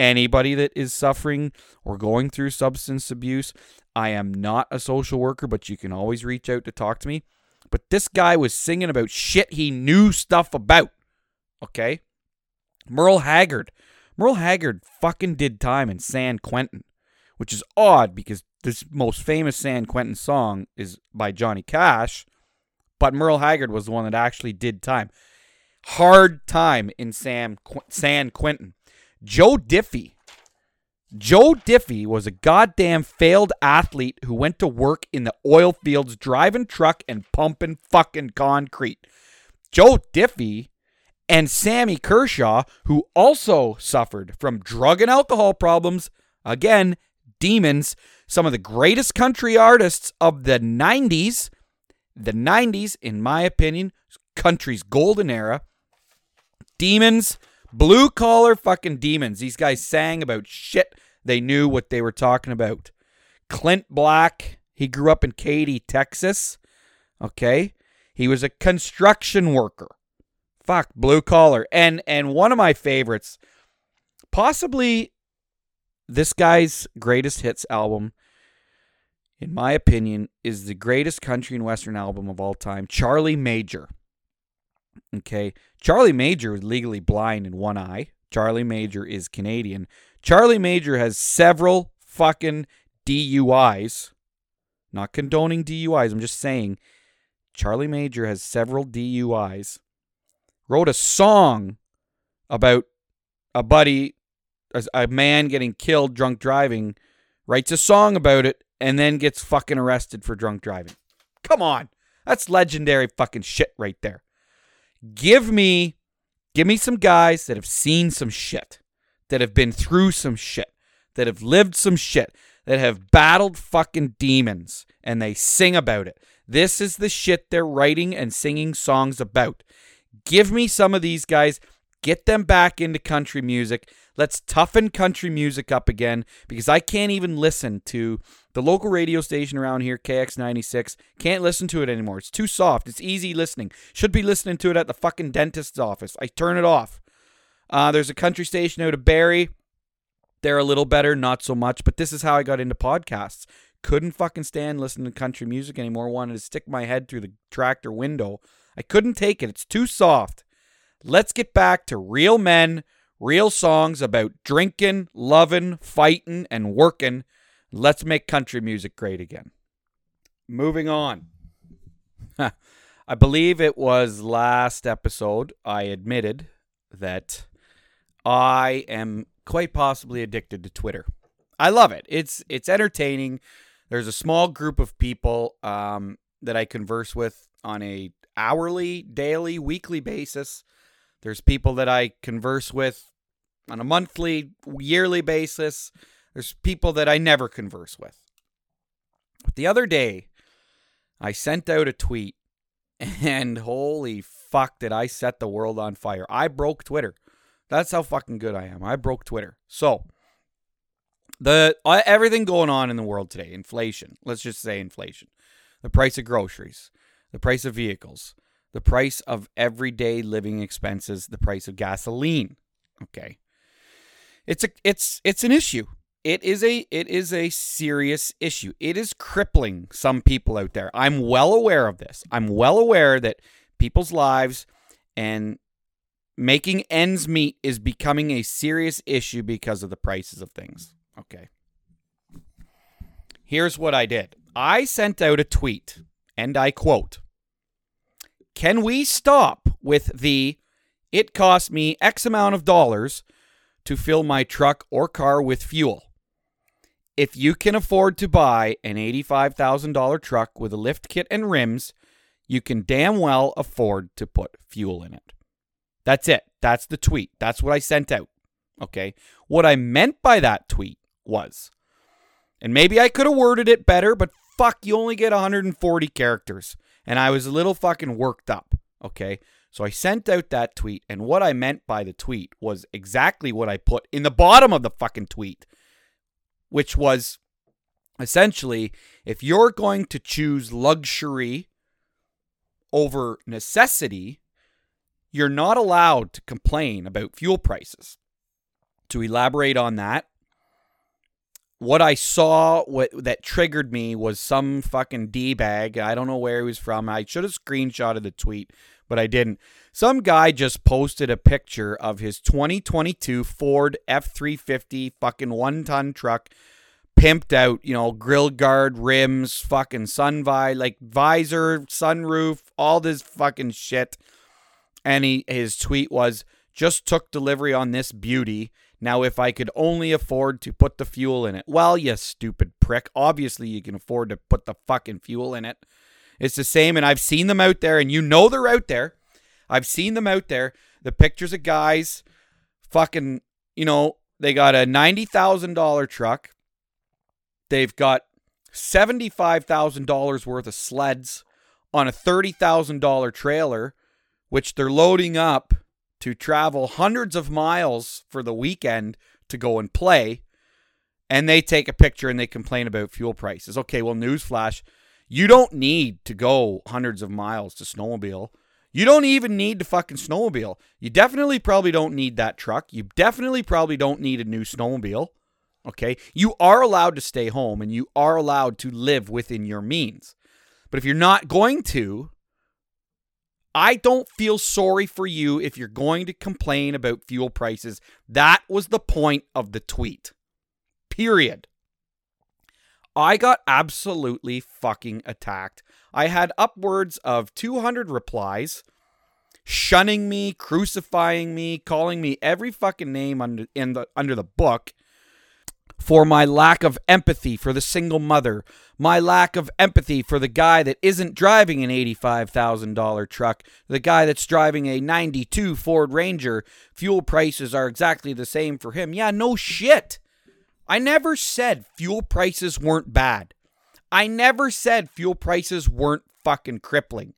Anybody 0.00 0.54
that 0.54 0.72
is 0.74 0.94
suffering 0.94 1.52
or 1.84 1.98
going 1.98 2.30
through 2.30 2.50
substance 2.50 3.10
abuse, 3.10 3.52
I 3.94 4.08
am 4.08 4.32
not 4.32 4.66
a 4.70 4.80
social 4.80 5.20
worker, 5.20 5.46
but 5.46 5.68
you 5.68 5.76
can 5.76 5.92
always 5.92 6.24
reach 6.24 6.48
out 6.48 6.64
to 6.64 6.72
talk 6.72 7.00
to 7.00 7.08
me. 7.08 7.22
but 7.70 7.82
this 7.90 8.08
guy 8.08 8.34
was 8.34 8.54
singing 8.54 8.88
about 8.88 9.10
shit 9.10 9.52
he 9.52 9.70
knew 9.70 10.10
stuff 10.10 10.54
about. 10.54 10.88
Okay? 11.62 12.00
Merle 12.88 13.18
Haggard. 13.18 13.72
Merle 14.16 14.36
Haggard 14.36 14.84
fucking 15.02 15.34
did 15.34 15.60
time 15.60 15.90
in 15.90 15.98
San 15.98 16.38
Quentin, 16.38 16.82
which 17.36 17.52
is 17.52 17.62
odd 17.76 18.14
because 18.14 18.42
this 18.64 18.82
most 18.90 19.22
famous 19.22 19.58
San 19.58 19.84
Quentin 19.84 20.14
song 20.14 20.66
is 20.78 20.98
by 21.12 21.30
Johnny 21.30 21.62
Cash, 21.62 22.24
but 22.98 23.12
Merle 23.12 23.38
Haggard 23.38 23.70
was 23.70 23.84
the 23.84 23.92
one 23.92 24.04
that 24.04 24.14
actually 24.14 24.54
did 24.54 24.80
time. 24.80 25.10
Hard 25.84 26.46
time 26.46 26.90
in 26.96 27.12
Sam, 27.12 27.58
San 27.90 28.30
Quentin. 28.30 28.72
Joe 29.22 29.56
Diffie. 29.56 30.14
Joe 31.16 31.54
Diffie 31.54 32.06
was 32.06 32.26
a 32.26 32.30
goddamn 32.30 33.02
failed 33.02 33.52
athlete 33.60 34.18
who 34.24 34.34
went 34.34 34.58
to 34.60 34.68
work 34.68 35.06
in 35.12 35.24
the 35.24 35.34
oil 35.44 35.72
fields 35.72 36.16
driving 36.16 36.66
truck 36.66 37.02
and 37.08 37.30
pumping 37.32 37.78
fucking 37.90 38.30
concrete. 38.30 39.06
Joe 39.72 39.98
Diffie 40.12 40.68
and 41.28 41.50
Sammy 41.50 41.96
Kershaw, 41.96 42.62
who 42.86 43.04
also 43.14 43.76
suffered 43.78 44.36
from 44.38 44.60
drug 44.60 45.00
and 45.00 45.10
alcohol 45.10 45.52
problems, 45.52 46.10
again, 46.44 46.96
demons, 47.40 47.96
some 48.26 48.46
of 48.46 48.52
the 48.52 48.58
greatest 48.58 49.14
country 49.14 49.56
artists 49.56 50.12
of 50.20 50.44
the 50.44 50.60
90s. 50.60 51.50
The 52.16 52.32
90s, 52.32 52.96
in 53.02 53.20
my 53.20 53.42
opinion, 53.42 53.92
country's 54.36 54.82
golden 54.82 55.30
era. 55.30 55.62
Demons, 56.78 57.38
blue 57.72 58.10
collar 58.10 58.56
fucking 58.56 58.98
demons. 58.98 59.40
These 59.40 59.56
guys 59.56 59.84
sang 59.84 60.22
about 60.22 60.46
shit 60.46 60.94
they 61.24 61.40
knew 61.40 61.68
what 61.68 61.90
they 61.90 62.00
were 62.00 62.12
talking 62.12 62.52
about. 62.52 62.90
Clint 63.48 63.86
Black, 63.90 64.58
he 64.74 64.88
grew 64.88 65.10
up 65.10 65.24
in 65.24 65.32
Katy, 65.32 65.80
Texas. 65.80 66.58
Okay? 67.20 67.74
He 68.14 68.28
was 68.28 68.42
a 68.42 68.48
construction 68.48 69.52
worker. 69.52 69.88
Fuck, 70.62 70.90
blue 70.94 71.22
collar. 71.22 71.66
And 71.72 72.02
and 72.06 72.34
one 72.34 72.52
of 72.52 72.58
my 72.58 72.72
favorites, 72.72 73.38
possibly 74.30 75.12
this 76.08 76.32
guy's 76.32 76.86
greatest 76.98 77.40
hits 77.40 77.64
album, 77.70 78.12
in 79.40 79.54
my 79.54 79.72
opinion, 79.72 80.28
is 80.44 80.66
the 80.66 80.74
greatest 80.74 81.22
country 81.22 81.56
and 81.56 81.64
western 81.64 81.96
album 81.96 82.28
of 82.28 82.40
all 82.40 82.54
time, 82.54 82.86
Charlie 82.86 83.36
Major. 83.36 83.88
Okay. 85.16 85.52
Charlie 85.80 86.12
Major 86.12 86.52
was 86.52 86.62
legally 86.62 87.00
blind 87.00 87.46
in 87.46 87.56
one 87.56 87.78
eye. 87.78 88.10
Charlie 88.30 88.64
Major 88.64 89.04
is 89.04 89.28
Canadian. 89.28 89.86
Charlie 90.22 90.58
Major 90.58 90.98
has 90.98 91.16
several 91.16 91.92
fucking 92.04 92.66
DUIs. 93.06 94.12
Not 94.92 95.12
condoning 95.12 95.64
DUIs, 95.64 96.12
I'm 96.12 96.20
just 96.20 96.38
saying 96.38 96.78
Charlie 97.54 97.86
Major 97.86 98.26
has 98.26 98.42
several 98.42 98.84
DUIs. 98.84 99.78
Wrote 100.68 100.88
a 100.88 100.94
song 100.94 101.76
about 102.48 102.84
a 103.54 103.62
buddy, 103.62 104.14
a 104.94 105.06
man 105.06 105.48
getting 105.48 105.72
killed 105.72 106.14
drunk 106.14 106.38
driving, 106.38 106.94
writes 107.46 107.72
a 107.72 107.76
song 107.76 108.16
about 108.16 108.46
it, 108.46 108.62
and 108.80 108.98
then 108.98 109.18
gets 109.18 109.42
fucking 109.42 109.78
arrested 109.78 110.24
for 110.24 110.36
drunk 110.36 110.62
driving. 110.62 110.94
Come 111.42 111.62
on. 111.62 111.88
That's 112.24 112.48
legendary 112.48 113.08
fucking 113.16 113.42
shit 113.42 113.74
right 113.78 113.96
there. 114.02 114.22
Give 115.14 115.50
me 115.50 115.96
give 116.54 116.66
me 116.66 116.76
some 116.76 116.96
guys 116.96 117.46
that 117.46 117.56
have 117.56 117.66
seen 117.66 118.10
some 118.10 118.30
shit 118.30 118.80
that 119.30 119.40
have 119.40 119.54
been 119.54 119.72
through 119.72 120.10
some 120.10 120.36
shit, 120.36 120.72
that 121.14 121.26
have 121.26 121.42
lived 121.42 121.74
some 121.74 121.96
shit, 121.96 122.34
that 122.66 122.78
have 122.78 123.10
battled 123.10 123.56
fucking 123.56 124.14
demons, 124.18 124.84
and 125.02 125.20
they 125.22 125.32
sing 125.32 125.74
about 125.74 126.06
it. 126.06 126.18
This 126.46 126.80
is 126.80 126.96
the 126.96 127.08
shit 127.08 127.50
they're 127.50 127.66
writing 127.66 128.14
and 128.14 128.34
singing 128.34 128.74
songs 128.74 129.20
about. 129.20 129.62
Give 130.26 130.52
me 130.52 130.66
some 130.66 130.94
of 130.94 131.02
these 131.02 131.24
guys, 131.24 131.60
get 132.02 132.26
them 132.26 132.42
back 132.42 132.80
into 132.80 132.98
country 132.98 133.40
music. 133.40 133.90
Let's 134.16 134.40
toughen 134.40 134.90
country 134.90 135.30
music 135.30 135.72
up 135.72 135.88
again 135.88 136.24
because 136.48 136.68
I 136.68 136.80
can't 136.80 137.12
even 137.12 137.36
listen 137.36 137.80
to 137.86 138.18
the 138.52 138.62
local 138.62 138.90
radio 138.90 139.20
station 139.20 139.58
around 139.58 139.82
here, 139.82 139.98
KX96. 139.98 140.96
Can't 141.18 141.42
listen 141.42 141.68
to 141.68 141.82
it 141.82 141.88
anymore. 141.88 142.18
It's 142.18 142.30
too 142.30 142.46
soft. 142.46 142.88
It's 142.88 143.00
easy 143.00 143.34
listening. 143.34 143.70
Should 143.92 144.12
be 144.12 144.22
listening 144.22 144.56
to 144.58 144.70
it 144.70 144.76
at 144.76 144.86
the 144.86 144.94
fucking 144.94 145.30
dentist's 145.30 145.78
office. 145.78 146.16
I 146.20 146.26
turn 146.26 146.56
it 146.56 146.64
off. 146.64 147.00
Uh, 147.68 147.92
there's 147.92 148.10
a 148.10 148.14
country 148.14 148.44
station 148.44 148.82
out 148.82 148.94
of 148.94 149.04
Barrie. 149.04 149.50
They're 150.42 150.58
a 150.58 150.64
little 150.64 150.84
better, 150.84 151.14
not 151.14 151.42
so 151.42 151.54
much. 151.54 151.84
But 151.84 151.96
this 151.96 152.12
is 152.12 152.22
how 152.22 152.36
I 152.36 152.42
got 152.42 152.60
into 152.60 152.74
podcasts. 152.74 153.46
Couldn't 153.82 154.12
fucking 154.12 154.44
stand 154.44 154.80
listening 154.80 155.06
to 155.06 155.18
country 155.18 155.46
music 155.46 155.78
anymore. 155.78 156.08
Wanted 156.08 156.34
to 156.34 156.40
stick 156.40 156.68
my 156.68 156.84
head 156.84 157.08
through 157.08 157.20
the 157.20 157.32
tractor 157.50 157.92
window. 157.92 158.40
I 158.76 158.82
couldn't 158.82 159.14
take 159.14 159.42
it. 159.42 159.50
It's 159.50 159.64
too 159.64 159.86
soft. 159.86 160.44
Let's 161.02 161.32
get 161.32 161.54
back 161.54 161.86
to 161.86 161.96
real 161.96 162.36
men, 162.36 162.84
real 163.18 163.50
songs 163.50 164.02
about 164.02 164.32
drinking, 164.44 165.08
loving, 165.14 165.78
fighting, 165.78 166.46
and 166.50 166.74
working. 166.74 167.24
Let's 167.72 168.04
make 168.04 168.26
country 168.26 168.60
music 168.60 168.96
great 168.96 169.20
again. 169.20 169.52
Moving 170.48 170.88
on. 170.88 171.26
I 172.38 173.14
believe 173.16 173.60
it 173.60 173.78
was 173.78 174.20
last 174.20 174.86
episode 174.86 175.52
I 175.64 175.82
admitted 175.84 176.48
that 176.92 177.46
I 178.24 178.84
am 178.88 179.26
quite 179.46 179.72
possibly 179.72 180.22
addicted 180.22 180.62
to 180.64 180.70
Twitter. 180.70 181.06
I 181.58 181.70
love 181.70 181.92
it. 181.92 182.06
It's 182.08 182.42
it's 182.48 182.68
entertaining. 182.68 183.40
There's 183.88 184.06
a 184.06 184.12
small 184.12 184.48
group 184.48 184.80
of 184.80 184.96
people 184.98 185.56
um, 185.62 186.18
that 186.42 186.56
I 186.56 186.64
converse 186.64 187.14
with 187.14 187.48
on 187.62 187.82
a 187.82 188.12
hourly, 188.36 189.02
daily, 189.02 189.58
weekly 189.58 190.00
basis. 190.00 190.64
There's 191.22 191.40
people 191.40 191.74
that 191.74 191.88
I 191.88 192.12
converse 192.22 192.72
with 192.72 193.10
on 193.70 193.80
a 193.80 193.84
monthly, 193.84 194.52
yearly 194.78 195.20
basis. 195.20 195.92
There's 196.34 196.54
people 196.62 196.92
that 196.92 197.08
I 197.08 197.18
never 197.18 197.48
converse 197.48 197.98
with. 197.98 198.22
But 199.44 199.56
the 199.56 199.66
other 199.66 199.86
day, 199.86 200.28
I 201.20 201.32
sent 201.32 201.68
out 201.68 201.88
a 201.88 201.92
tweet, 201.92 202.36
and 203.00 203.58
holy 203.58 204.20
fuck, 204.20 204.78
did 204.78 204.92
I 204.92 205.06
set 205.06 205.40
the 205.40 205.48
world 205.48 205.78
on 205.78 205.94
fire! 205.94 206.26
I 206.28 206.48
broke 206.48 206.84
Twitter. 206.84 207.14
That's 207.68 207.92
how 207.92 208.02
fucking 208.02 208.38
good 208.38 208.54
I 208.54 208.64
am. 208.64 208.82
I 208.82 208.96
broke 208.96 209.24
Twitter. 209.24 209.56
So 209.68 210.04
the 211.40 211.76
uh, 211.84 212.02
everything 212.04 212.44
going 212.44 212.68
on 212.68 212.90
in 212.90 212.96
the 212.96 213.02
world 213.02 213.30
today, 213.30 213.52
inflation. 213.52 214.16
Let's 214.24 214.42
just 214.42 214.60
say 214.60 214.80
inflation. 214.80 215.28
The 215.82 215.90
price 215.90 216.18
of 216.18 216.24
groceries, 216.24 216.90
the 217.32 217.38
price 217.38 217.64
of 217.64 217.74
vehicles, 217.74 218.34
the 218.72 218.80
price 218.80 219.20
of 219.20 219.48
everyday 219.56 220.20
living 220.20 220.60
expenses, 220.60 221.28
the 221.28 221.38
price 221.38 221.68
of 221.68 221.76
gasoline. 221.76 222.56
Okay. 223.02 223.38
It's 224.46 224.64
a 224.64 224.68
it's 224.84 225.20
it's 225.24 225.44
an 225.44 225.52
issue. 225.52 225.86
It 226.22 226.42
is 226.42 226.62
a 226.62 226.86
it 226.90 227.08
is 227.08 227.32
a 227.32 227.48
serious 227.48 228.32
issue. 228.40 228.74
It 228.78 228.96
is 228.96 229.14
crippling 229.14 229.88
some 229.90 230.20
people 230.20 230.58
out 230.58 230.74
there. 230.74 230.90
I'm 230.92 231.20
well 231.20 231.54
aware 231.54 231.86
of 231.86 231.98
this. 231.98 232.22
I'm 232.30 232.46
well 232.46 232.78
aware 232.78 233.18
that 233.20 233.40
people's 233.78 234.12
lives 234.12 234.66
and 235.16 235.58
making 236.36 236.82
ends 236.90 237.26
meet 237.26 237.56
is 237.62 237.78
becoming 237.78 238.30
a 238.30 238.42
serious 238.42 239.02
issue 239.06 239.42
because 239.42 239.82
of 239.82 239.90
the 239.90 239.96
prices 239.96 240.42
of 240.42 240.50
things. 240.50 240.94
Okay. 241.18 241.48
Here's 243.44 243.78
what 243.78 243.94
I 243.94 244.06
did 244.06 244.36
I 244.54 244.84
sent 244.84 245.22
out 245.22 245.40
a 245.40 245.44
tweet, 245.44 246.02
and 246.36 246.56
I 246.56 246.70
quote 246.70 247.18
Can 248.54 248.82
we 248.82 249.04
stop 249.04 249.70
with 249.82 250.18
the 250.18 250.58
it 251.12 251.34
cost 251.34 251.70
me 251.70 251.96
X 252.00 252.26
amount 252.26 252.54
of 252.54 252.64
dollars 252.64 253.24
to 253.84 253.96
fill 253.96 254.22
my 254.22 254.44
truck 254.44 254.86
or 254.90 255.08
car 255.08 255.40
with 255.40 255.62
fuel? 255.62 256.09
If 257.20 257.36
you 257.36 257.54
can 257.54 257.74
afford 257.74 258.16
to 258.16 258.28
buy 258.28 258.76
an 258.82 258.96
$85,000 258.96 260.22
truck 260.22 260.58
with 260.58 260.72
a 260.72 260.78
lift 260.78 261.06
kit 261.10 261.26
and 261.30 261.50
rims, 261.50 261.92
you 262.48 262.62
can 262.62 262.82
damn 262.82 263.18
well 263.18 263.52
afford 263.58 264.08
to 264.16 264.26
put 264.26 264.56
fuel 264.70 265.02
in 265.02 265.12
it. 265.12 265.34
That's 266.06 266.28
it. 266.28 266.44
That's 266.62 266.86
the 266.86 266.96
tweet. 266.96 267.32
That's 267.38 267.62
what 267.62 267.74
I 267.74 267.78
sent 267.78 268.10
out. 268.10 268.30
Okay. 268.80 269.12
What 269.48 269.66
I 269.66 269.76
meant 269.76 270.22
by 270.22 270.40
that 270.40 270.66
tweet 270.66 270.96
was, 271.26 271.70
and 272.58 272.72
maybe 272.72 272.98
I 272.98 273.10
could 273.10 273.26
have 273.26 273.36
worded 273.36 273.68
it 273.68 273.84
better, 273.84 274.16
but 274.16 274.30
fuck, 274.56 274.78
you 274.86 274.96
only 274.96 275.14
get 275.14 275.32
140 275.32 276.08
characters. 276.08 276.74
And 277.04 277.18
I 277.18 277.28
was 277.28 277.44
a 277.44 277.52
little 277.52 277.74
fucking 277.74 278.16
worked 278.16 278.48
up. 278.48 278.74
Okay. 279.04 279.40
So 279.70 279.84
I 279.84 279.90
sent 279.90 280.26
out 280.30 280.48
that 280.48 280.74
tweet, 280.74 281.02
and 281.06 281.20
what 281.20 281.42
I 281.42 281.52
meant 281.52 281.82
by 281.86 282.02
the 282.02 282.14
tweet 282.14 282.54
was 282.62 282.86
exactly 282.94 283.52
what 283.52 283.68
I 283.68 283.76
put 283.76 284.08
in 284.10 284.22
the 284.22 284.30
bottom 284.30 284.72
of 284.72 284.82
the 284.82 284.90
fucking 284.98 285.26
tweet, 285.26 285.66
which 286.70 286.96
was 286.96 287.38
essentially 288.18 288.92
if 289.24 289.42
you're 289.42 289.70
going 289.70 290.06
to 290.06 290.18
choose 290.18 290.72
luxury 290.72 291.68
over 292.92 293.38
necessity, 293.46 294.40
you're 295.30 295.48
not 295.48 295.76
allowed 295.76 296.32
to 296.32 296.40
complain 296.42 297.06
about 297.06 297.36
fuel 297.36 297.58
prices. 297.58 298.16
To 299.10 299.22
elaborate 299.22 299.76
on 299.76 299.96
that, 299.96 300.26
what 301.80 302.02
I 302.02 302.14
saw 302.14 302.84
what 302.84 303.10
that 303.12 303.42
triggered 303.42 303.92
me 303.92 304.14
was 304.14 304.38
some 304.38 304.82
fucking 304.82 305.28
D 305.28 305.54
bag. 305.54 305.98
I 305.98 306.14
don't 306.14 306.26
know 306.26 306.36
where 306.36 306.58
he 306.58 306.64
was 306.64 306.78
from. 306.78 307.08
I 307.08 307.24
should 307.26 307.42
have 307.42 307.54
screenshotted 307.54 308.22
the 308.22 308.30
tweet, 308.30 308.70
but 309.08 309.18
I 309.18 309.26
didn't. 309.26 309.58
Some 309.92 310.20
guy 310.20 310.52
just 310.52 310.84
posted 310.84 311.30
a 311.30 311.36
picture 311.36 311.96
of 311.96 312.20
his 312.20 312.40
2022 312.40 313.42
Ford 313.42 313.98
F350 314.08 315.12
fucking 315.20 315.50
one 315.50 315.82
ton 315.82 316.12
truck, 316.12 316.48
pimped 317.18 317.52
out, 317.52 317.80
you 317.82 317.94
know, 317.94 318.12
grill 318.12 318.50
guard, 318.50 318.98
rims, 318.98 319.58
fucking 319.58 320.06
sun 320.06 320.44
vi 320.44 320.72
like 320.72 320.96
visor, 321.00 321.80
sunroof, 321.80 322.62
all 322.78 323.00
this 323.00 323.20
fucking 323.20 323.72
shit. 323.72 324.16
And 325.04 325.24
he 325.24 325.44
his 325.48 325.76
tweet 325.76 326.12
was 326.12 326.44
just 326.72 327.04
took 327.04 327.30
delivery 327.32 327.74
on 327.74 327.90
this 327.90 328.12
beauty. 328.12 328.70
Now, 329.00 329.22
if 329.22 329.38
I 329.38 329.50
could 329.50 329.70
only 329.74 330.12
afford 330.12 330.60
to 330.60 330.72
put 330.72 330.98
the 330.98 331.04
fuel 331.06 331.46
in 331.46 331.54
it. 331.54 331.64
Well, 331.66 331.96
you 331.96 332.16
stupid 332.16 332.72
prick. 332.80 333.08
Obviously, 333.16 333.66
you 333.66 333.82
can 333.82 333.94
afford 333.94 334.28
to 334.28 334.36
put 334.36 334.66
the 334.66 334.74
fucking 334.86 335.20
fuel 335.20 335.54
in 335.54 335.64
it. 335.64 335.78
It's 336.38 336.54
the 336.54 336.64
same, 336.64 336.96
and 336.96 337.04
I've 337.04 337.20
seen 337.20 337.46
them 337.46 337.60
out 337.60 337.80
there, 337.80 337.98
and 337.98 338.12
you 338.12 338.22
know 338.22 338.48
they're 338.48 338.68
out 338.68 338.88
there. 338.88 339.14
I've 339.70 339.86
seen 339.86 340.14
them 340.14 340.26
out 340.26 340.48
there. 340.48 340.74
The 341.02 341.12
pictures 341.12 341.54
of 341.54 341.62
guys 341.62 342.22
fucking, 342.90 343.40
you 343.76 343.84
know, 343.84 344.16
they 344.38 344.52
got 344.52 344.74
a 344.74 344.78
$90,000 344.78 346.08
truck. 346.08 346.50
They've 347.70 347.94
got 347.94 348.22
$75,000 348.74 350.46
worth 350.46 350.66
of 350.66 350.74
sleds 350.74 351.44
on 351.94 352.08
a 352.08 352.12
$30,000 352.12 353.32
trailer, 353.32 353.94
which 354.48 354.74
they're 354.74 354.90
loading 354.90 355.36
up 355.36 355.74
to 356.20 356.34
travel 356.34 356.86
hundreds 356.86 357.36
of 357.36 357.50
miles 357.50 358.24
for 358.28 358.42
the 358.42 358.54
weekend 358.54 359.16
to 359.48 359.56
go 359.56 359.78
and 359.78 359.92
play. 359.92 360.42
And 361.28 361.48
they 361.48 361.62
take 361.62 361.88
a 361.88 361.92
picture 361.92 362.28
and 362.28 362.38
they 362.38 362.46
complain 362.46 362.86
about 362.86 363.12
fuel 363.12 363.34
prices. 363.34 363.78
Okay, 363.78 364.02
well, 364.02 364.16
newsflash, 364.16 364.82
you 365.28 365.46
don't 365.46 365.72
need 365.72 366.24
to 366.24 366.34
go 366.34 366.82
hundreds 366.88 367.22
of 367.22 367.30
miles 367.30 367.74
to 367.74 367.84
snowmobile. 367.84 368.48
You 368.92 369.04
don't 369.04 369.24
even 369.24 369.56
need 369.56 369.78
to 369.78 369.84
fucking 369.84 370.16
snowmobile. 370.16 370.76
You 370.98 371.10
definitely 371.10 371.58
probably 371.58 371.92
don't 371.92 372.14
need 372.14 372.36
that 372.36 372.58
truck. 372.58 372.92
You 372.92 373.04
definitely 373.14 373.62
probably 373.62 373.96
don't 373.96 374.20
need 374.20 374.40
a 374.40 374.44
new 374.44 374.62
snowmobile. 374.62 375.28
Okay? 375.86 376.16
You 376.34 376.54
are 376.58 376.82
allowed 376.82 377.14
to 377.14 377.20
stay 377.20 377.48
home 377.48 377.80
and 377.80 377.92
you 377.92 378.08
are 378.16 378.36
allowed 378.36 378.78
to 378.78 378.90
live 378.90 379.30
within 379.30 379.64
your 379.64 379.80
means. 379.80 380.34
But 380.90 380.98
if 380.98 381.04
you're 381.04 381.14
not 381.14 381.46
going 381.46 381.82
to, 381.84 382.30
I 383.74 383.94
don't 383.94 384.28
feel 384.28 384.58
sorry 384.58 385.06
for 385.06 385.26
you 385.26 385.60
if 385.60 385.78
you're 385.78 385.88
going 385.88 386.26
to 386.26 386.32
complain 386.32 386.94
about 386.96 387.24
fuel 387.26 387.50
prices. 387.50 388.00
That 388.28 388.62
was 388.68 388.88
the 388.88 388.98
point 388.98 389.44
of 389.54 389.70
the 389.70 389.80
tweet. 389.80 390.32
Period. 391.08 391.68
I 393.14 393.36
got 393.36 393.60
absolutely 393.66 394.60
fucking 394.60 395.22
attacked. 395.24 395.82
I 396.12 396.28
had 396.28 396.52
upwards 396.58 397.18
of 397.18 397.54
200 397.54 398.10
replies 398.10 398.82
shunning 399.64 400.28
me, 400.28 400.52
crucifying 400.52 401.54
me, 401.54 401.78
calling 401.78 402.20
me 402.20 402.36
every 402.42 402.70
fucking 402.70 403.12
name 403.12 403.40
under 403.40 403.66
in 403.74 403.92
the 403.92 404.06
under 404.16 404.34
the 404.34 404.44
book 404.44 404.92
for 406.00 406.24
my 406.24 406.44
lack 406.44 406.82
of 406.82 406.98
empathy 407.06 407.56
for 407.56 407.72
the 407.72 407.80
single 407.80 408.18
mother, 408.18 408.64
my 408.98 409.20
lack 409.20 409.54
of 409.54 409.70
empathy 409.78 410.22
for 410.22 410.38
the 410.38 410.48
guy 410.48 410.82
that 410.82 410.98
isn't 411.02 411.34
driving 411.34 411.84
an 411.84 411.90
$85,000 411.90 413.28
truck, 413.28 413.62
the 413.86 414.00
guy 414.00 414.24
that's 414.24 414.46
driving 414.46 414.86
a 414.86 415.00
92 415.00 415.76
Ford 415.76 416.12
Ranger. 416.12 416.64
Fuel 416.94 417.22
prices 417.22 417.74
are 417.74 417.86
exactly 417.86 418.32
the 418.32 418.46
same 418.46 418.78
for 418.78 418.92
him. 418.92 419.12
Yeah, 419.12 419.30
no 419.30 419.56
shit. 419.56 420.18
I 420.88 420.98
never 420.98 421.36
said 421.36 421.84
fuel 421.94 422.22
prices 422.22 422.80
weren't 422.80 423.12
bad. 423.12 423.54
I 424.12 424.26
never 424.26 424.70
said 424.70 425.10
fuel 425.10 425.34
prices 425.34 425.88
weren't 425.88 426.22
fucking 426.44 426.80
crippling. 426.80 427.34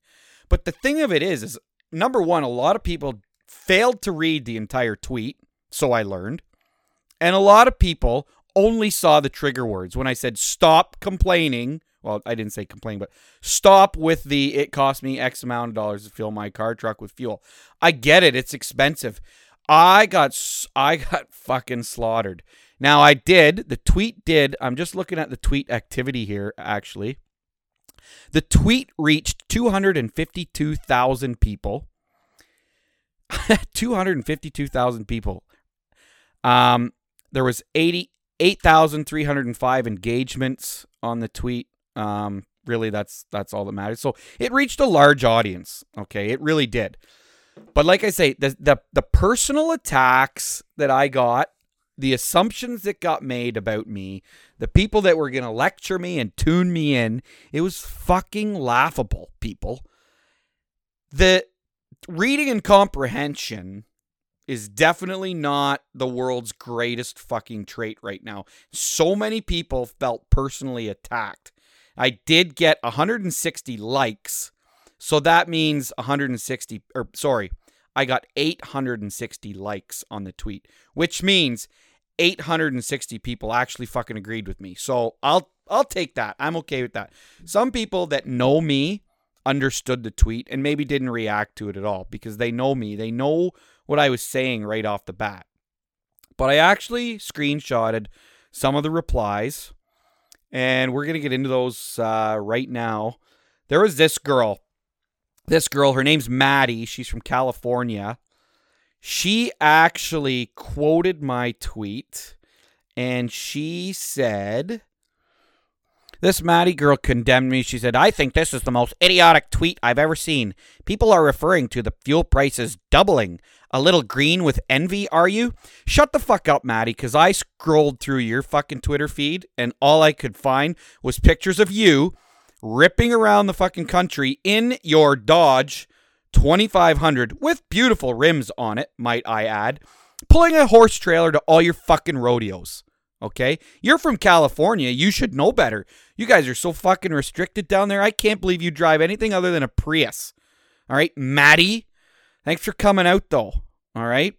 But 0.48 0.64
the 0.64 0.72
thing 0.72 1.00
of 1.00 1.12
it 1.12 1.22
is 1.22 1.42
is 1.42 1.58
number 1.90 2.20
1, 2.22 2.42
a 2.42 2.48
lot 2.48 2.76
of 2.76 2.82
people 2.82 3.20
failed 3.46 4.02
to 4.02 4.12
read 4.12 4.44
the 4.44 4.56
entire 4.56 4.96
tweet, 4.96 5.36
so 5.70 5.92
I 5.92 6.02
learned. 6.02 6.42
And 7.20 7.36
a 7.36 7.40
lot 7.40 7.68
of 7.68 7.78
people 7.78 8.26
only 8.56 8.90
saw 8.90 9.20
the 9.20 9.28
trigger 9.28 9.64
words 9.64 9.96
when 9.96 10.06
I 10.06 10.12
said 10.12 10.38
stop 10.38 10.96
complaining. 11.00 11.80
Well, 12.02 12.20
I 12.26 12.34
didn't 12.34 12.52
say 12.52 12.64
complain, 12.64 12.98
but 12.98 13.10
stop 13.40 13.96
with 13.96 14.24
the 14.24 14.56
it 14.56 14.72
cost 14.72 15.02
me 15.02 15.20
X 15.20 15.42
amount 15.42 15.70
of 15.70 15.74
dollars 15.74 16.04
to 16.04 16.10
fill 16.10 16.32
my 16.32 16.50
car 16.50 16.74
truck 16.74 17.00
with 17.00 17.12
fuel. 17.12 17.42
I 17.80 17.92
get 17.92 18.22
it, 18.22 18.34
it's 18.34 18.54
expensive. 18.54 19.20
I 19.68 20.06
got 20.06 20.38
I 20.74 20.96
got 21.10 21.32
fucking 21.32 21.84
slaughtered. 21.84 22.42
Now 22.82 23.00
I 23.00 23.14
did, 23.14 23.68
the 23.68 23.76
tweet 23.76 24.24
did, 24.24 24.56
I'm 24.60 24.74
just 24.74 24.96
looking 24.96 25.16
at 25.16 25.30
the 25.30 25.36
tweet 25.36 25.70
activity 25.70 26.24
here 26.24 26.52
actually. 26.58 27.18
The 28.32 28.40
tweet 28.40 28.90
reached 28.98 29.48
252,000 29.48 31.40
people. 31.40 31.86
252,000 33.74 35.06
people. 35.06 35.44
Um 36.42 36.92
there 37.30 37.44
was 37.44 37.62
80 37.76 38.10
8,305 38.40 39.86
engagements 39.86 40.84
on 41.04 41.20
the 41.20 41.28
tweet. 41.28 41.68
Um 41.94 42.42
really 42.66 42.90
that's 42.90 43.26
that's 43.30 43.54
all 43.54 43.64
that 43.66 43.72
matters. 43.74 44.00
So 44.00 44.16
it 44.40 44.50
reached 44.52 44.80
a 44.80 44.86
large 44.86 45.22
audience. 45.22 45.84
Okay, 45.96 46.30
it 46.30 46.40
really 46.40 46.66
did. 46.66 46.96
But 47.74 47.86
like 47.86 48.02
I 48.02 48.10
say, 48.10 48.32
the 48.36 48.56
the, 48.58 48.78
the 48.92 49.02
personal 49.02 49.70
attacks 49.70 50.64
that 50.76 50.90
I 50.90 51.06
got 51.06 51.46
the 51.96 52.12
assumptions 52.12 52.82
that 52.82 53.00
got 53.00 53.22
made 53.22 53.56
about 53.56 53.86
me, 53.86 54.22
the 54.58 54.68
people 54.68 55.00
that 55.02 55.16
were 55.16 55.30
going 55.30 55.44
to 55.44 55.50
lecture 55.50 55.98
me 55.98 56.18
and 56.18 56.36
tune 56.36 56.72
me 56.72 56.96
in, 56.96 57.22
it 57.52 57.60
was 57.60 57.80
fucking 57.80 58.54
laughable, 58.54 59.30
people. 59.40 59.84
The 61.10 61.44
reading 62.08 62.48
and 62.48 62.64
comprehension 62.64 63.84
is 64.48 64.68
definitely 64.68 65.34
not 65.34 65.82
the 65.94 66.06
world's 66.06 66.52
greatest 66.52 67.18
fucking 67.18 67.64
trait 67.64 67.98
right 68.02 68.22
now. 68.24 68.44
So 68.72 69.14
many 69.14 69.40
people 69.40 69.86
felt 69.86 70.28
personally 70.30 70.88
attacked. 70.88 71.52
I 71.96 72.18
did 72.26 72.56
get 72.56 72.78
160 72.82 73.76
likes. 73.76 74.50
So 74.98 75.20
that 75.20 75.48
means 75.48 75.92
160 75.96 76.82
or 76.94 77.08
sorry, 77.14 77.50
I 77.94 78.04
got 78.04 78.26
860 78.36 79.54
likes 79.54 80.04
on 80.10 80.24
the 80.24 80.32
tweet, 80.32 80.68
which 80.94 81.22
means 81.22 81.68
860 82.18 83.18
people 83.18 83.52
actually 83.52 83.86
fucking 83.86 84.16
agreed 84.16 84.48
with 84.48 84.60
me. 84.60 84.74
So 84.74 85.16
I'll 85.22 85.50
I'll 85.68 85.84
take 85.84 86.14
that. 86.16 86.36
I'm 86.38 86.56
okay 86.56 86.82
with 86.82 86.92
that. 86.92 87.12
Some 87.44 87.70
people 87.70 88.06
that 88.08 88.26
know 88.26 88.60
me 88.60 89.02
understood 89.46 90.02
the 90.02 90.10
tweet 90.10 90.48
and 90.50 90.62
maybe 90.62 90.84
didn't 90.84 91.10
react 91.10 91.56
to 91.56 91.68
it 91.68 91.76
at 91.76 91.84
all 91.84 92.06
because 92.10 92.36
they 92.36 92.52
know 92.52 92.74
me. 92.74 92.96
They 92.96 93.10
know 93.10 93.52
what 93.86 93.98
I 93.98 94.10
was 94.10 94.22
saying 94.22 94.64
right 94.64 94.84
off 94.84 95.06
the 95.06 95.12
bat. 95.12 95.46
But 96.36 96.50
I 96.50 96.56
actually 96.56 97.18
screenshotted 97.18 98.06
some 98.50 98.74
of 98.74 98.82
the 98.82 98.90
replies 98.90 99.72
and 100.50 100.92
we're 100.92 101.04
going 101.04 101.14
to 101.14 101.20
get 101.20 101.32
into 101.32 101.48
those 101.48 101.98
uh, 101.98 102.36
right 102.40 102.68
now. 102.68 103.16
There 103.68 103.80
was 103.80 103.96
this 103.96 104.18
girl. 104.18 104.61
This 105.46 105.68
girl, 105.68 105.92
her 105.94 106.04
name's 106.04 106.28
Maddie. 106.28 106.84
She's 106.84 107.08
from 107.08 107.20
California. 107.20 108.18
She 109.00 109.50
actually 109.60 110.52
quoted 110.54 111.22
my 111.22 111.52
tweet 111.58 112.36
and 112.96 113.32
she 113.32 113.92
said, 113.92 114.82
This 116.20 116.42
Maddie 116.42 116.74
girl 116.74 116.96
condemned 116.96 117.50
me. 117.50 117.62
She 117.62 117.78
said, 117.78 117.96
I 117.96 118.12
think 118.12 118.32
this 118.32 118.54
is 118.54 118.62
the 118.62 118.70
most 118.70 118.94
idiotic 119.02 119.50
tweet 119.50 119.80
I've 119.82 119.98
ever 119.98 120.14
seen. 120.14 120.54
People 120.84 121.12
are 121.12 121.24
referring 121.24 121.68
to 121.68 121.82
the 121.82 121.94
fuel 122.04 122.22
prices 122.22 122.78
doubling. 122.90 123.40
A 123.72 123.80
little 123.80 124.02
green 124.02 124.44
with 124.44 124.60
envy, 124.68 125.08
are 125.08 125.28
you? 125.28 125.54
Shut 125.86 126.12
the 126.12 126.18
fuck 126.18 126.48
up, 126.48 126.62
Maddie, 126.62 126.92
because 126.92 127.14
I 127.14 127.32
scrolled 127.32 127.98
through 127.98 128.18
your 128.18 128.42
fucking 128.42 128.82
Twitter 128.82 129.08
feed 129.08 129.46
and 129.58 129.72
all 129.80 130.02
I 130.02 130.12
could 130.12 130.36
find 130.36 130.76
was 131.02 131.18
pictures 131.18 131.58
of 131.58 131.70
you 131.70 132.14
ripping 132.62 133.12
around 133.12 133.46
the 133.46 133.54
fucking 133.54 133.86
country 133.86 134.38
in 134.44 134.78
your 134.82 135.16
Dodge 135.16 135.88
2500 136.32 137.40
with 137.40 137.68
beautiful 137.68 138.14
rims 138.14 138.50
on 138.56 138.78
it, 138.78 138.90
might 138.96 139.22
I 139.26 139.44
add, 139.44 139.80
pulling 140.28 140.54
a 140.54 140.68
horse 140.68 140.96
trailer 140.96 141.32
to 141.32 141.40
all 141.40 141.60
your 141.60 141.74
fucking 141.74 142.18
rodeos. 142.18 142.84
Okay? 143.20 143.58
You're 143.82 143.98
from 143.98 144.16
California. 144.16 144.90
You 144.90 145.10
should 145.10 145.34
know 145.34 145.52
better. 145.52 145.86
You 146.16 146.26
guys 146.26 146.48
are 146.48 146.54
so 146.54 146.72
fucking 146.72 147.12
restricted 147.12 147.68
down 147.68 147.88
there. 147.88 148.02
I 148.02 148.10
can't 148.10 148.40
believe 148.40 148.62
you 148.62 148.70
drive 148.70 149.00
anything 149.00 149.32
other 149.32 149.52
than 149.52 149.62
a 149.62 149.68
Prius. 149.68 150.32
All 150.88 150.96
right, 150.96 151.12
Maddie. 151.16 151.86
Thanks 152.44 152.64
for 152.64 152.72
coming 152.72 153.06
out, 153.06 153.30
though. 153.30 153.52
All 153.94 154.06
right. 154.06 154.34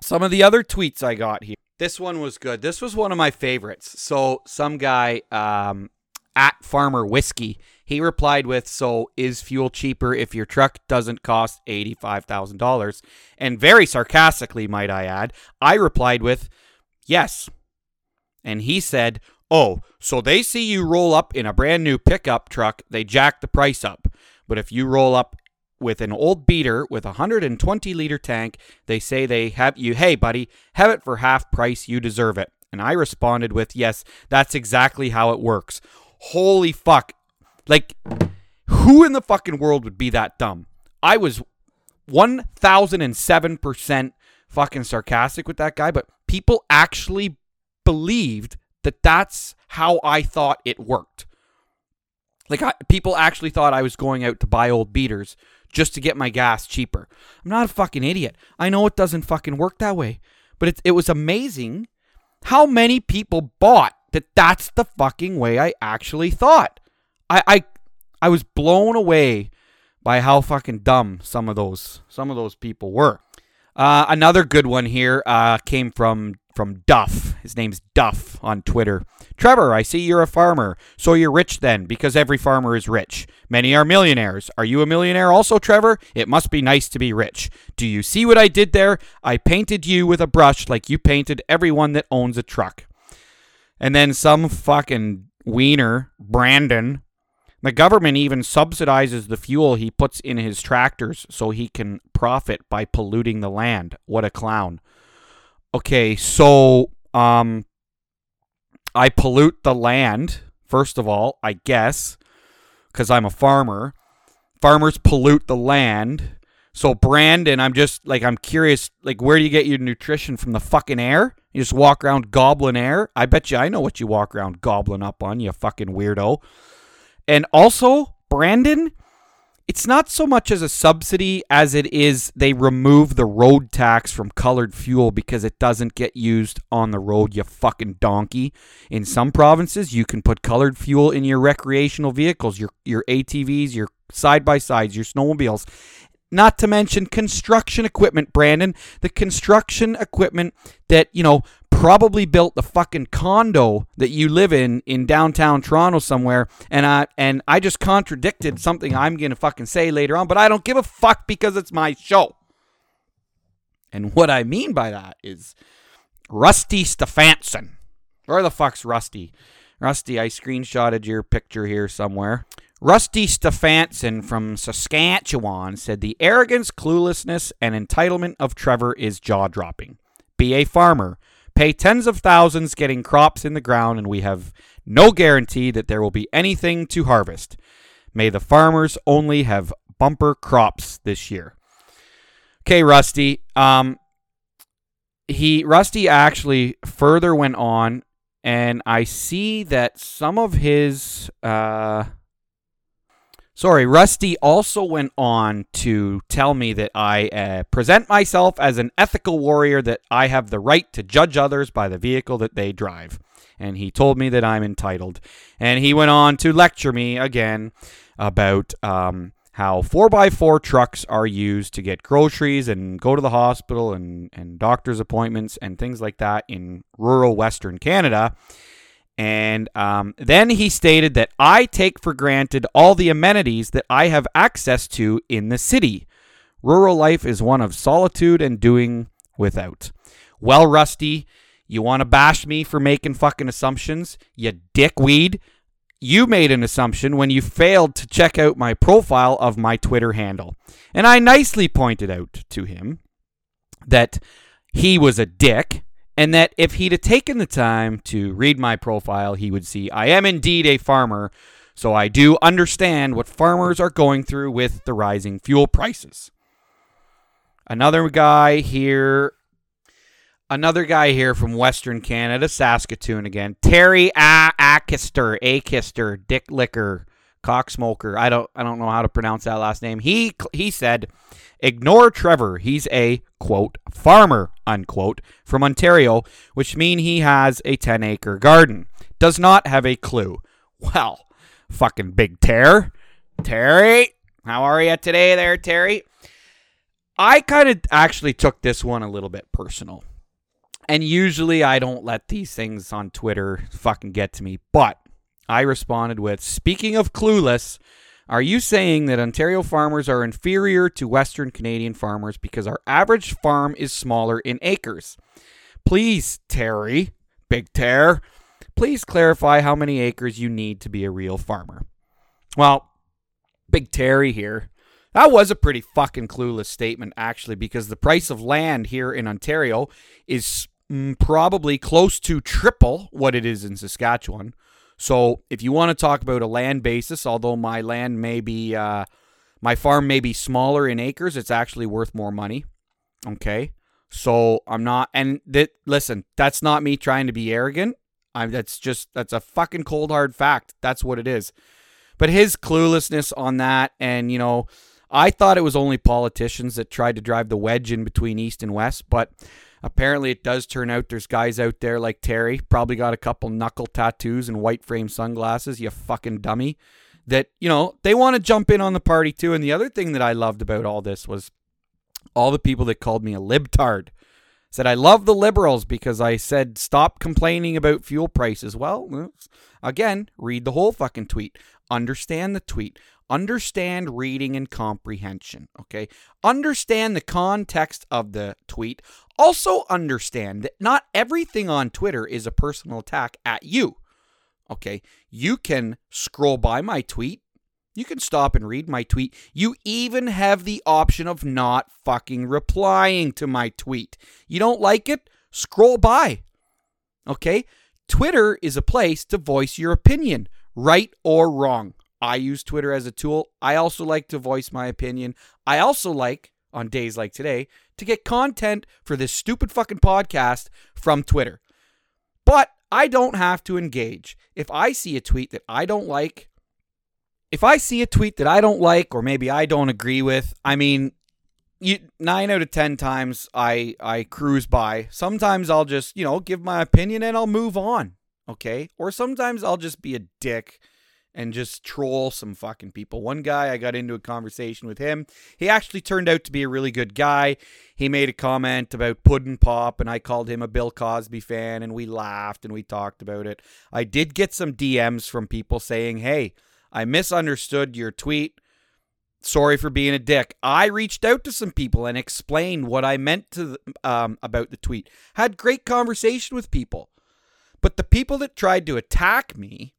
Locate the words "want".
241.82-242.00, 335.72-335.90, 368.14-368.34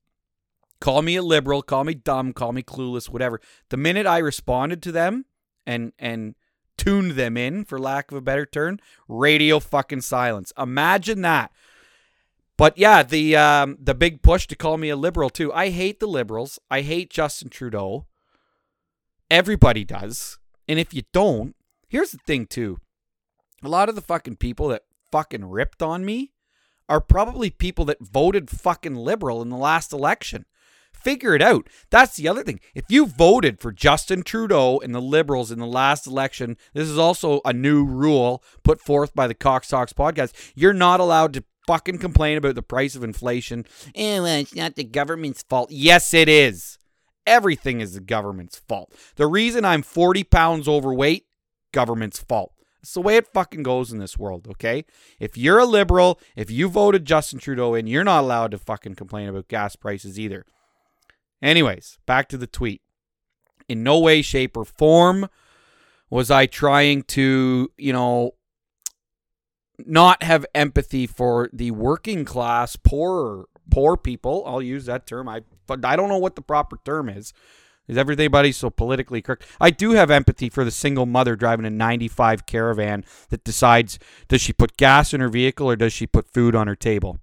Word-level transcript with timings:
call 0.84 1.02
me 1.02 1.16
a 1.16 1.24
liberal, 1.24 1.62
call 1.62 1.86
me 1.86 1.94
dumb, 1.94 2.34
call 2.34 2.52
me 2.52 2.62
clueless, 2.62 3.08
whatever. 3.08 3.40
The 3.70 3.78
minute 3.78 4.06
I 4.06 4.18
responded 4.18 4.84
to 4.84 4.92
them 4.92 5.24
and 5.66 5.94
and 5.98 6.36
tuned 6.78 7.12
them 7.12 7.38
in, 7.38 7.64
for 7.64 7.80
lack 7.80 8.12
of 8.12 8.18
a 8.18 8.22
better 8.22 8.46
term, 8.46 8.80
radio 9.08 9.62
fucking 9.62 10.02
silence. 10.02 10.52
Imagine 10.58 11.22
that. 11.22 11.54
But 12.58 12.78
yeah, 12.78 13.02
the 13.02 13.34
um, 13.38 13.78
the 13.80 13.96
big 13.96 14.22
push 14.22 14.46
to 14.48 14.58
call 14.58 14.78
me 14.78 14.90
a 14.90 14.98
liberal 14.98 15.30
too. 15.30 15.54
I 15.54 15.70
hate 15.70 16.02
the 16.02 16.06
liberals. 16.06 16.60
I 16.70 16.82
hate 16.82 17.10
Justin 17.10 17.50
Trudeau. 17.50 18.08
Everybody 19.32 19.86
does. 19.86 20.38
And 20.68 20.80
if 20.80 20.94
you 20.94 21.04
don't, 21.14 21.56
here's 21.88 22.12
the 22.12 22.20
thing 22.28 22.46
too. 22.46 22.80
A 23.64 23.70
lot 23.70 23.88
of 23.88 23.96
the 23.96 24.02
fucking 24.02 24.36
people 24.36 24.68
that 24.68 24.84
fucking 25.14 25.46
ripped 25.46 25.82
on 25.82 26.04
me 26.04 26.34
are 26.90 27.00
probably 27.00 27.50
people 27.50 27.86
that 27.86 28.02
voted 28.02 28.50
fucking 28.50 28.96
liberal 28.96 29.42
in 29.42 29.48
the 29.48 29.56
last 29.56 29.94
election. 29.94 30.46
Figure 31.04 31.36
it 31.36 31.41
out. 31.41 31.68
That's 31.89 32.16
the 32.16 32.28
other 32.28 32.43
thing. 32.43 32.60
If 32.74 32.86
you 32.89 33.06
voted 33.06 33.60
for 33.60 33.72
Justin 33.72 34.24
Trudeau 34.24 34.80
and 34.80 34.95
the 34.95 35.01
Liberals 35.01 35.51
in 35.51 35.60
the 35.60 35.68
last 35.68 36.08
election, 36.08 36.58
this 36.74 36.88
is 36.88 36.97
also 36.97 37.41
a 37.43 37.51
new 37.51 37.84
rule 37.84 38.43
put 38.64 38.80
forth 38.80 39.14
by 39.14 39.28
the 39.28 39.34
Cox 39.34 39.68
Talks 39.68 39.93
podcast. 39.93 40.34
You're 40.56 40.74
not 40.74 40.99
allowed 40.99 41.34
to 41.34 41.43
fucking 41.68 41.97
complain 41.97 42.38
about 42.38 42.56
the 42.56 42.62
price 42.62 42.95
of 42.95 43.04
inflation. 43.04 43.66
Eh, 43.95 44.20
well, 44.20 44.39
it's 44.39 44.56
not 44.56 44.76
the 44.76 44.84
government's 44.84 45.43
fault. 45.43 45.72
Yes, 45.72 46.14
it 46.14 46.30
is. 46.30 46.78
Everything 47.26 47.82
is 47.82 47.93
the 47.93 48.01
government's 48.01 48.60
fault. 48.60 48.93
The 49.16 49.28
reason 49.28 49.66
I'm 49.66 49.82
40 49.82 50.24
pounds 50.26 50.68
overweight, 50.68 51.26
government's 51.72 52.20
fault. 52.20 52.54
It's 52.82 52.93
the 52.93 53.01
way 53.01 53.16
it 53.16 53.34
fucking 53.34 53.64
goes 53.64 53.93
in 53.93 53.99
this 53.99 54.18
world, 54.18 54.45
okay? 54.49 54.84
If 55.18 55.38
you're 55.38 55.60
a 55.60 55.66
liberal, 55.66 56.20
if 56.36 56.51
you 56.51 56.68
voted 56.68 57.06
Justin 57.06 57.39
Trudeau 57.39 57.74
in, 57.76 57.88
you're 57.88 58.04
not 58.04 58.22
allowed 58.22 58.51
to 58.51 58.58
fucking 58.58 58.95
complain 58.95 59.30
about 59.30 59.47
gas 59.47 59.78
prices 59.78 60.20
either. 60.20 60.45
Anyways, 61.44 62.00
back 62.06 62.30
to 62.30 62.38
the 62.38 62.48
tweet. 62.48 62.82
In 63.68 63.84
no 63.84 64.00
way, 64.00 64.22
shape, 64.22 64.56
or 64.56 64.66
form 64.66 65.28
was 66.10 66.32
I 66.32 66.46
trying 66.46 67.04
to, 67.04 67.70
you 67.78 67.94
know, 67.94 68.32
not 69.78 70.24
have 70.24 70.46
empathy 70.56 71.06
for 71.06 71.50
the 71.52 71.72
working 71.72 72.24
class 72.24 72.76
poor 72.76 73.46
poor 73.70 73.98
people. 73.98 74.44
I'll 74.46 74.62
use 74.62 74.86
that 74.86 75.06
term. 75.06 75.28
I 75.28 75.41
I 75.70 75.96
don't 75.96 76.10
know 76.10 76.18
what 76.18 76.36
the 76.36 76.41
proper 76.41 76.78
term 76.86 77.10
is. 77.10 77.34
Is 77.88 77.98
everybody 77.98 78.54
so 78.54 78.70
politically 78.70 79.22
correct? 79.22 79.46
I 79.60 79.70
do 79.70 79.91
have 79.91 80.10
empathy 80.10 80.50
for 80.50 80.64
the 80.64 80.72
single 80.72 81.06
mother 81.06 81.36
driving 81.36 81.66
a 81.66 81.70
95 81.70 82.46
caravan 82.46 83.04
that 83.30 83.44
decides 83.44 84.00
does 84.30 84.39
she 84.39 84.54
put 84.54 84.78
gas 84.78 85.14
in 85.14 85.20
her 85.20 85.28
vehicle 85.28 85.70
or 85.70 85.76
does 85.76 85.91
she 85.91 86.08
put 86.08 86.32
food 86.34 86.56
on 86.56 86.68
her 86.68 86.76
table? 86.76 87.20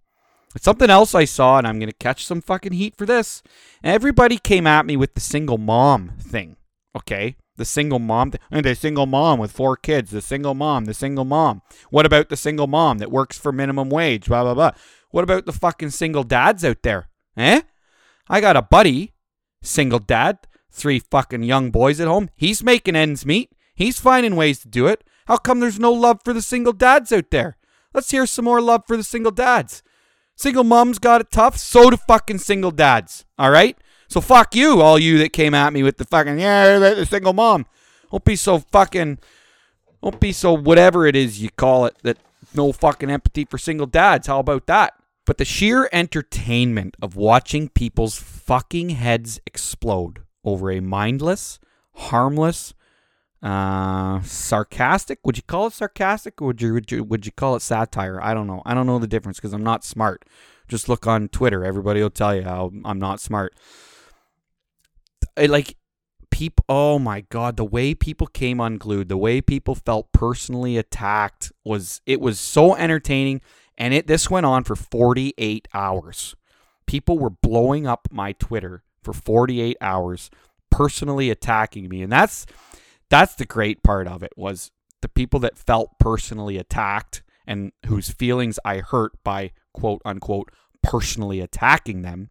Something 0.56 0.90
else 0.90 1.14
I 1.14 1.24
saw, 1.24 1.58
and 1.58 1.66
I'm 1.66 1.78
going 1.78 1.90
to 1.90 1.96
catch 1.96 2.24
some 2.24 2.40
fucking 2.40 2.72
heat 2.72 2.96
for 2.96 3.06
this. 3.06 3.42
Everybody 3.84 4.38
came 4.38 4.66
at 4.66 4.86
me 4.86 4.96
with 4.96 5.14
the 5.14 5.20
single 5.20 5.58
mom 5.58 6.12
thing. 6.18 6.56
Okay 6.96 7.36
the 7.60 7.64
single 7.66 7.98
mom, 7.98 8.30
thing 8.30 8.40
and 8.50 8.64
the 8.64 8.74
single 8.74 9.04
mom 9.04 9.38
with 9.38 9.52
four 9.52 9.76
kids, 9.76 10.10
the 10.10 10.22
single 10.22 10.54
mom, 10.54 10.86
the 10.86 10.94
single 10.94 11.26
mom. 11.26 11.60
What 11.90 12.06
about 12.06 12.30
the 12.30 12.36
single 12.36 12.66
mom 12.66 12.98
that 12.98 13.12
works 13.12 13.38
for 13.38 13.52
minimum 13.52 13.90
wage? 13.90 14.26
Blah 14.26 14.42
blah 14.42 14.54
blah. 14.54 14.70
What 15.10 15.24
about 15.24 15.44
the 15.44 15.52
fucking 15.52 15.90
single 15.90 16.24
dads 16.24 16.64
out 16.64 16.82
there? 16.82 17.10
Eh? 17.36 17.60
I 18.28 18.40
got 18.40 18.56
a 18.56 18.62
buddy, 18.62 19.12
single 19.62 19.98
dad, 19.98 20.38
three 20.70 21.00
fucking 21.00 21.42
young 21.42 21.70
boys 21.70 22.00
at 22.00 22.08
home. 22.08 22.30
He's 22.34 22.64
making 22.64 22.96
ends 22.96 23.26
meet. 23.26 23.52
He's 23.74 24.00
finding 24.00 24.36
ways 24.36 24.60
to 24.60 24.68
do 24.68 24.86
it. 24.86 25.04
How 25.26 25.36
come 25.36 25.60
there's 25.60 25.78
no 25.78 25.92
love 25.92 26.20
for 26.24 26.32
the 26.32 26.42
single 26.42 26.72
dads 26.72 27.12
out 27.12 27.30
there? 27.30 27.58
Let's 27.92 28.10
hear 28.10 28.24
some 28.24 28.46
more 28.46 28.62
love 28.62 28.84
for 28.86 28.96
the 28.96 29.04
single 29.04 29.32
dads. 29.32 29.82
Single 30.40 30.64
moms 30.64 30.98
got 30.98 31.20
it 31.20 31.30
tough, 31.30 31.58
so 31.58 31.90
do 31.90 31.98
fucking 31.98 32.38
single 32.38 32.70
dads. 32.70 33.26
All 33.38 33.50
right? 33.50 33.76
So 34.08 34.22
fuck 34.22 34.54
you, 34.54 34.80
all 34.80 34.98
you 34.98 35.18
that 35.18 35.34
came 35.34 35.52
at 35.52 35.70
me 35.74 35.82
with 35.82 35.98
the 35.98 36.06
fucking 36.06 36.38
yeah, 36.38 36.78
the 36.78 37.04
single 37.04 37.34
mom. 37.34 37.66
Don't 38.10 38.24
be 38.24 38.36
so 38.36 38.60
fucking. 38.60 39.18
Don't 40.02 40.18
be 40.18 40.32
so 40.32 40.54
whatever 40.54 41.04
it 41.04 41.14
is 41.14 41.42
you 41.42 41.50
call 41.50 41.84
it 41.84 41.94
that 42.04 42.16
no 42.54 42.72
fucking 42.72 43.10
empathy 43.10 43.44
for 43.44 43.58
single 43.58 43.86
dads. 43.86 44.28
How 44.28 44.38
about 44.38 44.66
that? 44.66 44.94
But 45.26 45.36
the 45.36 45.44
sheer 45.44 45.90
entertainment 45.92 46.96
of 47.02 47.16
watching 47.16 47.68
people's 47.68 48.16
fucking 48.16 48.90
heads 48.90 49.40
explode 49.44 50.22
over 50.42 50.70
a 50.70 50.80
mindless, 50.80 51.58
harmless, 51.96 52.72
uh, 53.42 54.20
sarcastic. 54.22 55.18
Would 55.24 55.36
you 55.36 55.42
call 55.42 55.68
it 55.68 55.72
sarcastic, 55.72 56.40
or 56.40 56.48
would 56.48 56.62
you, 56.62 56.74
would 56.74 56.92
you 56.92 57.04
would 57.04 57.26
you 57.26 57.32
call 57.32 57.56
it 57.56 57.62
satire? 57.62 58.22
I 58.22 58.34
don't 58.34 58.46
know. 58.46 58.62
I 58.66 58.74
don't 58.74 58.86
know 58.86 58.98
the 58.98 59.06
difference 59.06 59.38
because 59.38 59.52
I'm 59.52 59.64
not 59.64 59.84
smart. 59.84 60.24
Just 60.68 60.88
look 60.88 61.06
on 61.06 61.28
Twitter. 61.28 61.64
Everybody 61.64 62.02
will 62.02 62.10
tell 62.10 62.34
you 62.34 62.42
how 62.42 62.70
I'm 62.84 62.98
not 62.98 63.20
smart. 63.20 63.54
I, 65.36 65.46
like 65.46 65.76
people 66.30 66.64
oh 66.68 66.98
my 66.98 67.22
god 67.22 67.56
the 67.56 67.64
way 67.64 67.94
people 67.94 68.26
came 68.26 68.60
unglued 68.60 69.08
the 69.08 69.16
way 69.16 69.40
people 69.40 69.74
felt 69.74 70.10
personally 70.12 70.76
attacked 70.76 71.52
was 71.64 72.00
it 72.06 72.20
was 72.20 72.38
so 72.38 72.74
entertaining 72.76 73.40
and 73.76 73.92
it 73.92 74.06
this 74.06 74.30
went 74.30 74.46
on 74.46 74.62
for 74.62 74.76
48 74.76 75.68
hours 75.74 76.36
people 76.86 77.18
were 77.18 77.30
blowing 77.30 77.86
up 77.86 78.08
my 78.12 78.32
twitter 78.32 78.84
for 79.02 79.12
48 79.12 79.76
hours 79.80 80.30
personally 80.70 81.30
attacking 81.30 81.88
me 81.88 82.00
and 82.00 82.12
that's 82.12 82.46
that's 83.10 83.34
the 83.34 83.44
great 83.44 83.82
part 83.82 84.06
of 84.06 84.22
it 84.22 84.32
was 84.36 84.70
the 85.02 85.08
people 85.08 85.40
that 85.40 85.58
felt 85.58 85.98
personally 85.98 86.56
attacked 86.56 87.22
and 87.46 87.72
whose 87.86 88.10
feelings 88.10 88.58
i 88.64 88.78
hurt 88.78 89.12
by 89.24 89.50
quote 89.74 90.00
unquote 90.04 90.50
personally 90.82 91.40
attacking 91.40 92.02
them 92.02 92.30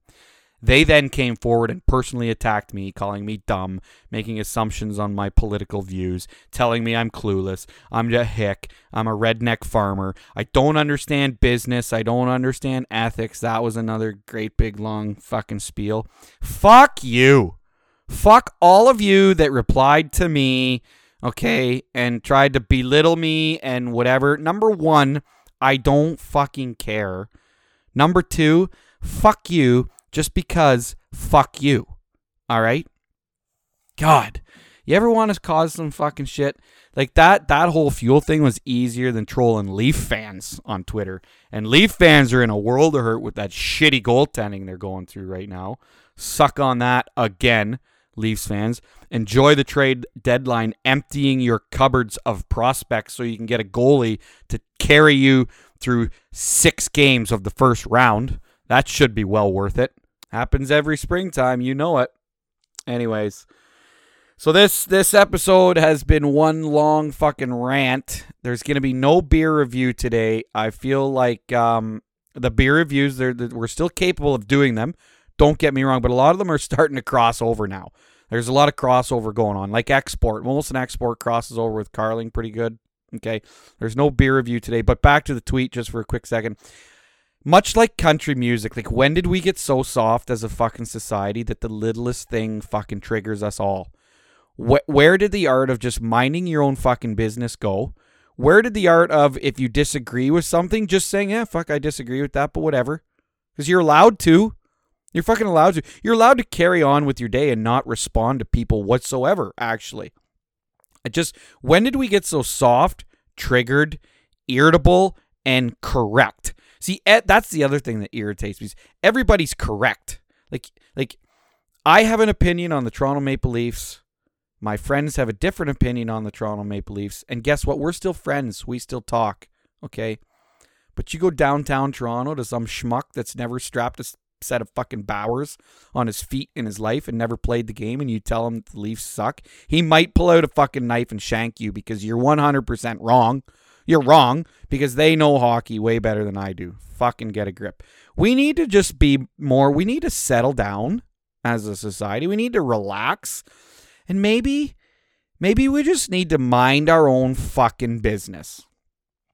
they 0.62 0.84
then 0.84 1.10
came 1.10 1.36
forward 1.36 1.72
and 1.72 1.86
personally 1.86 2.30
attacked 2.30 2.74
me, 2.74 2.92
calling 2.92 3.26
me 3.26 3.44
dumb, 3.48 3.82
making 4.12 4.40
assumptions 4.40 5.00
on 5.00 5.16
my 5.16 5.30
political 5.30 5.82
views, 5.82 6.28
telling 6.52 6.84
me 6.84 6.96
I'm 6.96 7.10
clueless, 7.10 7.66
I'm 7.92 8.14
a 8.14 8.26
hick, 8.26 8.72
I'm 8.92 9.08
a 9.08 9.18
redneck 9.18 9.64
farmer, 9.64 10.16
I 10.36 10.44
don't 10.44 10.78
understand 10.78 11.40
business, 11.40 11.94
I 11.94 12.04
don't 12.04 12.28
understand 12.28 12.88
ethics. 12.92 13.40
That 13.40 13.64
was 13.64 13.78
another 13.78 14.20
great 14.28 14.58
big 14.58 14.80
long 14.80 15.16
fucking 15.16 15.60
spiel. 15.60 16.08
Fuck 16.42 17.04
you. 17.04 17.59
Fuck 18.10 18.56
all 18.60 18.90
of 18.90 19.00
you 19.00 19.34
that 19.36 19.52
replied 19.52 20.12
to 20.14 20.28
me, 20.28 20.82
okay, 21.24 21.84
and 21.94 22.24
tried 22.24 22.52
to 22.54 22.60
belittle 22.60 23.16
me 23.16 23.60
and 23.60 23.94
whatever. 23.94 24.36
Number 24.36 24.70
one, 24.70 25.22
I 25.62 25.78
don't 25.78 26.20
fucking 26.20 26.76
care. 26.76 27.30
Number 27.96 28.22
two, 28.22 28.70
fuck 29.02 29.50
you 29.50 29.90
just 30.12 30.34
because 30.34 30.96
fuck 31.14 31.62
you. 31.62 31.86
All 32.50 32.62
right? 32.62 32.88
God, 33.96 34.42
you 34.86 34.96
ever 34.96 35.10
want 35.10 35.34
to 35.34 35.40
cause 35.40 35.74
some 35.74 35.92
fucking 35.92 36.26
shit? 36.26 36.58
Like 36.96 37.14
that 37.14 37.48
that 37.48 37.70
whole 37.70 37.92
fuel 37.92 38.22
thing 38.22 38.42
was 38.42 38.60
easier 38.66 39.12
than 39.12 39.26
trolling 39.26 39.76
Leaf 39.76 39.96
fans 39.96 40.60
on 40.66 40.84
Twitter. 40.84 41.22
And 41.52 41.68
Leaf 41.68 41.92
fans 41.92 42.34
are 42.34 42.42
in 42.42 42.50
a 42.50 42.58
world 42.58 42.96
of 42.96 43.04
hurt 43.04 43.20
with 43.20 43.36
that 43.36 43.52
shitty 43.52 44.02
goaltending 44.02 44.66
they're 44.66 44.78
going 44.78 45.06
through 45.06 45.28
right 45.28 45.48
now. 45.48 45.78
Suck 46.16 46.60
on 46.60 46.80
that 46.80 47.08
again, 47.16 47.80
Leafs 48.20 48.48
fans. 48.48 48.82
Enjoy 49.10 49.56
the 49.56 49.64
trade 49.64 50.06
deadline 50.22 50.74
emptying 50.86 51.40
your 51.40 51.64
cupboards 51.72 52.18
of 52.26 52.48
prospects 52.50 53.14
so 53.14 53.24
you 53.24 53.38
can 53.38 53.46
get 53.46 53.60
a 53.60 53.64
goalie 53.64 54.20
to 54.50 54.60
carry 54.78 55.16
you 55.16 55.48
through 55.80 56.10
6 56.32 56.88
games 56.90 57.32
of 57.32 57.44
the 57.44 57.50
first 57.50 57.86
round. 57.86 58.40
That 58.68 58.88
should 58.88 59.16
be 59.16 59.24
well 59.24 59.52
worth 59.52 59.78
it. 59.78 59.94
Happens 60.32 60.70
every 60.70 60.98
springtime, 60.98 61.62
you 61.62 61.74
know 61.74 61.98
it. 61.98 62.12
Anyways, 62.86 63.48
so 64.38 64.52
this 64.52 64.86
this 64.86 65.14
episode 65.14 65.78
has 65.78 66.04
been 66.04 66.34
one 66.34 66.64
long 66.64 67.12
fucking 67.12 67.54
rant. 67.54 68.26
There's 68.42 68.64
gonna 68.64 68.80
be 68.80 68.94
no 68.94 69.22
beer 69.22 69.60
review 69.60 69.92
today. 69.92 70.44
I 70.56 70.70
feel 70.70 71.12
like 71.12 71.52
um, 71.52 72.04
the 72.34 72.50
beer 72.50 72.76
reviews, 72.76 73.18
they're, 73.18 73.34
they're, 73.34 73.50
we're 73.50 73.68
still 73.68 73.90
capable 73.90 74.34
of 74.34 74.48
doing 74.48 74.76
them. 74.76 74.96
Don't 75.40 75.58
get 75.58 75.74
me 75.74 75.82
wrong, 75.82 76.02
but 76.02 76.12
a 76.12 76.14
lot 76.14 76.32
of 76.32 76.38
them 76.38 76.52
are 76.52 76.58
starting 76.60 76.98
to 76.98 77.02
cross 77.02 77.42
over 77.42 77.68
now. 77.68 77.90
There's 78.30 78.48
a 78.48 78.54
lot 78.54 78.70
of 78.70 78.76
crossover 78.76 79.34
going 79.34 79.58
on, 79.58 79.72
like 79.72 79.90
export. 79.90 80.44
Molson 80.44 80.80
export 80.80 81.20
crosses 81.20 81.58
over 81.58 81.74
with 81.74 81.92
Carling 81.92 82.30
pretty 82.30 82.52
good. 82.52 82.78
Okay, 83.16 83.42
there's 83.80 83.96
no 83.96 84.12
beer 84.12 84.38
review 84.38 84.60
today, 84.60 84.84
but 84.84 85.02
back 85.02 85.26
to 85.26 85.34
the 85.34 85.42
tweet 85.42 85.72
just 85.72 85.90
for 85.90 86.00
a 86.00 86.06
quick 86.06 86.28
second 86.28 86.58
much 87.44 87.76
like 87.76 87.98
country 87.98 88.36
music, 88.36 88.76
like 88.76 88.92
when 88.92 89.14
did 89.14 89.28
we 89.28 89.40
get 89.40 89.58
so 89.58 89.84
soft 89.84 90.30
as 90.30 90.44
a 90.44 90.50
fucking 90.50 90.86
society 90.86 91.44
that 91.44 91.62
the 91.62 91.70
littlest 91.70 92.30
thing 92.30 92.62
fucking 92.62 93.02
triggers 93.02 93.42
us 93.42 93.60
all? 93.60 93.92
Wh- 94.58 94.88
where 94.88 95.18
did 95.18 95.32
the 95.32 95.48
art 95.48 95.70
of 95.70 95.80
just 95.80 96.02
minding 96.02 96.48
your 96.48 96.62
own 96.62 96.76
fucking 96.76 97.16
business 97.16 97.56
go? 97.56 97.94
Where 98.36 98.62
did 98.62 98.74
the 98.74 98.88
art 98.88 99.12
of 99.12 99.38
if 99.42 99.60
you 99.60 99.68
disagree 99.68 100.32
with 100.32 100.46
something, 100.46 100.88
just 100.88 101.08
saying, 101.08 101.30
yeah, 101.30 101.46
fuck, 101.46 101.70
I 101.70 101.80
disagree 101.80 102.22
with 102.22 102.34
that, 102.34 102.54
but 102.54 102.62
whatever? 102.62 103.04
Because 103.52 103.68
you're 103.68 103.82
allowed 103.82 104.20
to. 104.20 104.54
You're 105.14 105.24
fucking 105.24 105.48
allowed 105.48 105.76
to. 105.76 105.82
You're 106.04 106.14
allowed 106.14 106.38
to 106.38 106.44
carry 106.44 106.84
on 106.84 107.06
with 107.06 107.20
your 107.20 107.30
day 107.30 107.50
and 107.50 107.64
not 107.64 107.88
respond 107.88 108.40
to 108.40 108.46
people 108.46 108.84
whatsoever, 108.84 109.54
actually. 109.58 110.12
I 111.06 111.10
just, 111.10 111.38
when 111.62 111.84
did 111.84 111.96
we 111.96 112.08
get 112.08 112.26
so 112.26 112.42
soft, 112.42 113.06
triggered, 113.36 113.98
irritable, 114.48 115.18
and 115.46 115.80
correct? 115.82 116.54
See, 116.80 117.02
that's 117.06 117.50
the 117.50 117.64
other 117.64 117.80
thing 117.80 118.00
that 118.00 118.16
irritates 118.16 118.62
me. 118.62 118.70
everybody's 119.04 119.54
correct. 119.54 120.22
Like, 120.52 120.72
like 120.96 121.18
I 121.86 122.04
have 122.04 122.20
an 122.20 122.30
opinion 122.30 122.72
on 122.72 122.84
the 122.84 122.92
Toronto 122.92 123.20
Maple 123.20 123.52
Leafs. 123.52 124.02
My 124.62 124.78
friends 124.78 125.16
have 125.16 125.30
a 125.30 125.34
different 125.34 125.72
opinion 125.72 126.10
on 126.10 126.24
the 126.24 126.32
Toronto 126.32 126.64
Maple 126.64 126.96
Leafs. 126.96 127.24
And 127.28 127.44
guess 127.44 127.66
what? 127.66 127.80
We're 127.80 127.94
still 127.94 128.14
friends. 128.14 128.68
We 128.68 128.80
still 128.80 129.02
talk. 129.02 129.48
Okay. 129.84 130.20
But 130.96 131.14
you 131.14 131.20
go 131.20 131.32
downtown 131.32 131.92
Toronto 131.94 132.36
to 132.36 132.44
some 132.44 132.66
schmuck 132.66 133.14
that's 133.14 133.36
never 133.36 133.60
strapped 133.60 134.00
a 134.02 134.04
set 134.44 134.62
of 134.62 134.70
fucking 134.70 135.04
Bauers 135.04 135.58
on 135.94 136.08
his 136.08 136.22
feet 136.22 136.50
in 136.56 136.66
his 136.66 136.80
life 136.80 137.08
and 137.08 137.18
never 137.18 137.38
played 137.38 137.68
the 137.68 137.74
game, 137.74 138.02
and 138.02 138.10
you 138.10 138.20
tell 138.20 138.48
him 138.48 138.64
the 138.72 138.80
Leafs 138.80 139.04
suck. 139.04 139.42
He 139.68 139.82
might 139.82 140.14
pull 140.14 140.30
out 140.30 140.44
a 140.44 140.48
fucking 140.48 140.88
knife 140.88 141.12
and 141.12 141.22
shank 141.22 141.60
you 141.60 141.72
because 141.72 142.06
you're 142.06 142.18
100% 142.18 142.98
wrong. 143.00 143.44
You're 143.86 144.02
wrong 144.02 144.46
because 144.70 144.96
they 144.96 145.16
know 145.16 145.40
hockey 145.40 145.80
way 145.80 146.00
better 146.00 146.24
than 146.24 146.38
I 146.38 146.54
do. 146.54 146.76
Fucking 146.96 147.30
get 147.30 147.48
a 147.48 147.52
grip. 147.52 147.82
We 148.16 148.36
need 148.36 148.56
to 148.58 148.68
just 148.68 149.00
be 149.00 149.28
more, 149.38 149.72
we 149.72 149.86
need 149.86 150.02
to 150.04 150.10
settle 150.10 150.54
down 150.54 151.02
as 151.44 151.66
a 151.66 151.76
society. 151.76 152.28
We 152.28 152.36
need 152.36 152.54
to 152.54 152.62
relax. 152.62 153.44
And 154.08 154.22
maybe, 154.22 154.76
maybe 155.40 155.68
we 155.68 155.84
just 155.84 156.12
need 156.12 156.30
to 156.30 156.38
mind 156.38 156.90
our 156.90 157.08
own 157.08 157.34
fucking 157.36 158.00
business. 158.00 158.68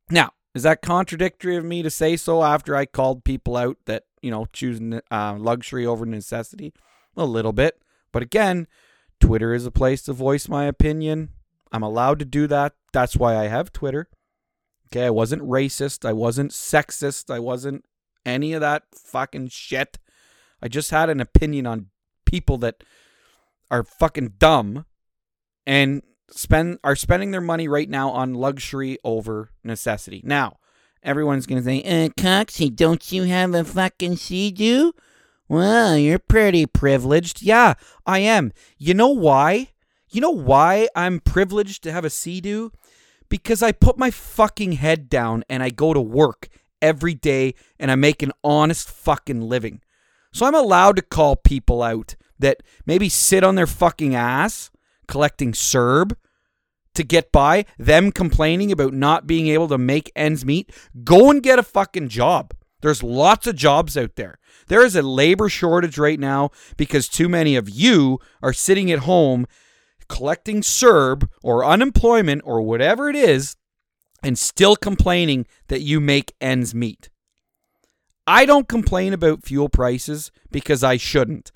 Now, 0.10 0.32
is 0.53 0.64
that 0.64 0.82
contradictory 0.82 1.58
of 1.58 1.66
me 1.66 1.84
to 1.84 1.89
say 1.89 2.16
so 2.16 2.43
after 2.43 2.76
I 2.76 2.86
called 2.86 3.26
people 3.26 3.58
out 3.58 3.78
that, 3.88 4.03
you 4.26 4.32
know, 4.32 4.47
choosing 4.51 4.99
uh, 5.11 5.36
luxury 5.38 5.86
over 5.86 6.05
necessity? 6.05 6.73
A 7.15 7.26
little 7.26 7.53
bit. 7.53 7.80
But 8.11 8.23
again, 8.23 8.67
Twitter 9.19 9.53
is 9.53 9.65
a 9.65 9.71
place 9.71 10.01
to 10.03 10.13
voice 10.13 10.49
my 10.49 10.65
opinion. 10.65 11.30
I'm 11.71 11.84
allowed 11.84 12.17
to 12.19 12.26
do 12.26 12.47
that. 12.47 12.73
That's 12.91 13.15
why 13.15 13.38
I 13.38 13.47
have 13.47 13.71
Twitter. 13.71 14.09
Okay, 14.88 15.05
I 15.05 15.11
wasn't 15.11 15.43
racist. 15.43 16.05
I 16.05 16.13
wasn't 16.13 16.51
sexist. 16.51 17.34
I 17.34 17.39
wasn't 17.39 17.86
any 18.26 18.53
of 18.53 18.61
that 18.61 18.84
fucking 18.93 19.49
shit. 19.49 19.99
I 20.61 20.67
just 20.67 20.89
had 20.89 21.09
an 21.09 21.21
opinion 21.21 21.67
on 21.67 21.88
people 22.26 22.57
that 22.57 22.84
are 23.69 23.84
fucking 23.84 24.34
dumb 24.39 24.86
and 25.67 26.01
spend 26.32 26.80
are 26.84 26.95
spending 26.95 27.32
their 27.32 27.41
money 27.41 27.67
right 27.67 27.89
now 27.89 28.09
on 28.09 28.34
luxury 28.34 28.97
over 29.03 29.51
necessity. 29.63 30.21
Now, 30.23 30.57
everyone's 31.06 31.45
gonna 31.45 31.64
say, 31.64 31.82
uh, 31.84 32.10
Coxie, 32.20 32.76
don't 32.76 33.12
you 33.12 33.24
have 33.24 33.53
a 33.53 33.64
fucking 33.64 34.18
Sea-Doo? 34.18 34.93
Well, 35.47 35.97
you're 35.97 36.20
pretty 36.20 36.66
privileged. 36.66 37.41
Yeah, 37.41 37.76
I 38.06 38.20
am. 38.20 38.51
You 38.78 38.93
know 38.93 39.10
why? 39.10 39.70
You 40.10 40.22
know 40.22 40.32
why 40.32 40.89
I'm 40.95 41.20
privileged 41.20 41.84
to 41.84 41.91
have 41.91 42.03
a 42.03 42.10
Sea-Doo? 42.10 42.72
because 43.30 43.62
I 43.64 43.72
put 43.72 43.97
my 43.97 44.12
fucking 44.12 44.74
head 44.74 45.10
down 45.10 45.43
and 45.49 45.64
I 45.64 45.70
go 45.70 45.93
to 45.93 46.01
work 46.01 46.49
every 46.82 47.14
day 47.14 47.56
and 47.80 47.91
I 47.91 47.95
make 47.95 48.22
an 48.22 48.32
honest 48.43 48.89
fucking 48.89 49.41
living. 49.41 49.82
So 50.34 50.45
I'm 50.45 50.56
allowed 50.56 50.97
to 50.97 51.01
call 51.01 51.36
people 51.36 51.82
out 51.82 52.16
that 52.39 52.62
maybe 52.86 53.10
sit 53.10 53.43
on 53.43 53.56
their 53.56 53.68
fucking 53.68 54.16
ass 54.16 54.70
collecting 55.08 55.53
CERB 55.53 56.16
to 56.96 57.04
get 57.04 57.32
by, 57.32 57.66
them 57.78 58.12
complaining 58.12 58.72
about 58.72 58.93
not 58.93 59.28
being 59.28 59.48
able 59.48 59.68
to 59.70 59.78
make 59.78 60.12
ends 60.16 60.46
meet. 60.46 60.72
Go 61.04 61.30
and 61.30 61.43
get 61.43 61.60
a 61.60 61.64
fucking 61.64 62.10
job. 62.10 62.54
There's 62.82 63.04
lots 63.04 63.48
of 63.48 63.56
jobs 63.56 63.98
out 63.98 64.16
there. 64.16 64.38
There 64.68 64.84
is 64.84 64.96
a 64.96 65.02
labor 65.02 65.50
shortage 65.50 65.98
right 65.98 66.20
now 66.20 66.52
because 66.78 67.08
too 67.08 67.30
many 67.30 67.56
of 67.56 67.70
you 67.70 68.20
are 68.41 68.54
sitting 68.54 68.91
at 68.91 69.00
home 69.00 69.48
collecting 70.08 70.62
CERB 70.62 71.30
or 71.41 71.66
unemployment 71.66 72.41
or 72.46 72.62
whatever 72.62 73.10
it 73.10 73.16
is 73.16 73.56
and 74.24 74.38
still 74.38 74.76
complaining 74.76 75.46
that 75.68 75.82
you 75.82 76.00
make 76.00 76.34
ends 76.41 76.74
meet. 76.74 77.10
I 78.28 78.46
don't 78.46 78.68
complain 78.68 79.14
about 79.14 79.43
fuel 79.43 79.70
prices 79.70 80.32
because 80.52 80.84
I 80.84 80.98
shouldn't. 80.98 81.52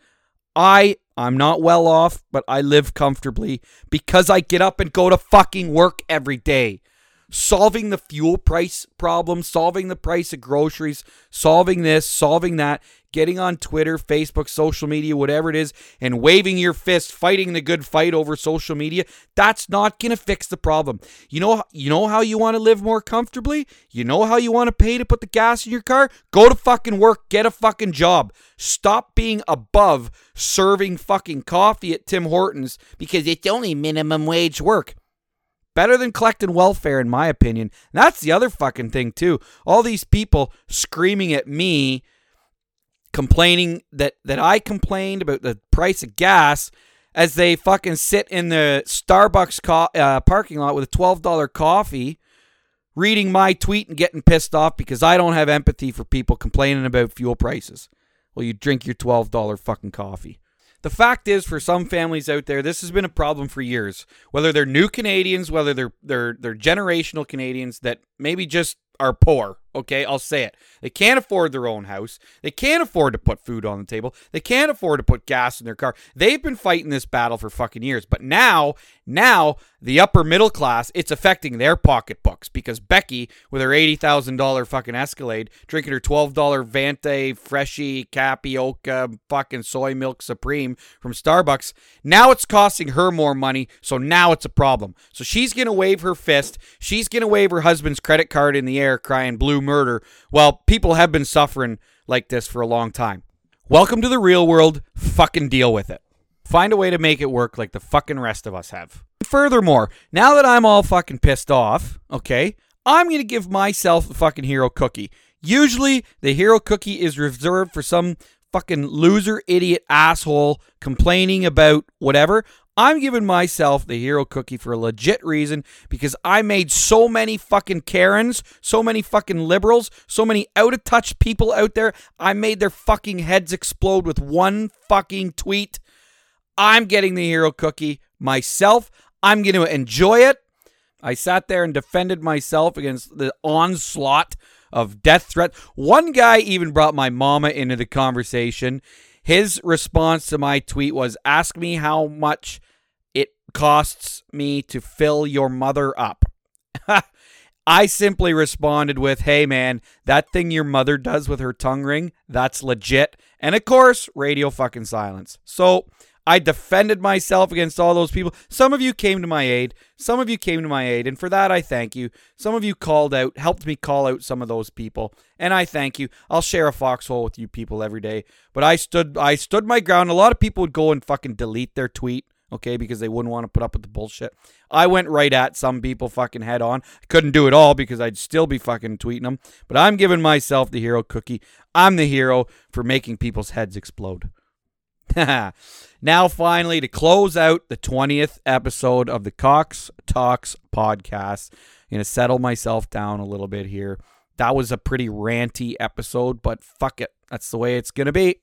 I 0.56 0.98
I'm 1.20 1.36
not 1.36 1.62
well 1.62 1.86
off, 1.86 2.24
but 2.32 2.46
I 2.48 2.62
live 2.62 2.94
comfortably 2.94 3.62
because 3.90 4.30
I 4.30 4.40
get 4.40 4.62
up 4.62 4.80
and 4.80 4.94
go 4.94 5.10
to 5.10 5.18
fucking 5.18 5.74
work 5.74 6.02
every 6.08 6.38
day. 6.38 6.80
Solving 7.30 7.90
the 7.90 7.98
fuel 7.98 8.38
price 8.38 8.86
problem, 8.98 9.44
solving 9.44 9.88
the 9.88 9.96
price 9.96 10.34
of 10.34 10.42
groceries, 10.42 11.04
solving 11.30 11.84
this, 11.84 12.06
solving 12.06 12.56
that 12.58 12.82
getting 13.12 13.40
on 13.40 13.58
Twitter, 13.58 13.98
Facebook, 13.98 14.50
social 14.50 14.88
media, 14.88 15.16
whatever 15.16 15.50
it 15.50 15.56
is, 15.56 15.74
and 16.00 16.22
waving 16.22 16.58
your 16.58 16.74
fist, 16.74 17.12
fighting 17.12 17.54
the 17.54 17.62
good 17.62 17.86
fight 17.86 18.14
over 18.14 18.36
social 18.36 18.76
media, 18.76 19.04
that's 19.36 19.70
not 19.70 20.00
going 20.00 20.12
to 20.12 20.18
fix 20.18 20.48
the 20.48 20.58
problem. 20.58 21.00
You 21.30 21.40
know 21.40 21.64
you 21.72 21.90
know 21.90 22.08
how 22.08 22.22
you 22.22 22.38
want 22.38 22.56
to 22.56 22.60
live 22.60 22.82
more 22.82 23.02
comfortably? 23.02 23.68
You 23.90 24.04
know 24.04 24.26
how 24.26 24.38
you 24.38 24.52
want 24.52 24.68
to 24.68 24.72
pay 24.72 24.98
to 24.98 25.06
put 25.06 25.22
the 25.22 25.28
gas 25.28 25.66
in 25.66 25.72
your 25.72 25.82
car? 25.82 26.10
Go 26.32 26.50
to 26.50 26.56
fucking 26.56 27.00
work, 27.00 27.30
get 27.30 27.46
a 27.46 27.52
fucking 27.52 27.94
job. 27.94 28.34
Stop 28.58 29.16
being 29.16 29.42
above 29.48 30.12
serving 30.34 30.98
fucking 30.98 31.44
coffee 31.44 31.94
at 31.94 32.06
Tim 32.06 32.26
Hortons 32.26 32.78
because 32.98 33.28
it's 33.28 33.48
only 33.48 33.76
minimum 33.76 34.26
wage 34.26 34.62
work. 34.62 34.96
Better 35.80 35.96
than 35.96 36.12
collecting 36.12 36.54
welfare, 36.54 37.00
in 37.00 37.08
my 37.08 37.28
opinion. 37.28 37.72
And 37.94 38.04
that's 38.04 38.20
the 38.20 38.34
other 38.34 38.50
fucking 38.50 38.90
thing, 38.90 39.14
too. 39.14 39.40
All 39.66 39.82
these 39.82 40.04
people 40.04 40.52
screaming 40.68 41.32
at 41.32 41.48
me, 41.48 42.04
complaining 43.14 43.84
that, 43.94 44.16
that 44.26 44.40
I 44.40 44.60
complained 44.60 45.22
about 45.22 45.42
the 45.42 45.58
price 45.72 46.04
of 46.04 46.18
gas 46.18 46.70
as 47.16 47.36
they 47.36 47.56
fucking 47.56 47.96
sit 47.96 48.28
in 48.28 48.50
the 48.50 48.84
Starbucks 48.88 49.64
co- 49.64 49.88
uh, 49.96 50.20
parking 50.20 50.58
lot 50.58 50.76
with 50.76 50.84
a 50.84 50.98
$12 50.98 51.54
coffee, 51.54 52.20
reading 52.94 53.32
my 53.32 53.54
tweet 53.54 53.88
and 53.88 53.96
getting 53.96 54.22
pissed 54.22 54.54
off 54.54 54.76
because 54.76 55.02
I 55.02 55.16
don't 55.16 55.32
have 55.32 55.48
empathy 55.48 55.94
for 55.94 56.04
people 56.04 56.36
complaining 56.36 56.86
about 56.86 57.14
fuel 57.14 57.38
prices. 57.38 57.88
Well, 58.36 58.44
you 58.44 58.52
drink 58.52 58.86
your 58.86 58.96
$12 58.96 59.58
fucking 59.58 59.92
coffee. 59.92 60.42
The 60.82 60.90
fact 60.90 61.28
is, 61.28 61.46
for 61.46 61.60
some 61.60 61.86
families 61.86 62.30
out 62.30 62.46
there, 62.46 62.62
this 62.62 62.82
has 62.82 62.92
been 62.92 63.06
a 63.06 63.10
problem 63.10 63.48
for 63.48 63.62
years. 63.62 64.06
Whether 64.32 64.54
they're 64.54 64.66
new 64.66 64.88
Canadians, 64.88 65.52
whether 65.52 65.74
they're 65.74 65.94
they're 66.02 66.38
they're 66.40 66.56
generational 66.56 67.28
Canadians 67.28 67.80
that 67.80 68.00
maybe 68.18 68.46
just 68.46 68.78
are 69.00 69.14
poor. 69.14 69.58
Okay, 69.76 70.04
I'll 70.04 70.18
say 70.18 70.44
it. 70.44 70.58
They 70.82 70.90
can't 70.90 71.20
afford 71.20 71.52
their 71.52 71.68
own 71.68 71.84
house. 71.84 72.18
They 72.42 72.50
can't 72.50 72.82
afford 72.82 73.14
to 73.14 73.20
put 73.20 73.40
food 73.46 73.66
on 73.66 73.78
the 73.78 73.86
table. 73.86 74.16
They 74.32 74.40
can't 74.40 74.72
afford 74.72 75.00
to 75.00 75.04
put 75.04 75.28
gas 75.28 75.62
in 75.62 75.66
their 75.66 75.76
car. 75.76 75.94
They've 76.16 76.42
been 76.42 76.56
fighting 76.56 76.90
this 76.90 77.06
battle 77.06 77.38
for 77.38 77.52
fucking 77.52 77.84
years. 77.84 78.06
But 78.06 78.24
now, 78.24 78.74
now 79.06 79.58
the 79.82 80.00
upper 80.00 80.24
middle 80.24 80.50
class, 80.50 80.92
it's 80.96 81.12
affecting 81.12 81.58
their 81.58 81.76
pocketbooks 81.76 82.50
because 82.50 82.80
Becky, 82.80 83.30
with 83.52 83.62
her 83.62 83.72
eighty 83.72 83.96
thousand 83.96 84.38
dollar 84.38 84.66
fucking 84.66 84.96
Escalade, 84.96 85.52
drinking 85.68 85.94
her 85.94 86.00
twelve 86.00 86.34
dollar 86.34 86.64
Venti 86.64 87.34
Freshly 87.34 88.06
Capioca 88.12 89.20
fucking 89.30 89.64
soy 89.64 89.94
milk 89.94 90.24
Supreme 90.24 90.76
from 91.00 91.14
Starbucks, 91.14 91.74
now 92.04 92.32
it's 92.32 92.46
costing 92.46 92.90
her 92.90 93.12
more 93.12 93.36
money. 93.36 93.68
So 93.82 94.00
now 94.00 94.32
it's 94.32 94.46
a 94.46 94.50
problem. 94.50 94.96
So 95.14 95.24
she's 95.24 95.54
gonna 95.54 95.74
wave 95.74 96.02
her 96.02 96.16
fist. 96.16 96.58
She's 96.80 97.08
gonna 97.08 97.28
wave 97.28 97.52
her 97.52 97.62
husband's 97.62 98.00
credit 98.00 98.32
card 98.32 98.56
in 98.56 98.66
the 98.66 98.80
air, 98.80 98.98
crying 98.98 99.38
blue 99.38 99.59
murder. 99.62 100.02
Well, 100.32 100.64
people 100.68 100.96
have 100.96 101.12
been 101.12 101.26
suffering 101.26 101.80
like 102.08 102.30
this 102.30 102.48
for 102.48 102.62
a 102.62 102.68
long 102.68 102.92
time. 102.92 103.24
Welcome 103.68 104.02
to 104.02 104.10
the 104.10 104.20
real 104.20 104.48
world. 104.48 104.82
Fucking 104.96 105.50
deal 105.50 105.72
with 105.72 105.90
it. 105.90 106.02
Find 106.44 106.74
a 106.74 106.78
way 106.78 106.90
to 106.90 106.98
make 106.98 107.22
it 107.22 107.30
work 107.30 107.58
like 107.58 107.72
the 107.72 107.80
fucking 107.80 108.20
rest 108.20 108.48
of 108.48 108.56
us 108.56 108.72
have. 108.72 109.04
Furthermore, 109.24 109.92
now 110.12 110.34
that 110.34 110.46
I'm 110.46 110.66
all 110.66 110.82
fucking 110.82 111.20
pissed 111.20 111.52
off, 111.52 112.00
okay, 112.10 112.56
I'm 112.86 113.08
going 113.08 113.20
to 113.20 113.24
give 113.24 113.52
myself 113.52 114.10
a 114.10 114.16
fucking 114.16 114.46
hero 114.46 114.70
cookie. 114.70 115.12
Usually, 115.42 116.04
the 116.22 116.34
hero 116.34 116.60
cookie 116.60 117.02
is 117.02 117.20
reserved 117.20 117.74
for 117.74 117.84
some 117.84 118.18
fucking 118.52 118.88
loser, 118.88 119.44
idiot, 119.48 119.86
asshole 119.90 120.60
complaining 120.82 121.46
about 121.46 121.86
whatever. 122.00 122.44
I'm 122.80 123.02
giving 123.02 123.26
myself 123.26 123.86
the 123.86 124.00
hero 124.00 124.24
cookie 124.24 124.56
for 124.56 124.72
a 124.72 124.78
legit 124.78 125.22
reason 125.22 125.66
because 125.90 126.16
I 126.24 126.42
made 126.42 126.72
so 126.72 127.10
many 127.10 127.36
fucking 127.36 127.82
Karens, 127.82 128.42
so 128.62 128.82
many 128.82 129.02
fucking 129.02 129.38
liberals, 129.38 129.92
so 130.08 130.26
many 130.26 130.48
out 130.56 130.74
of 130.74 130.86
touch 130.86 131.20
people 131.20 131.52
out 131.52 131.76
there. 131.76 131.92
I 132.18 132.32
made 132.32 132.62
their 132.62 132.70
fucking 132.70 133.20
heads 133.20 133.52
explode 133.52 134.06
with 134.06 134.18
one 134.18 134.70
fucking 134.88 135.34
tweet. 135.34 135.80
I'm 136.58 136.86
getting 136.86 137.16
the 137.16 137.28
hero 137.28 137.52
cookie 137.52 138.00
myself. 138.18 138.90
I'm 139.22 139.44
going 139.44 139.56
to 139.56 139.66
enjoy 139.66 140.20
it. 140.20 140.38
I 141.04 141.16
sat 141.16 141.50
there 141.50 141.66
and 141.66 141.74
defended 141.74 142.24
myself 142.24 142.78
against 142.78 143.18
the 143.18 143.36
onslaught 143.44 144.38
of 144.72 145.04
death 145.04 145.24
threats. 145.24 145.60
One 145.76 146.14
guy 146.14 146.38
even 146.38 146.72
brought 146.72 146.96
my 146.96 147.10
mama 147.10 147.50
into 147.50 147.76
the 147.76 147.86
conversation. 147.86 148.82
His 149.22 149.60
response 149.66 150.28
to 150.28 150.38
my 150.38 150.60
tweet 150.60 150.96
was 150.96 151.18
ask 151.26 151.58
me 151.58 151.76
how 151.76 152.08
much 152.08 152.62
costs 153.54 154.24
me 154.32 154.62
to 154.64 154.82
fill 154.82 155.28
your 155.28 155.50
mother 155.50 155.98
up. 156.00 156.26
I 157.68 157.86
simply 157.86 158.34
responded 158.34 158.98
with, 158.98 159.22
hey 159.22 159.46
man, 159.46 159.82
that 160.06 160.32
thing 160.32 160.50
your 160.50 160.64
mother 160.64 160.98
does 160.98 161.30
with 161.30 161.40
her 161.40 161.54
tongue 161.54 161.84
ring, 161.84 162.12
that's 162.28 162.64
legit. 162.64 163.16
And 163.40 163.54
of 163.54 163.64
course, 163.66 164.10
radio 164.16 164.50
fucking 164.50 164.86
silence. 164.86 165.38
So 165.46 165.86
I 166.26 166.40
defended 166.40 167.02
myself 167.02 167.52
against 167.52 167.80
all 167.80 167.94
those 167.94 168.12
people. 168.12 168.34
Some 168.50 168.74
of 168.74 168.82
you 168.82 168.94
came 168.94 169.22
to 169.22 169.28
my 169.28 169.44
aid. 169.44 169.74
Some 169.98 170.20
of 170.20 170.30
you 170.30 170.38
came 170.38 170.62
to 170.62 170.68
my 170.68 170.88
aid. 170.88 171.08
And 171.08 171.20
for 171.20 171.30
that, 171.30 171.52
I 171.52 171.62
thank 171.62 171.96
you. 171.96 172.10
Some 172.36 172.56
of 172.56 172.64
you 172.64 172.76
called 172.76 173.14
out, 173.14 173.38
helped 173.38 173.66
me 173.66 173.76
call 173.76 174.08
out 174.08 174.24
some 174.24 174.42
of 174.42 174.48
those 174.48 174.70
people. 174.70 175.14
And 175.38 175.54
I 175.54 175.66
thank 175.66 176.00
you. 176.00 176.08
I'll 176.30 176.42
share 176.42 176.68
a 176.68 176.74
foxhole 176.74 177.24
with 177.24 177.40
you 177.40 177.48
people 177.48 177.82
every 177.82 178.02
day. 178.02 178.26
But 178.54 178.64
I 178.64 178.76
stood 178.76 179.18
I 179.18 179.36
stood 179.36 179.66
my 179.66 179.80
ground. 179.80 180.10
A 180.10 180.14
lot 180.14 180.32
of 180.32 180.40
people 180.40 180.62
would 180.62 180.74
go 180.74 180.92
and 180.92 181.04
fucking 181.04 181.36
delete 181.36 181.76
their 181.76 181.90
tweet 181.90 182.26
okay, 182.52 182.78
because 182.78 183.00
they 183.00 183.10
wouldn't 183.10 183.32
want 183.32 183.44
to 183.44 183.48
put 183.48 183.64
up 183.64 183.74
with 183.74 183.82
the 183.82 183.88
bullshit. 183.88 184.34
I 184.72 184.88
went 184.88 185.10
right 185.10 185.34
at 185.34 185.58
some 185.58 185.82
people 185.82 186.10
fucking 186.10 186.42
head 186.42 186.62
on. 186.62 186.82
Couldn't 187.08 187.32
do 187.32 187.48
it 187.48 187.54
all 187.54 187.74
because 187.74 188.00
I'd 188.00 188.18
still 188.18 188.48
be 188.48 188.58
fucking 188.58 188.98
tweeting 188.98 189.24
them. 189.24 189.40
But 189.68 189.78
I'm 189.78 189.96
giving 189.96 190.22
myself 190.22 190.72
the 190.72 190.80
hero 190.80 191.04
cookie. 191.04 191.42
I'm 191.74 191.96
the 191.96 192.08
hero 192.08 192.46
for 192.72 192.84
making 192.84 193.18
people's 193.18 193.52
heads 193.52 193.76
explode. 193.76 194.30
now, 196.02 196.28
finally, 196.28 196.82
to 196.82 196.88
close 196.88 197.36
out 197.36 197.70
the 197.70 197.78
20th 197.78 198.40
episode 198.46 199.10
of 199.10 199.24
the 199.24 199.32
Cox 199.32 199.90
Talks 200.06 200.56
podcast, 200.74 201.52
I'm 201.54 201.96
going 201.96 202.02
to 202.02 202.06
settle 202.06 202.40
myself 202.40 202.90
down 202.90 203.20
a 203.20 203.26
little 203.26 203.48
bit 203.48 203.66
here. 203.66 204.00
That 204.38 204.56
was 204.56 204.72
a 204.72 204.78
pretty 204.78 205.10
ranty 205.10 205.76
episode, 205.80 206.42
but 206.42 206.64
fuck 206.64 207.02
it. 207.02 207.12
That's 207.30 207.50
the 207.52 207.58
way 207.58 207.78
it's 207.78 207.92
going 207.92 208.06
to 208.06 208.14
be. 208.14 208.38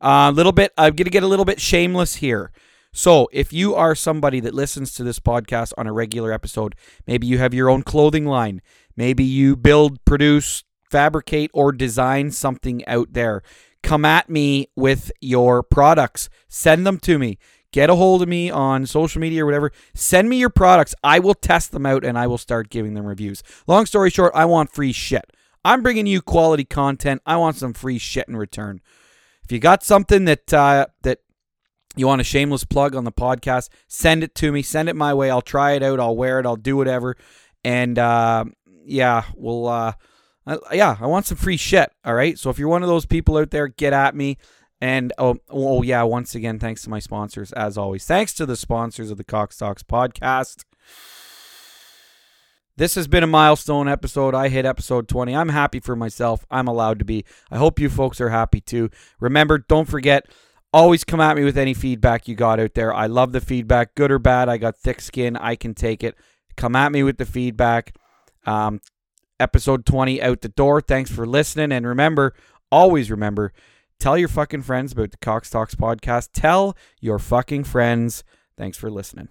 A 0.00 0.08
uh, 0.08 0.30
little 0.32 0.52
bit, 0.52 0.72
I'm 0.76 0.94
going 0.94 1.04
to 1.04 1.10
get 1.10 1.22
a 1.22 1.28
little 1.28 1.44
bit 1.44 1.60
shameless 1.60 2.16
here. 2.16 2.50
So, 2.94 3.28
if 3.32 3.54
you 3.54 3.74
are 3.74 3.94
somebody 3.94 4.38
that 4.40 4.52
listens 4.52 4.94
to 4.94 5.04
this 5.04 5.18
podcast 5.18 5.72
on 5.78 5.86
a 5.86 5.92
regular 5.92 6.30
episode, 6.30 6.74
maybe 7.06 7.26
you 7.26 7.38
have 7.38 7.54
your 7.54 7.70
own 7.70 7.82
clothing 7.82 8.26
line, 8.26 8.60
maybe 8.96 9.24
you 9.24 9.56
build, 9.56 10.04
produce, 10.04 10.64
fabricate, 10.90 11.50
or 11.54 11.72
design 11.72 12.30
something 12.30 12.86
out 12.86 13.14
there, 13.14 13.42
come 13.82 14.04
at 14.04 14.28
me 14.28 14.68
with 14.76 15.10
your 15.22 15.62
products. 15.62 16.28
Send 16.48 16.86
them 16.86 16.98
to 17.00 17.18
me. 17.18 17.38
Get 17.72 17.88
a 17.88 17.94
hold 17.94 18.20
of 18.20 18.28
me 18.28 18.50
on 18.50 18.84
social 18.84 19.22
media 19.22 19.42
or 19.42 19.46
whatever. 19.46 19.72
Send 19.94 20.28
me 20.28 20.36
your 20.36 20.50
products. 20.50 20.94
I 21.02 21.18
will 21.18 21.32
test 21.32 21.72
them 21.72 21.86
out 21.86 22.04
and 22.04 22.18
I 22.18 22.26
will 22.26 22.36
start 22.36 22.68
giving 22.68 22.92
them 22.92 23.06
reviews. 23.06 23.42
Long 23.66 23.86
story 23.86 24.10
short, 24.10 24.32
I 24.34 24.44
want 24.44 24.74
free 24.74 24.92
shit. 24.92 25.24
I'm 25.64 25.82
bringing 25.82 26.06
you 26.06 26.20
quality 26.20 26.64
content. 26.64 27.22
I 27.24 27.38
want 27.38 27.56
some 27.56 27.72
free 27.72 27.96
shit 27.96 28.28
in 28.28 28.36
return. 28.36 28.82
If 29.42 29.50
you 29.50 29.58
got 29.58 29.82
something 29.82 30.26
that 30.26 30.52
uh, 30.52 30.86
that 31.02 31.20
you 31.96 32.06
want 32.06 32.20
a 32.20 32.24
shameless 32.24 32.64
plug 32.64 32.94
on 32.94 33.04
the 33.04 33.12
podcast, 33.12 33.68
send 33.88 34.24
it 34.24 34.34
to 34.36 34.50
me. 34.52 34.62
Send 34.62 34.88
it 34.88 34.96
my 34.96 35.12
way. 35.14 35.30
I'll 35.30 35.42
try 35.42 35.72
it 35.72 35.82
out. 35.82 36.00
I'll 36.00 36.16
wear 36.16 36.40
it. 36.40 36.46
I'll 36.46 36.56
do 36.56 36.76
whatever. 36.76 37.16
And 37.64 37.98
uh, 37.98 38.44
yeah, 38.84 39.24
we'll. 39.36 39.68
Uh, 39.68 39.92
uh, 40.44 40.58
yeah, 40.72 40.96
I 41.00 41.06
want 41.06 41.26
some 41.26 41.38
free 41.38 41.56
shit. 41.56 41.92
All 42.04 42.14
right. 42.14 42.38
So 42.38 42.50
if 42.50 42.58
you're 42.58 42.68
one 42.68 42.82
of 42.82 42.88
those 42.88 43.06
people 43.06 43.36
out 43.36 43.50
there, 43.50 43.68
get 43.68 43.92
at 43.92 44.14
me. 44.14 44.38
And 44.80 45.12
oh, 45.16 45.36
oh 45.48 45.82
yeah, 45.82 46.02
once 46.02 46.34
again, 46.34 46.58
thanks 46.58 46.82
to 46.82 46.90
my 46.90 46.98
sponsors 46.98 47.52
as 47.52 47.78
always. 47.78 48.04
Thanks 48.04 48.32
to 48.34 48.46
the 48.46 48.56
sponsors 48.56 49.12
of 49.12 49.18
the 49.18 49.24
Cox 49.24 49.56
Talks 49.56 49.84
podcast. 49.84 50.64
This 52.76 52.96
has 52.96 53.06
been 53.06 53.22
a 53.22 53.28
milestone 53.28 53.86
episode. 53.86 54.34
I 54.34 54.48
hit 54.48 54.64
episode 54.64 55.06
20. 55.06 55.36
I'm 55.36 55.50
happy 55.50 55.78
for 55.78 55.94
myself. 55.94 56.44
I'm 56.50 56.66
allowed 56.66 56.98
to 56.98 57.04
be. 57.04 57.24
I 57.50 57.58
hope 57.58 57.78
you 57.78 57.88
folks 57.88 58.20
are 58.20 58.30
happy 58.30 58.60
too. 58.60 58.90
Remember, 59.20 59.58
don't 59.58 59.88
forget 59.88 60.26
Always 60.72 61.04
come 61.04 61.20
at 61.20 61.36
me 61.36 61.44
with 61.44 61.58
any 61.58 61.74
feedback 61.74 62.26
you 62.26 62.34
got 62.34 62.58
out 62.58 62.74
there. 62.74 62.94
I 62.94 63.06
love 63.06 63.32
the 63.32 63.40
feedback, 63.40 63.94
good 63.94 64.10
or 64.10 64.18
bad. 64.18 64.48
I 64.48 64.56
got 64.56 64.76
thick 64.76 65.00
skin. 65.00 65.36
I 65.36 65.54
can 65.54 65.74
take 65.74 66.02
it. 66.02 66.16
Come 66.56 66.74
at 66.74 66.92
me 66.92 67.02
with 67.02 67.18
the 67.18 67.26
feedback. 67.26 67.94
Um, 68.46 68.80
episode 69.38 69.84
20 69.84 70.22
out 70.22 70.40
the 70.40 70.48
door. 70.48 70.80
Thanks 70.80 71.10
for 71.10 71.26
listening. 71.26 71.72
And 71.72 71.86
remember, 71.86 72.34
always 72.70 73.10
remember, 73.10 73.52
tell 73.98 74.16
your 74.16 74.28
fucking 74.28 74.62
friends 74.62 74.92
about 74.92 75.10
the 75.10 75.18
Cox 75.18 75.50
Talks 75.50 75.74
podcast. 75.74 76.30
Tell 76.32 76.76
your 77.00 77.18
fucking 77.18 77.64
friends. 77.64 78.24
Thanks 78.56 78.78
for 78.78 78.90
listening. 78.90 79.28